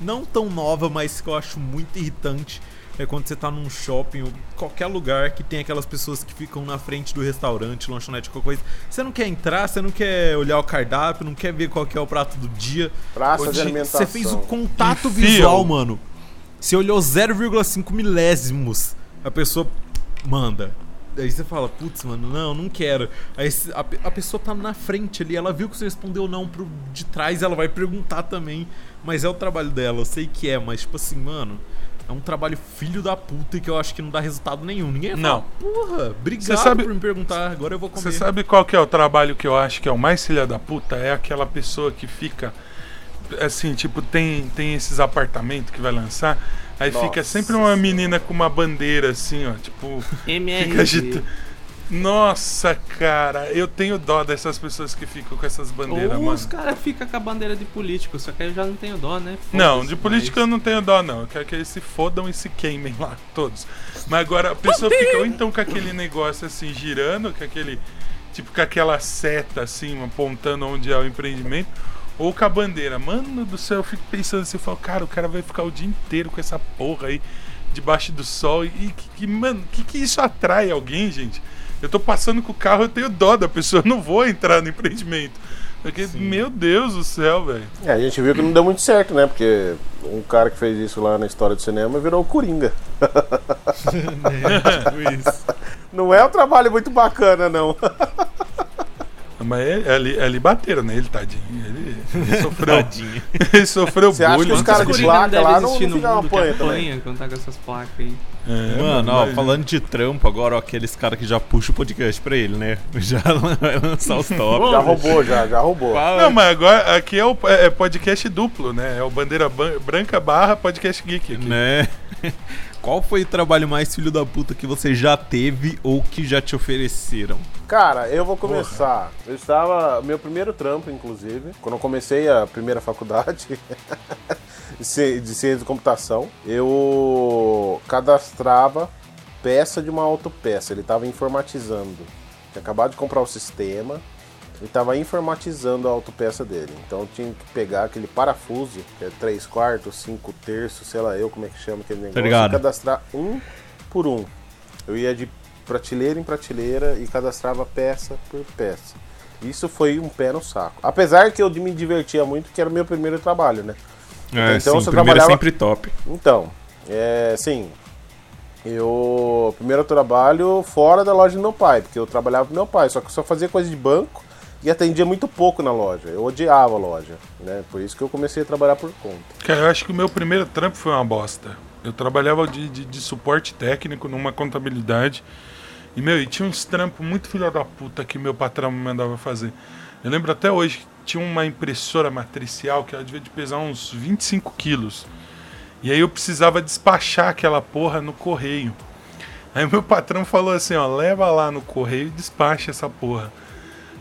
não 0.00 0.24
tão 0.24 0.48
nova, 0.50 0.88
mas 0.88 1.20
que 1.20 1.28
eu 1.28 1.34
acho 1.36 1.58
muito 1.60 1.98
irritante 1.98 2.60
é 2.98 3.06
quando 3.06 3.26
você 3.26 3.36
tá 3.36 3.50
num 3.50 3.68
shopping 3.68 4.22
ou 4.22 4.32
qualquer 4.56 4.86
lugar 4.86 5.30
que 5.30 5.42
tem 5.42 5.60
aquelas 5.60 5.84
pessoas 5.84 6.24
que 6.24 6.32
ficam 6.32 6.64
na 6.64 6.78
frente 6.78 7.14
do 7.14 7.20
restaurante, 7.22 7.90
lanchonete, 7.90 8.30
qualquer 8.30 8.44
coisa. 8.44 8.62
Você 8.88 9.02
não 9.02 9.12
quer 9.12 9.26
entrar, 9.26 9.68
você 9.68 9.82
não 9.82 9.90
quer 9.90 10.36
olhar 10.36 10.58
o 10.58 10.64
cardápio, 10.64 11.24
não 11.24 11.34
quer 11.34 11.52
ver 11.52 11.68
qual 11.68 11.86
que 11.86 11.96
é 11.96 12.00
o 12.00 12.06
prato 12.06 12.36
do 12.38 12.48
dia. 12.48 12.90
praça 13.12 13.52
de 13.52 13.60
alimentação. 13.60 14.00
Você 14.00 14.06
fez 14.06 14.32
o 14.32 14.38
contato 14.38 15.10
visual, 15.10 15.64
mano. 15.64 16.00
Você 16.58 16.74
olhou 16.74 16.98
0,5 16.98 17.92
milésimos. 17.92 18.96
A 19.22 19.30
pessoa 19.30 19.68
manda. 20.24 20.72
Aí 21.18 21.30
você 21.30 21.44
fala, 21.44 21.68
putz, 21.68 22.04
mano, 22.04 22.28
não, 22.28 22.54
não 22.54 22.68
quero. 22.68 23.08
Aí 23.36 23.48
a, 23.74 23.80
a 24.08 24.10
pessoa 24.10 24.40
tá 24.42 24.54
na 24.54 24.74
frente 24.74 25.22
ali, 25.22 25.34
ela 25.34 25.52
viu 25.52 25.68
que 25.68 25.76
você 25.76 25.84
respondeu 25.84 26.28
não 26.28 26.46
pro 26.46 26.68
de 26.92 27.04
trás, 27.06 27.42
ela 27.42 27.54
vai 27.54 27.68
perguntar 27.68 28.22
também. 28.24 28.68
Mas 29.02 29.24
é 29.24 29.28
o 29.28 29.34
trabalho 29.34 29.70
dela, 29.70 30.00
eu 30.00 30.04
sei 30.04 30.26
que 30.26 30.48
é, 30.48 30.58
mas 30.58 30.82
tipo 30.82 30.96
assim, 30.96 31.16
mano. 31.16 31.58
É 32.08 32.12
um 32.12 32.20
trabalho 32.20 32.56
filho 32.78 33.02
da 33.02 33.16
puta 33.16 33.56
e 33.56 33.60
que 33.60 33.68
eu 33.68 33.76
acho 33.78 33.92
que 33.94 34.00
não 34.00 34.10
dá 34.10 34.20
resultado 34.20 34.64
nenhum. 34.64 34.92
Ninguém 34.92 35.12
vai 35.14 35.20
Não. 35.20 35.42
falar, 35.60 35.72
porra, 35.74 36.10
obrigado 36.10 36.56
sabe- 36.56 36.84
por 36.84 36.94
me 36.94 37.00
perguntar, 37.00 37.50
agora 37.50 37.74
eu 37.74 37.78
vou 37.78 37.90
comer. 37.90 38.02
Você 38.02 38.12
sabe 38.12 38.44
qual 38.44 38.64
que 38.64 38.76
é 38.76 38.80
o 38.80 38.86
trabalho 38.86 39.34
que 39.34 39.46
eu 39.46 39.56
acho 39.56 39.82
que 39.82 39.88
é 39.88 39.92
o 39.92 39.98
mais 39.98 40.24
filha 40.24 40.46
da 40.46 40.58
puta? 40.58 40.94
É 40.96 41.12
aquela 41.12 41.44
pessoa 41.44 41.90
que 41.90 42.06
fica. 42.06 42.54
Assim, 43.40 43.74
tipo, 43.74 44.00
tem, 44.00 44.48
tem 44.54 44.74
esses 44.74 45.00
apartamentos 45.00 45.72
que 45.72 45.80
vai 45.80 45.90
lançar. 45.90 46.38
Aí 46.78 46.92
Nossa 46.92 47.06
fica 47.06 47.24
sempre 47.24 47.56
uma 47.56 47.74
menina 47.76 48.20
com 48.20 48.32
uma 48.32 48.48
bandeira 48.48 49.10
assim, 49.10 49.44
ó. 49.46 49.54
Tipo, 49.54 50.00
fica 50.24 50.30
MRG. 50.30 50.80
agitando. 50.80 51.24
Nossa, 51.88 52.74
cara, 52.98 53.50
eu 53.52 53.68
tenho 53.68 53.96
dó 53.96 54.24
dessas 54.24 54.58
pessoas 54.58 54.94
que 54.94 55.06
ficam 55.06 55.38
com 55.38 55.46
essas 55.46 55.70
bandeiras, 55.70 56.16
Ou 56.16 56.22
mano. 56.24 56.32
os 56.32 56.44
caras 56.44 56.76
ficam 56.78 57.06
com 57.06 57.16
a 57.16 57.20
bandeira 57.20 57.54
de 57.54 57.64
político, 57.64 58.18
só 58.18 58.32
que 58.32 58.42
eu 58.42 58.52
já 58.52 58.64
não 58.64 58.74
tenho 58.74 58.98
dó, 58.98 59.20
né? 59.20 59.38
Não, 59.52 59.86
de 59.86 59.94
política 59.94 60.40
eu 60.40 60.46
mas- 60.46 60.50
não 60.50 60.58
tenho 60.60 60.82
dó, 60.82 61.00
não. 61.02 61.20
Eu 61.20 61.26
quero 61.28 61.44
que 61.44 61.54
eles 61.54 61.68
se 61.68 61.80
fodam 61.80 62.28
e 62.28 62.32
se 62.32 62.48
queimem 62.48 62.94
lá, 62.98 63.16
todos. 63.34 63.66
Mas 64.08 64.20
agora 64.20 64.50
a 64.50 64.54
pessoa 64.56 64.90
fica 64.90 65.18
ou 65.18 65.26
então 65.26 65.52
com 65.52 65.60
aquele 65.60 65.92
negócio 65.92 66.46
assim, 66.46 66.72
girando, 66.74 67.32
com 67.32 67.44
aquele. 67.44 67.78
Tipo, 68.32 68.52
com 68.52 68.60
aquela 68.60 68.98
seta 68.98 69.62
assim, 69.62 70.02
apontando 70.04 70.66
onde 70.66 70.92
é 70.92 70.98
o 70.98 71.06
empreendimento, 71.06 71.68
ou 72.18 72.34
com 72.34 72.44
a 72.44 72.48
bandeira. 72.48 72.98
Mano 72.98 73.44
do 73.46 73.56
céu, 73.56 73.78
eu 73.78 73.84
fico 73.84 74.02
pensando 74.10 74.42
assim, 74.42 74.56
eu 74.56 74.60
falo, 74.62 74.76
cara, 74.76 75.04
o 75.04 75.08
cara 75.08 75.26
vai 75.28 75.40
ficar 75.40 75.62
o 75.62 75.70
dia 75.70 75.86
inteiro 75.86 76.30
com 76.30 76.38
essa 76.40 76.58
porra 76.58 77.08
aí, 77.08 77.22
debaixo 77.72 78.10
do 78.12 78.24
sol. 78.24 78.64
E 78.64 78.92
que, 78.94 79.08
que 79.16 79.26
mano, 79.26 79.62
que 79.72 79.82
que 79.84 79.98
isso 79.98 80.20
atrai 80.20 80.70
alguém, 80.70 81.10
gente? 81.10 81.40
Eu 81.82 81.88
tô 81.88 82.00
passando 82.00 82.42
com 82.42 82.52
o 82.52 82.54
carro, 82.54 82.84
eu 82.84 82.88
tenho 82.88 83.08
dó 83.08 83.36
da 83.36 83.48
pessoa, 83.48 83.82
eu 83.84 83.88
não 83.88 84.00
vou 84.00 84.26
entrar 84.26 84.62
no 84.62 84.68
empreendimento. 84.68 85.38
Porque, 85.82 86.08
meu 86.14 86.50
Deus 86.50 86.94
do 86.94 87.04
céu, 87.04 87.44
velho. 87.44 87.62
É, 87.84 87.92
a 87.92 87.98
gente 87.98 88.20
viu 88.20 88.34
que 88.34 88.42
não 88.42 88.52
deu 88.52 88.64
muito 88.64 88.80
certo, 88.80 89.14
né? 89.14 89.26
Porque 89.26 89.74
um 90.04 90.20
cara 90.20 90.50
que 90.50 90.58
fez 90.58 90.76
isso 90.78 91.00
lá 91.00 91.16
na 91.16 91.26
história 91.26 91.54
do 91.54 91.62
cinema 91.62 92.00
virou 92.00 92.22
o 92.22 92.24
Coringa. 92.24 92.72
Tipo 93.78 95.14
isso. 95.14 95.44
Não 95.92 96.12
é 96.12 96.24
um 96.24 96.28
trabalho 96.28 96.72
muito 96.72 96.90
bacana, 96.90 97.48
não. 97.48 97.76
Mas 99.38 99.86
é- 99.86 99.94
ali, 99.94 100.18
ali 100.18 100.38
bateram, 100.40 100.82
né? 100.82 100.94
Ele 100.96 101.08
tadinho. 101.08 101.42
Ele, 101.66 101.96
ele 102.14 102.36
sofreu. 102.42 102.76
Tadinho. 102.76 103.22
ele 103.52 103.66
sofreu 103.66 104.12
Você 104.12 104.24
acha 104.24 104.44
que 104.44 104.52
os 104.52 104.62
caras 104.62 104.86
de 104.96 105.02
placa 105.02 105.40
lá 105.40 105.60
não, 105.60 105.70
não 105.72 105.78
ficam 105.78 106.18
apanha 106.18 106.54
também. 106.54 107.00
quando 107.00 107.18
tá 107.18 107.28
com 107.28 107.34
essas 107.34 107.56
placas 107.58 107.90
aí. 107.98 108.14
É, 108.48 108.80
Mano, 108.80 109.10
ó, 109.12 109.26
falando 109.34 109.64
de 109.64 109.80
trampo, 109.80 110.26
agora 110.28 110.54
ó, 110.54 110.58
aqueles 110.58 110.94
caras 110.94 111.18
que 111.18 111.26
já 111.26 111.40
puxam 111.40 111.72
o 111.72 111.76
podcast 111.76 112.20
pra 112.22 112.36
ele, 112.36 112.56
né? 112.56 112.78
Já 112.96 113.18
vai 113.60 113.78
lançar 113.82 114.16
os 114.16 114.28
tops. 114.30 114.70
Já 114.70 114.78
roubou, 114.78 115.24
já, 115.24 115.46
já 115.48 115.58
roubou. 115.60 115.94
Não, 115.94 116.30
mas 116.30 116.50
agora 116.52 116.96
aqui 116.96 117.18
é 117.18 117.24
o 117.24 117.36
é 117.44 117.68
podcast 117.68 118.28
duplo, 118.28 118.72
né? 118.72 118.96
É 118.98 119.02
o 119.02 119.10
Bandeira 119.10 119.48
Ban- 119.48 119.78
Branca 119.84 120.18
barra 120.20 120.54
podcast 120.56 121.02
geek 121.04 121.34
aqui. 121.34 121.44
Né? 121.44 121.88
Qual 122.86 123.02
foi 123.02 123.22
o 123.22 123.26
trabalho 123.26 123.66
mais 123.66 123.92
filho 123.92 124.12
da 124.12 124.24
puta 124.24 124.54
que 124.54 124.64
você 124.64 124.94
já 124.94 125.16
teve 125.16 125.76
ou 125.82 126.00
que 126.00 126.24
já 126.24 126.40
te 126.40 126.54
ofereceram? 126.54 127.36
Cara, 127.66 128.08
eu 128.08 128.24
vou 128.24 128.36
começar. 128.36 129.10
Eu 129.26 129.34
estava. 129.34 130.00
Meu 130.02 130.20
primeiro 130.20 130.52
trampo, 130.52 130.88
inclusive, 130.88 131.50
quando 131.60 131.74
eu 131.74 131.78
comecei 131.80 132.28
a 132.28 132.46
primeira 132.46 132.80
faculdade 132.80 133.58
de 134.78 134.84
ciência 134.84 135.56
de 135.56 135.64
computação, 135.64 136.28
eu 136.46 137.82
cadastrava 137.88 138.88
peça 139.42 139.82
de 139.82 139.90
uma 139.90 140.04
autopeça. 140.04 140.72
Ele 140.72 140.82
estava 140.82 141.08
informatizando. 141.08 141.98
Tinha 142.52 142.62
acabado 142.62 142.92
de 142.92 142.96
comprar 142.96 143.20
o 143.20 143.26
sistema 143.26 144.00
e 144.60 144.64
estava 144.64 144.96
informatizando 144.96 145.86
a 145.88 145.90
autopeça 145.90 146.44
dele. 146.44 146.72
Então 146.86 147.00
eu 147.00 147.08
tinha 147.14 147.32
que 147.32 147.44
pegar 147.52 147.84
aquele 147.84 148.06
parafuso, 148.06 148.80
que 148.98 149.04
é 149.04 149.10
3 149.20 149.46
quartos, 149.46 149.96
5 149.96 150.32
terços, 150.44 150.86
sei 150.88 151.00
lá 151.00 151.16
eu 151.16 151.28
como 151.30 151.46
é 151.46 151.48
que 151.48 151.58
chama 151.58 151.82
aquele 151.82 152.00
negócio, 152.00 152.22
ligado. 152.22 152.50
e 152.50 152.52
cadastrar 152.52 153.02
um 153.14 153.40
por 153.90 154.06
um. 154.06 154.24
Eu 154.86 154.96
ia 154.96 155.14
de 155.14 155.28
prateleira 155.66 156.18
em 156.20 156.22
prateleira 156.22 156.96
e 156.98 157.06
cadastrava 157.06 157.66
peça 157.66 158.16
por 158.30 158.40
peça. 158.56 158.94
Isso 159.42 159.68
foi 159.68 159.98
um 159.98 160.08
pé 160.08 160.32
no 160.32 160.42
saco. 160.42 160.76
Apesar 160.82 161.30
que 161.32 161.42
eu 161.42 161.50
me 161.50 161.72
divertia 161.72 162.24
muito, 162.24 162.50
que 162.52 162.60
era 162.60 162.70
o 162.70 162.72
meu 162.72 162.84
primeiro 162.84 163.18
trabalho, 163.18 163.62
né? 163.62 163.74
É, 164.32 164.56
Então, 164.56 164.74
sim, 164.74 164.80
você 164.80 164.90
primeiro 164.90 164.92
trabalhava- 164.92 165.30
é 165.30 165.34
sempre 165.34 165.52
top. 165.52 165.92
Então, 166.06 166.50
é 166.88 167.32
assim. 167.34 167.70
Eu. 168.64 169.54
Primeiro 169.56 169.84
trabalho 169.84 170.62
fora 170.66 171.04
da 171.04 171.12
loja 171.12 171.36
do 171.36 171.40
meu 171.40 171.52
pai, 171.52 171.82
porque 171.82 171.98
eu 171.98 172.06
trabalhava 172.06 172.46
com 172.48 172.54
meu 172.54 172.66
pai, 172.66 172.88
só 172.88 173.00
que 173.00 173.06
eu 173.06 173.10
só 173.10 173.22
fazia 173.22 173.48
coisa 173.48 173.68
de 173.70 173.76
banco 173.76 174.24
e 174.62 174.70
atendia 174.70 175.04
muito 175.04 175.28
pouco 175.28 175.62
na 175.62 175.72
loja. 175.72 176.08
Eu 176.08 176.24
odiava 176.24 176.74
a 176.74 176.78
loja, 176.78 177.18
né? 177.40 177.62
Por 177.70 177.80
isso 177.80 177.96
que 177.96 178.02
eu 178.02 178.08
comecei 178.08 178.42
a 178.42 178.46
trabalhar 178.46 178.76
por 178.76 178.92
conta. 179.02 179.18
Cara, 179.44 179.60
eu 179.60 179.66
acho 179.70 179.84
que 179.84 179.92
o 179.92 179.94
meu 179.94 180.08
primeiro 180.08 180.46
trampo 180.46 180.76
foi 180.76 180.92
uma 180.92 181.04
bosta. 181.04 181.56
Eu 181.84 181.92
trabalhava 181.92 182.46
de, 182.46 182.68
de, 182.68 182.84
de 182.84 183.00
suporte 183.00 183.54
técnico 183.54 184.08
numa 184.08 184.32
contabilidade. 184.32 185.22
E, 185.94 186.02
meu, 186.02 186.20
e 186.20 186.26
tinha 186.26 186.48
uns 186.48 186.64
trampos 186.64 187.06
muito 187.06 187.28
filha 187.28 187.50
da 187.50 187.64
puta 187.64 188.04
que 188.04 188.18
meu 188.18 188.34
patrão 188.34 188.70
me 188.70 188.78
mandava 188.78 189.16
fazer. 189.16 189.52
Eu 190.02 190.10
lembro 190.10 190.30
até 190.32 190.50
hoje 190.50 190.78
que 190.78 190.86
tinha 191.04 191.24
uma 191.24 191.46
impressora 191.46 192.10
matricial 192.10 192.84
que 192.84 192.94
ela 192.94 193.04
devia 193.04 193.20
de 193.20 193.30
pesar 193.30 193.58
uns 193.58 193.90
25 193.92 194.52
quilos. 194.58 195.06
E 195.82 195.90
aí 195.92 196.00
eu 196.00 196.08
precisava 196.08 196.60
despachar 196.60 197.28
aquela 197.28 197.62
porra 197.62 198.00
no 198.00 198.12
correio. 198.12 198.74
Aí 199.54 199.66
meu 199.66 199.82
patrão 199.82 200.24
falou 200.24 200.52
assim, 200.52 200.74
ó, 200.74 200.86
leva 200.86 201.30
lá 201.30 201.50
no 201.50 201.62
correio 201.62 202.08
e 202.08 202.10
despacha 202.10 202.70
essa 202.70 202.90
porra. 202.90 203.32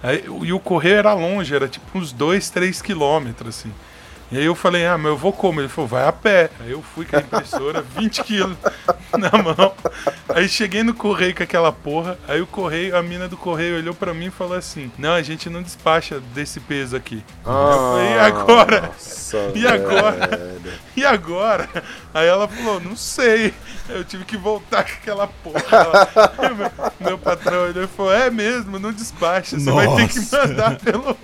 Aí, 0.04 0.24
e 0.44 0.54
o 0.54 0.60
correio 0.60 0.98
era 0.98 1.14
longe, 1.14 1.56
era 1.56 1.68
tipo 1.68 1.98
uns 1.98 2.12
2, 2.12 2.50
3 2.50 2.82
quilômetros, 2.82 3.60
assim. 3.60 3.72
E 4.32 4.38
aí 4.40 4.46
eu 4.46 4.56
falei, 4.56 4.86
ah, 4.88 4.98
mas 4.98 5.12
eu 5.12 5.18
vou 5.18 5.32
como? 5.32 5.62
Ele 5.62 5.70
falou, 5.70 5.88
vai 5.88 6.08
a 6.08 6.12
pé. 6.12 6.50
Aí 6.60 6.72
eu 6.72 6.82
fui 6.82 7.06
com 7.06 7.16
a 7.16 7.20
impressora, 7.20 7.82
20 7.96 8.24
quilos 8.24 8.58
na 9.18 9.32
mão. 9.32 9.72
Aí 10.30 10.50
cheguei 10.50 10.82
no 10.84 10.94
correio 10.96 11.36
com 11.36 11.44
aquela 11.44 11.72
porra. 11.72 12.18
Aí 12.28 12.42
o 12.42 12.48
correio, 12.48 12.98
a 12.98 13.04
mina 13.04 13.28
do 13.28 13.38
correio 13.38 13.78
olhou 13.78 13.94
pra 13.94 14.14
mim 14.14 14.26
e 14.28 14.32
falou 14.32 14.58
assim: 14.58 14.92
Não, 14.98 15.14
a 15.14 15.22
gente 15.22 15.50
não 15.50 15.62
despacha 15.62 16.20
desse 16.34 16.60
peso 16.60 16.96
aqui. 16.96 17.24
eu 17.46 17.52
falei, 17.52 18.14
e 18.16 18.20
agora? 18.20 18.82
Nossa, 18.82 19.38
E 19.56 19.68
agora? 19.68 20.28
velho. 20.38 20.74
E 20.98 21.06
agora? 21.06 21.70
Aí 22.14 22.26
ela 22.28 22.48
falou, 22.48 22.80
não 22.80 22.96
sei. 22.96 23.54
Eu 23.90 24.04
tive 24.06 24.24
que 24.24 24.38
voltar 24.38 24.84
com 24.86 24.94
aquela 24.94 25.28
porra. 25.28 25.62
meu, 26.56 26.72
meu 27.10 27.18
patrão 27.18 27.66
olhou 27.66 27.84
e 27.84 27.88
falou, 27.88 28.14
é 28.14 28.30
mesmo, 28.32 28.80
não 28.80 28.92
despacha, 28.94 29.60
você 29.60 29.70
vai 29.72 29.88
ter 29.96 30.08
que 30.08 30.20
Nossa. 30.20 30.48
mandar 30.48 30.78
pelo. 30.78 31.16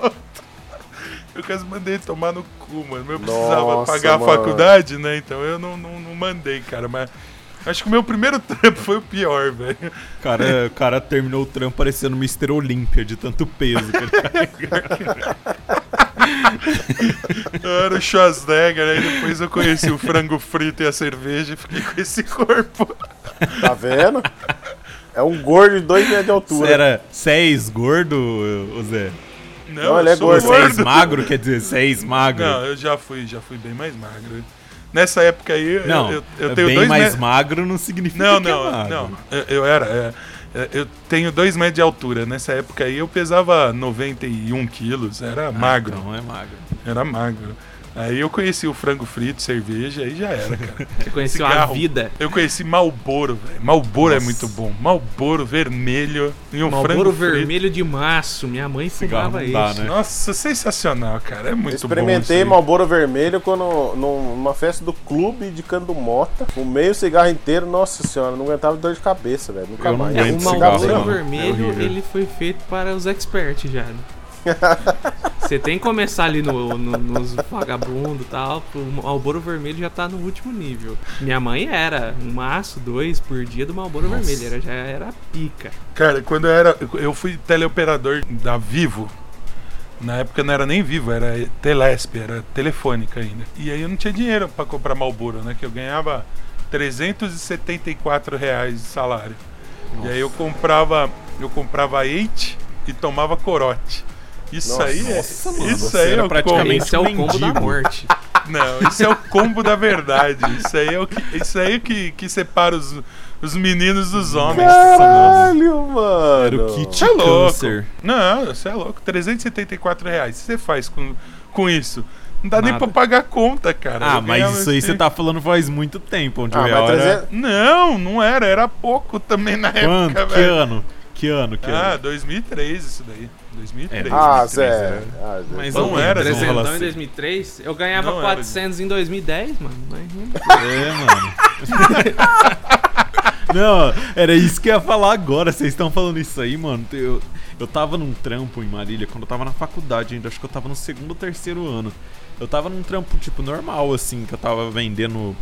Eu 1.42 1.48
quase 1.48 1.66
mandei 1.66 1.98
tomar 1.98 2.32
no 2.32 2.44
cu, 2.60 2.86
mano. 2.88 3.12
Eu 3.12 3.20
precisava 3.20 3.62
Nossa, 3.62 3.92
pagar 3.92 4.20
mano. 4.20 4.32
a 4.32 4.36
faculdade, 4.38 4.98
né? 5.00 5.18
Então 5.18 5.42
eu 5.42 5.58
não, 5.58 5.76
não, 5.76 6.00
não 6.00 6.14
mandei, 6.14 6.62
cara. 6.62 6.88
Mas 6.88 7.10
acho 7.66 7.82
que 7.82 7.90
o 7.90 7.92
meu 7.92 8.04
primeiro 8.04 8.38
trampo 8.40 8.78
foi 8.80 8.98
o 8.98 9.02
pior, 9.02 9.52
velho. 9.52 9.92
Cara, 10.22 10.68
o 10.68 10.70
cara 10.70 11.02
terminou 11.02 11.42
o 11.42 11.46
trampo 11.48 11.78
parecendo 11.78 12.16
Mr. 12.16 12.52
Olímpia, 12.52 13.04
de 13.04 13.16
tanto 13.16 13.48
peso 13.48 13.92
que 13.92 13.98
ele 13.98 14.68
carregava. 14.68 15.36
Eu 17.64 17.70
era 17.86 17.96
o 17.96 18.02
Schwarzenegger, 18.02 18.88
aí 18.88 19.02
depois 19.02 19.42
eu 19.42 19.50
conheci 19.50 19.90
o 19.90 19.98
frango 19.98 20.38
frito 20.38 20.84
e 20.84 20.88
a 20.88 20.92
cerveja 20.92 21.54
e 21.54 21.58
fiquei 21.58 21.82
com 21.82 22.00
esse 22.00 22.24
corpo. 22.24 22.96
Tá 23.60 23.74
vendo? 23.74 24.22
É 25.14 25.22
um 25.22 25.42
gordo 25.42 25.80
de 25.80 25.86
2 25.86 26.10
metros 26.10 26.22
de 26.22 26.26
Você 26.28 26.32
altura. 26.32 26.70
era 26.72 27.02
seis 27.12 27.70
gordo, 27.70 28.16
ô 28.78 28.84
Zé? 28.84 29.12
Não, 29.72 30.00
ele 30.00 30.10
é 30.10 30.14
eu 30.14 30.18
gordo. 30.18 30.48
Seis 30.48 30.78
magro, 30.78 31.24
quer 31.26 31.38
dizer, 31.40 31.60
seis 31.62 32.04
magro. 32.04 32.44
Não, 32.44 32.66
eu 32.66 32.76
já 32.78 32.98
fui, 32.98 33.26
já 33.26 33.40
fui 33.42 33.58
bem 33.58 33.74
mais 33.74 33.96
magro. 33.96 34.44
Nessa 34.94 35.22
época 35.22 35.54
aí, 35.54 35.76
eu- 35.76 35.88
Não, 35.88 36.12
eu, 36.12 36.24
eu 36.38 36.54
tenho 36.56 36.68
bem 36.68 36.76
dois 36.76 36.90
mais 36.90 37.16
magro 37.16 37.66
não 37.66 37.78
significa 37.78 38.24
Não, 38.24 38.42
que 38.42 38.48
é 38.48 38.52
não, 38.52 38.72
magro. 38.72 38.90
não. 38.94 39.12
Eu, 39.38 39.44
eu 39.48 39.66
era. 39.66 39.86
é, 39.86 40.14
é, 40.54 40.70
eu 40.74 40.88
tenho 41.08 41.32
dois 41.32 41.56
metros 41.56 41.76
de 41.76 41.82
altura. 41.82 42.26
Nessa 42.26 42.52
época 42.54 42.84
aí 42.84 42.98
eu 42.98 43.08
pesava 43.08 43.72
91 43.72 44.68
quilos. 44.68 45.22
Era 45.22 45.50
magro. 45.52 45.98
Não 45.98 46.14
é 46.14 46.20
magro. 46.22 46.58
Era 46.86 47.06
magro. 47.06 47.56
Aí 47.94 48.20
eu 48.20 48.30
conheci 48.30 48.66
o 48.68 48.74
frango 48.74 49.06
frito, 49.06 49.42
cerveja, 49.42 50.04
aí 50.04 50.16
já 50.16 50.30
era, 50.30 50.56
cara. 50.56 50.88
Você 50.98 51.10
conheceu 51.10 51.46
a 51.46 51.50
Cigarro. 51.50 51.74
vida. 51.74 52.12
Eu 52.20 52.32
conheci 52.32 52.64
Malboro, 52.64 53.36
velho. 53.36 53.60
Malboro 53.62 54.12
é 54.14 54.16
Nossa. 54.16 54.26
muito 54.26 54.48
bom. 54.48 54.72
Malboro 54.80 55.46
vermelho 55.46 56.34
e 56.54 56.64
um 56.64 56.70
Malboro 56.70 56.94
frango 56.94 57.14
frito. 57.18 57.34
vermelho 57.36 57.70
de 57.70 57.84
maço. 57.84 58.48
Minha 58.48 58.70
mãe 58.70 58.88
Cigarro 58.88 59.26
fumava 59.32 59.46
não 59.46 59.52
dá, 59.52 59.72
isso. 59.72 59.82
né? 59.82 59.88
Nossa, 59.88 60.34
sensacional, 60.34 61.20
cara. 61.20 61.50
É 61.50 61.52
Eu 61.52 61.58
muito 61.58 61.76
experimentei 61.76 62.44
bom. 62.46 62.52
Malboro 62.52 62.88
Vermelho 62.88 63.42
quando, 63.42 63.94
numa 63.96 64.54
festa 64.54 64.86
do 64.86 64.94
clube 64.94 65.50
de 65.52 65.62
Candumota. 65.62 66.46
Fumei 66.54 66.90
o 66.90 66.96
cigarro 66.96 67.30
inteiro, 67.30 67.66
nossa 67.66 68.08
senhora, 68.08 68.36
não 68.38 68.46
aguentava 68.46 68.78
dor 68.78 68.94
de 68.94 69.02
cabeça, 69.02 69.52
velho. 69.52 69.68
Nunca 69.70 69.90
Eu 69.90 69.92
não 69.92 70.06
mais. 70.06 70.16
aguento 70.18 70.38
O 70.38 70.50
cigarro, 70.50 70.60
Malboro 70.80 70.94
não. 70.94 71.02
É 71.02 71.14
vermelho, 71.16 71.66
horrível. 71.66 71.86
ele 71.86 72.02
foi 72.12 72.26
feito 72.26 72.64
para 72.70 72.96
os 72.96 73.06
experts 73.06 73.70
já. 73.70 73.84
né? 73.84 73.96
Você 75.40 75.60
tem 75.60 75.78
que 75.78 75.84
começar 75.84 76.26
ali 76.26 76.42
no, 76.42 76.78
no- 76.78 76.98
nos 76.98 77.34
vagabundos 77.50 78.22
e 78.26 78.30
tal. 78.30 78.64
O 78.74 78.80
Malboro 79.04 79.40
vermelho 79.42 79.78
já 79.80 79.90
tá 79.90 80.08
no 80.08 80.18
último 80.18 80.52
nível. 80.54 80.98
Minha 81.20 81.40
mãe 81.40 81.68
era 81.68 82.16
um 82.22 82.32
maço, 82.32 82.80
dois 82.80 83.20
por 83.20 83.44
dia 83.44 83.66
do 83.66 83.74
Malboro 83.74 84.08
vermelho. 84.10 84.46
Era, 84.48 84.62
já 84.62 84.72
era 84.72 85.10
pica. 85.34 85.72
Cara, 85.94 86.22
quando 86.22 86.46
eu 86.48 86.52
era. 86.54 86.78
Eu 86.94 87.14
fui 87.14 87.38
teleoperador 87.46 88.24
da 88.30 88.58
Vivo. 88.58 89.10
Na 90.00 90.18
época 90.18 90.44
não 90.44 90.52
era 90.54 90.66
nem 90.66 90.82
Vivo, 90.82 91.12
era 91.12 91.48
Telesp, 91.62 92.16
era 92.18 92.44
telefônica 92.56 93.20
ainda. 93.20 93.44
E 93.58 93.70
aí 93.70 93.82
eu 93.82 93.90
não 93.90 93.96
tinha 93.98 94.12
dinheiro 94.14 94.48
pra 94.50 94.66
comprar 94.66 94.96
Malboro, 94.96 95.44
né? 95.44 95.56
Que 95.60 95.66
eu 95.66 95.70
ganhava 95.70 96.26
374 96.72 98.38
reais 98.38 98.76
de 98.82 98.88
salário. 98.88 99.36
E 100.04 100.08
aí 100.08 100.20
eu 100.20 100.30
comprava. 100.30 101.10
Eu 101.40 101.50
comprava 101.50 102.06
Eight 102.06 102.58
e 102.88 102.94
tomava 102.94 103.36
corote. 103.36 104.06
Isso 104.52 104.70
Nossa, 104.72 104.84
aí 104.86 105.00
é. 105.00 105.16
nossa, 105.16 105.52
mano, 105.52 105.68
isso 105.72 105.98
aí 105.98 106.14
é 106.14 106.24
o 106.24 106.28
praticamente 106.28 106.84
Esse 106.86 106.96
é 106.96 107.00
o 107.00 107.16
combo 107.16 107.38
da 107.40 107.54
morte. 107.54 108.08
Não, 108.50 108.90
isso 108.90 109.04
é 109.04 109.08
o 109.10 109.16
combo 109.16 109.62
da 109.64 109.76
verdade. 109.76 110.40
Isso 110.58 110.76
aí 110.76 110.94
é 110.96 111.00
o 111.00 111.06
que, 111.08 111.38
isso 111.38 111.60
aí 111.60 111.76
é 111.76 111.80
que, 111.80 112.12
que 112.12 112.28
separa 112.28 112.76
os, 112.76 113.00
os 113.42 113.56
meninos 113.56 114.12
dos 114.12 114.34
homens. 114.34 114.68
Caralho, 114.68 115.88
mano. 115.88 116.46
Era 116.46 116.56
o 116.66 116.76
kit 116.76 116.98
Você 116.98 117.06
é 117.06 117.08
louco. 117.10 117.46
câncer. 117.54 117.86
Não, 118.04 118.46
você 118.48 118.68
é 118.70 118.74
louco. 118.74 119.00
374 119.06 120.10
reais. 120.10 120.36
O 120.36 120.40
que 120.40 120.46
você 120.46 120.58
faz 120.58 120.90
com, 120.90 121.14
com 121.54 121.70
isso? 121.70 122.04
Não 122.44 122.50
dá 122.50 122.62
nem 122.62 122.72
Nada. 122.74 122.86
pra 122.86 122.94
pagar 122.94 123.20
a 123.20 123.24
conta, 123.24 123.72
cara. 123.74 124.14
Ah, 124.14 124.22
mas 124.22 124.58
isso 124.60 124.70
aí 124.72 124.82
você 124.82 124.96
tá 124.96 125.12
falando 125.12 125.40
faz 125.40 125.70
muito 125.70 126.00
tempo, 126.00 126.42
onde 126.44 126.58
Ah, 126.58 126.62
o 126.62 126.64
real 126.66 126.90
era... 126.90 126.98
300... 127.20 127.28
Não, 127.32 127.98
não 128.00 128.22
era. 128.24 128.48
Era 128.48 128.68
pouco 128.68 129.20
também 129.20 129.56
na 129.56 129.72
Quanto? 129.72 130.18
época, 130.18 130.26
Que 130.26 130.34
velho. 130.42 130.54
ano? 130.56 130.86
Que 131.14 131.28
ano? 131.28 131.58
Que 131.60 131.70
Ah, 131.70 131.90
ano? 131.92 132.00
2003 132.00 132.84
isso 132.84 133.04
daí. 133.08 133.30
2003. 133.56 134.06
É, 134.06 134.10
Ah, 134.12 134.38
2003 134.40 134.52
Zé. 134.52 134.66
era. 134.66 135.04
Ah, 135.22 135.42
Zé. 135.42 135.56
Mas 135.56 135.74
Não 135.74 135.88
não 135.92 136.00
era, 136.00 136.20
era, 136.20 136.24
Zé. 136.24 136.30
Trezentão 136.40 136.60
assim. 136.62 136.76
em 136.76 136.80
2003. 136.80 137.62
Eu 137.64 137.76
ganhava 137.76 138.10
Não 138.12 138.18
era, 138.20 138.36
400 138.36 138.80
em 138.80 138.88
2010, 138.88 139.60
mano. 139.60 139.76
Mas, 139.90 140.02
É, 140.64 140.92
mano. 140.92 141.34
Não, 143.54 143.94
era 144.16 144.34
isso 144.34 144.62
que 144.62 144.70
eu 144.70 144.76
ia 144.76 144.82
falar 144.82 145.12
agora. 145.14 145.52
Vocês 145.52 145.70
estão 145.74 145.92
falando 145.92 146.18
isso 146.18 146.40
aí, 146.40 146.56
mano. 146.56 146.86
Eu, 146.94 147.22
eu 147.60 147.68
tava 147.68 147.98
num 147.98 148.14
trampo 148.14 148.64
em 148.64 148.68
Marília 148.68 149.06
quando 149.06 149.24
eu 149.24 149.28
tava 149.28 149.44
na 149.44 149.52
faculdade 149.52 150.16
ainda. 150.16 150.30
Acho 150.30 150.40
que 150.40 150.46
eu 150.46 150.50
tava 150.50 150.70
no 150.70 150.76
segundo 150.76 151.10
ou 151.10 151.16
terceiro 151.16 151.68
ano. 151.68 151.92
Eu 152.40 152.48
tava 152.48 152.70
num 152.70 152.82
trampo, 152.82 153.18
tipo, 153.18 153.44
normal, 153.44 153.94
assim, 153.94 154.26
que 154.26 154.34
eu 154.34 154.38
tava 154.38 154.72
vendendo 154.72 155.36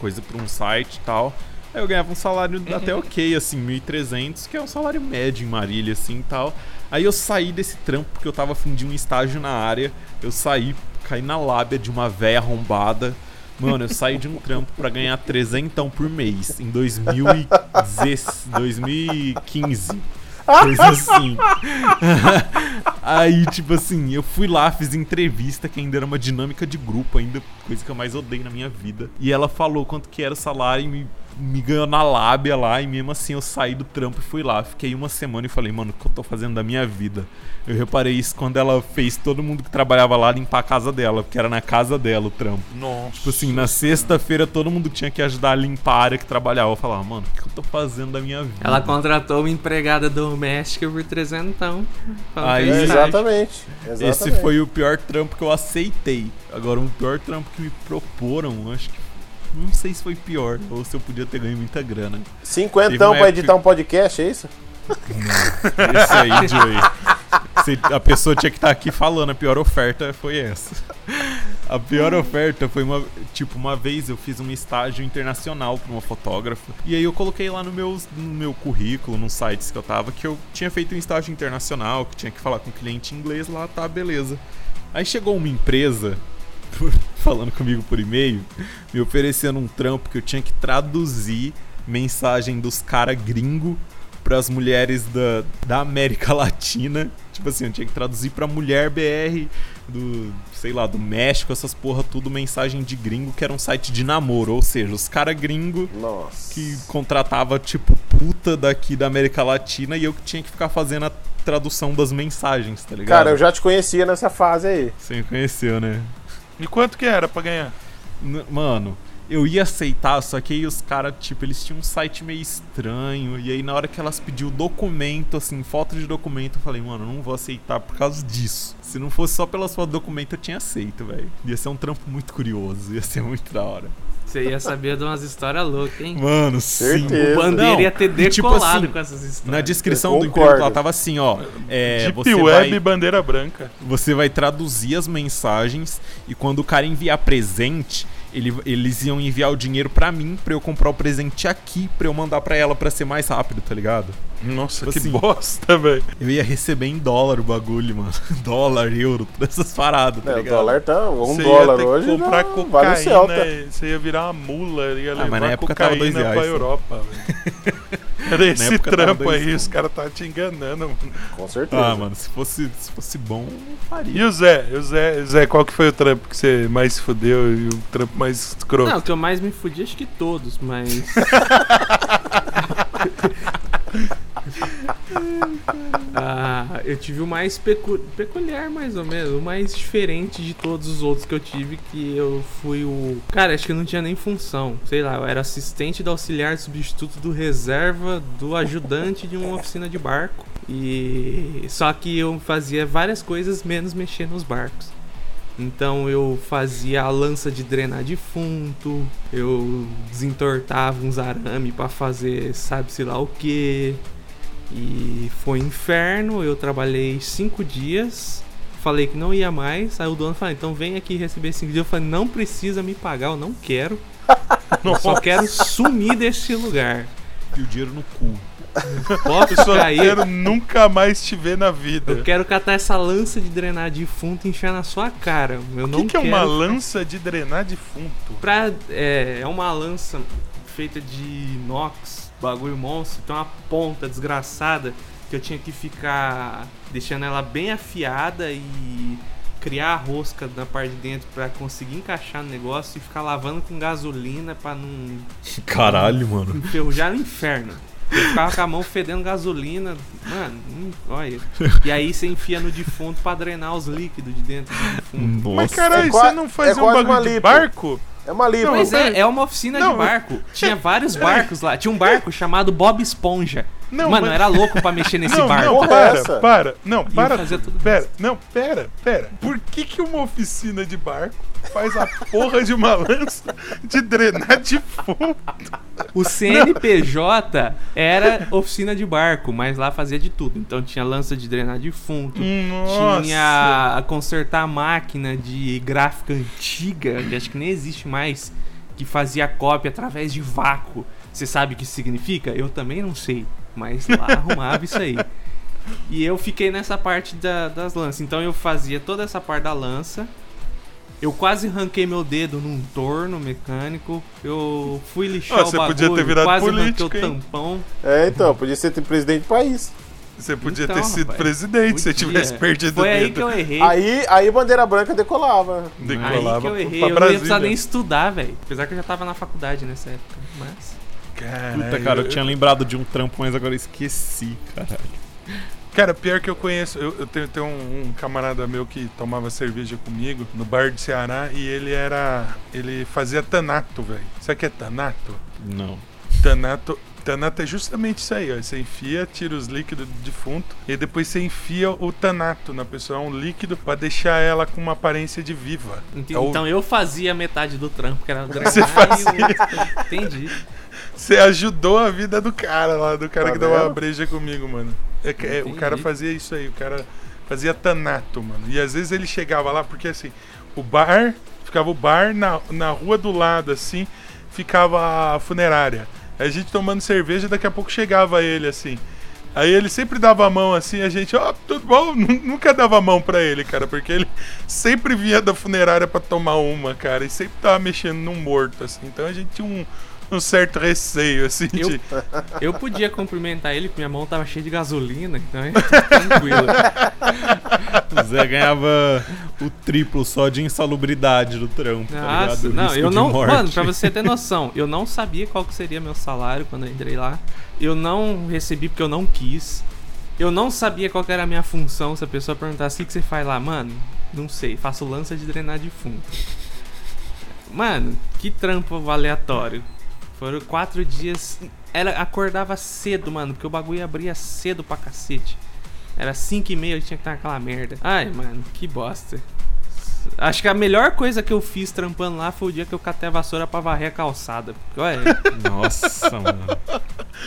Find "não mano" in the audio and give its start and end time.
273.90-274.26, 403.14-403.70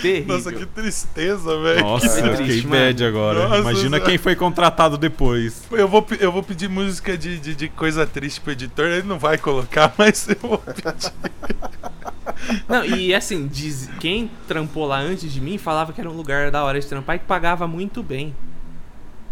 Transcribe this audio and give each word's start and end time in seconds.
terrível. 0.01 0.35
Nossa, 0.37 0.51
que 0.51 0.65
tristeza, 0.65 1.59
velho. 1.59 1.81
Nossa, 1.81 2.21
Que 2.21 2.27
eu 2.27 2.35
triste, 2.35 2.61
fiquei 2.61 2.69
bad 2.71 3.05
agora. 3.05 3.47
Nossa, 3.47 3.61
Imagina 3.61 3.99
Zé. 3.99 4.05
quem 4.05 4.17
foi 4.17 4.35
contratado 4.35 4.97
depois. 4.97 5.63
Eu 5.71 5.87
vou, 5.87 6.05
eu 6.19 6.31
vou 6.31 6.41
pedir 6.43 6.69
música 6.69 7.17
de, 7.17 7.37
de, 7.39 7.55
de 7.55 7.69
coisa 7.69 8.05
triste 8.07 8.41
pro 8.41 8.51
editor, 8.53 8.85
ele 8.87 9.07
não 9.07 9.19
vai 9.19 9.37
colocar, 9.37 9.93
mas 9.97 10.27
eu 10.27 10.35
vou 10.41 10.57
pedir. 10.57 11.11
Não, 12.67 12.83
e 12.83 13.13
assim, 13.13 13.47
diz, 13.47 13.89
quem 13.99 14.29
trampou 14.47 14.85
lá 14.87 14.99
antes 14.99 15.31
de 15.31 15.39
mim 15.39 15.57
falava 15.57 15.93
que 15.93 16.01
era 16.01 16.09
um 16.09 16.15
lugar 16.15 16.49
da 16.51 16.63
hora 16.63 16.79
de 16.79 16.87
trampar 16.87 17.15
e 17.15 17.19
que 17.19 17.25
pagava 17.25 17.67
muito 17.67 18.01
bem. 18.01 18.33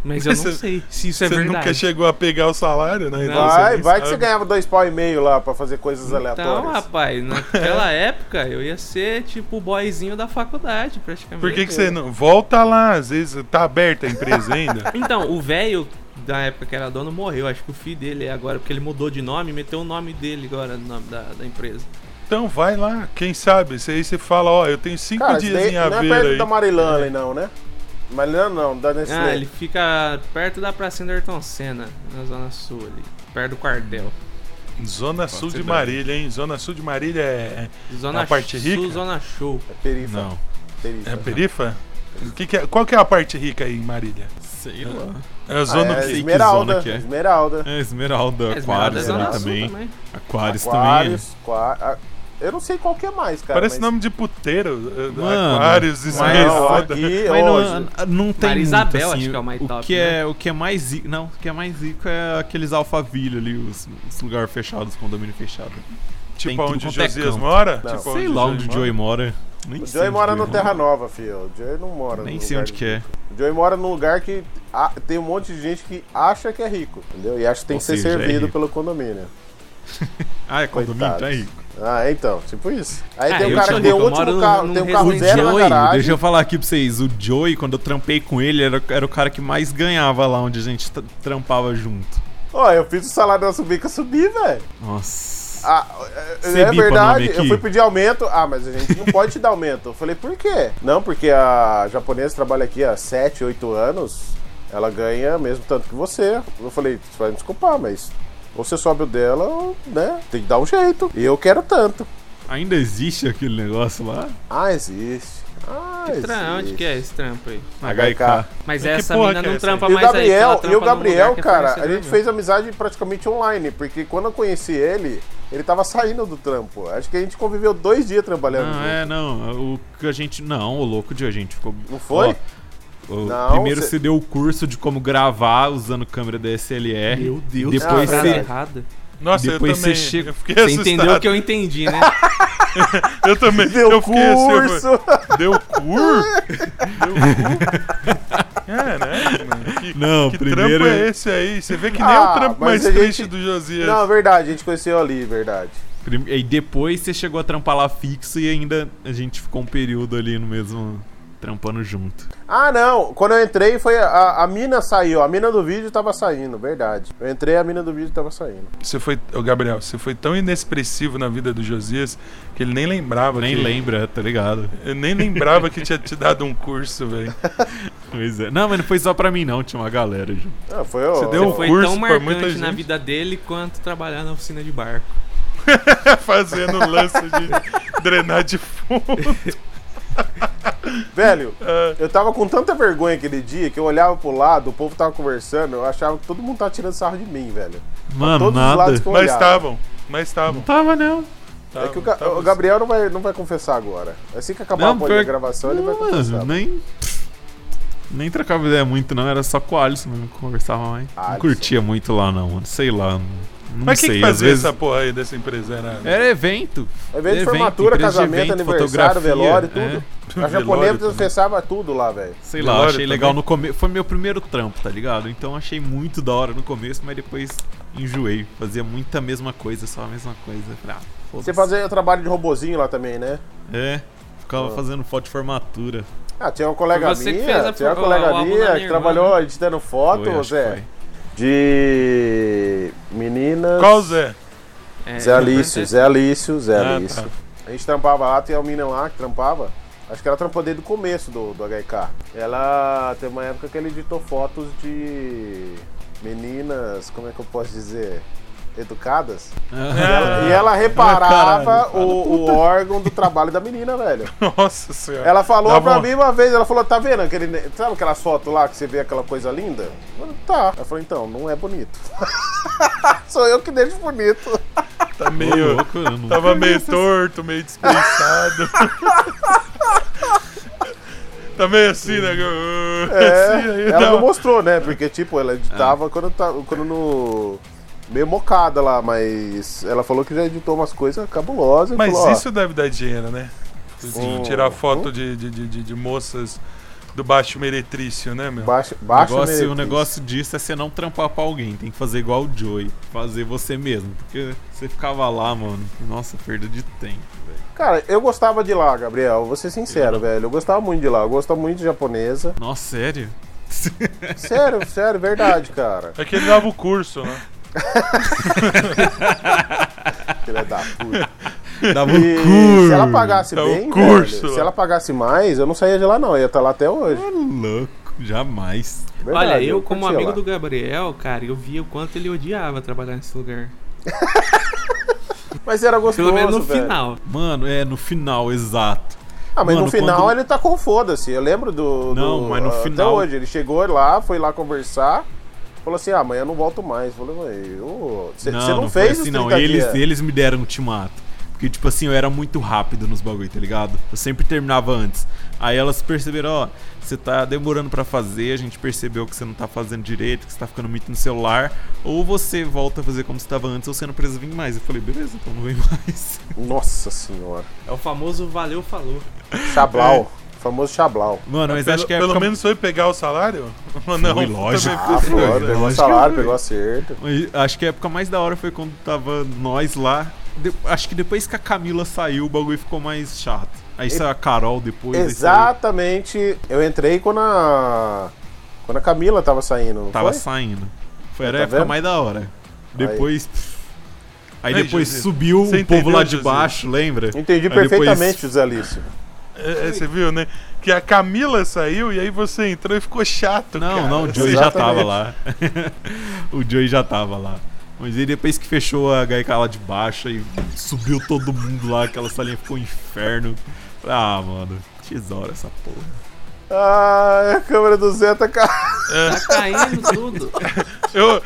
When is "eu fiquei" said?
140.29-140.55, 143.91-144.21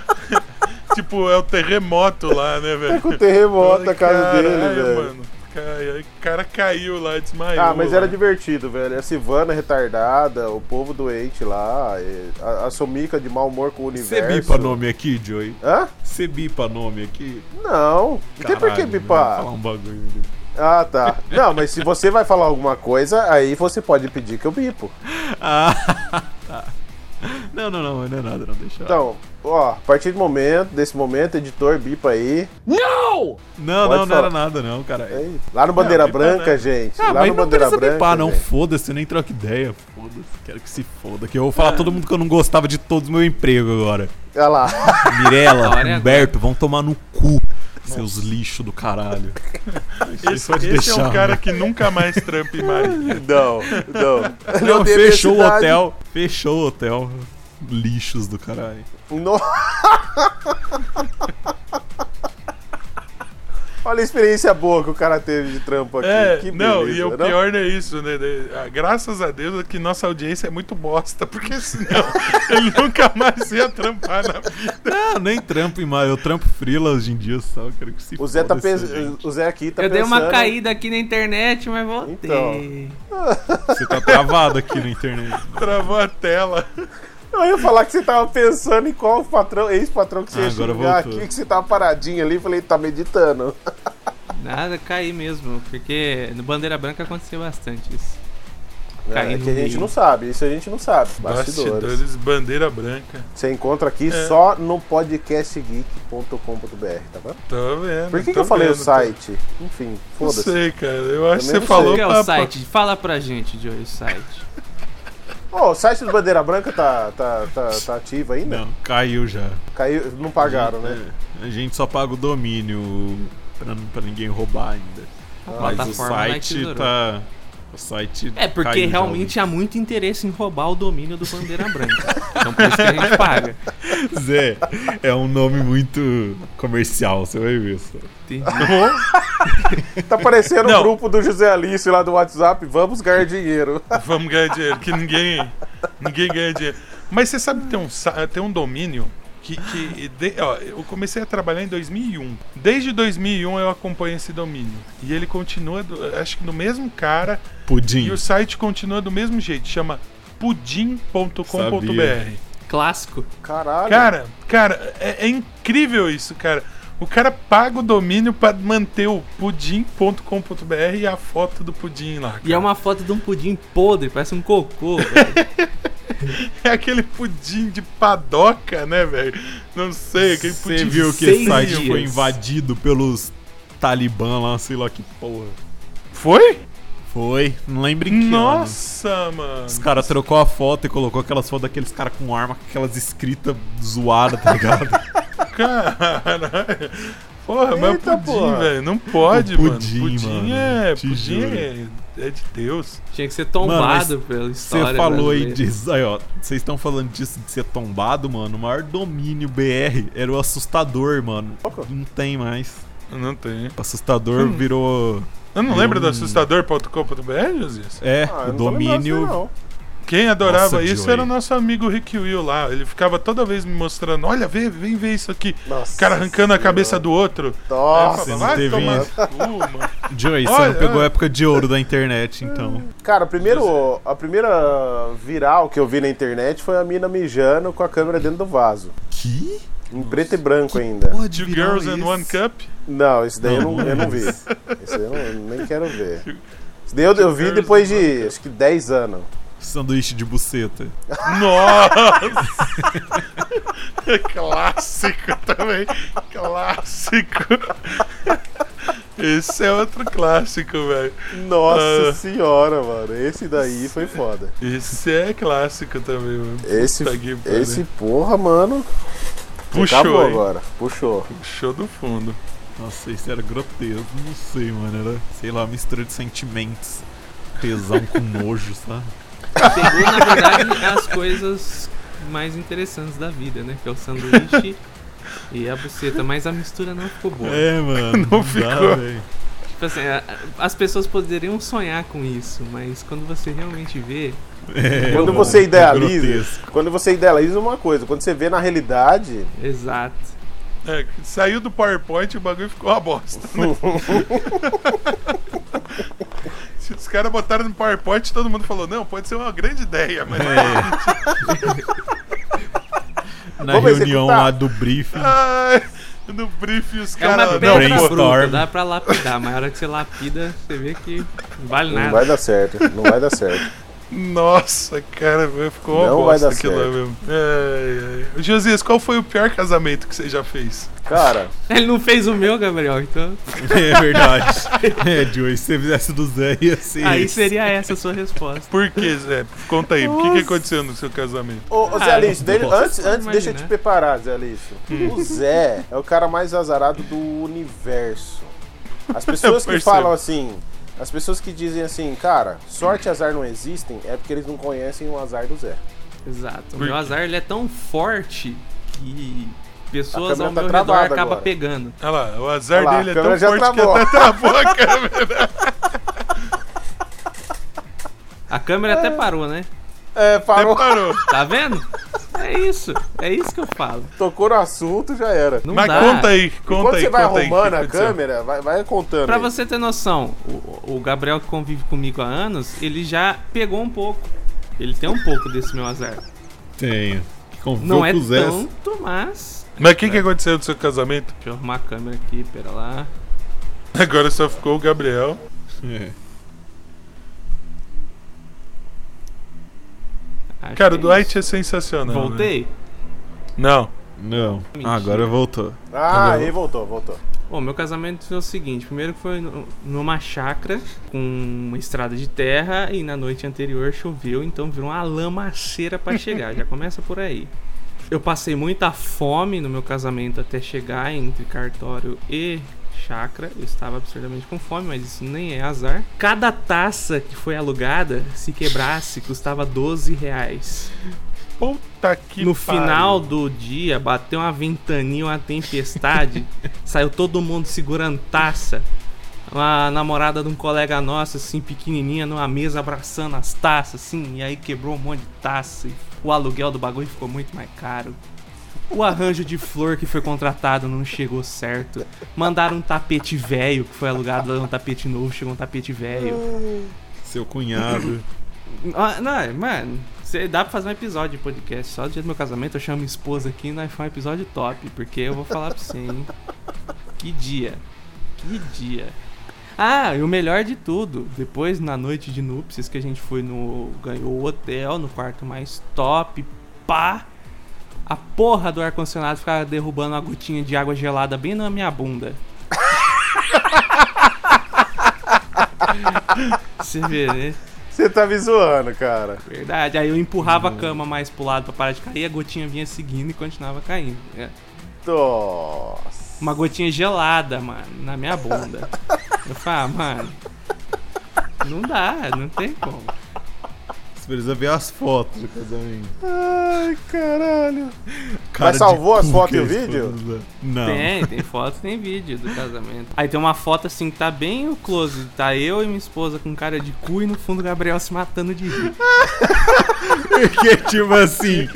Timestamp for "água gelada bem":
480.75-481.55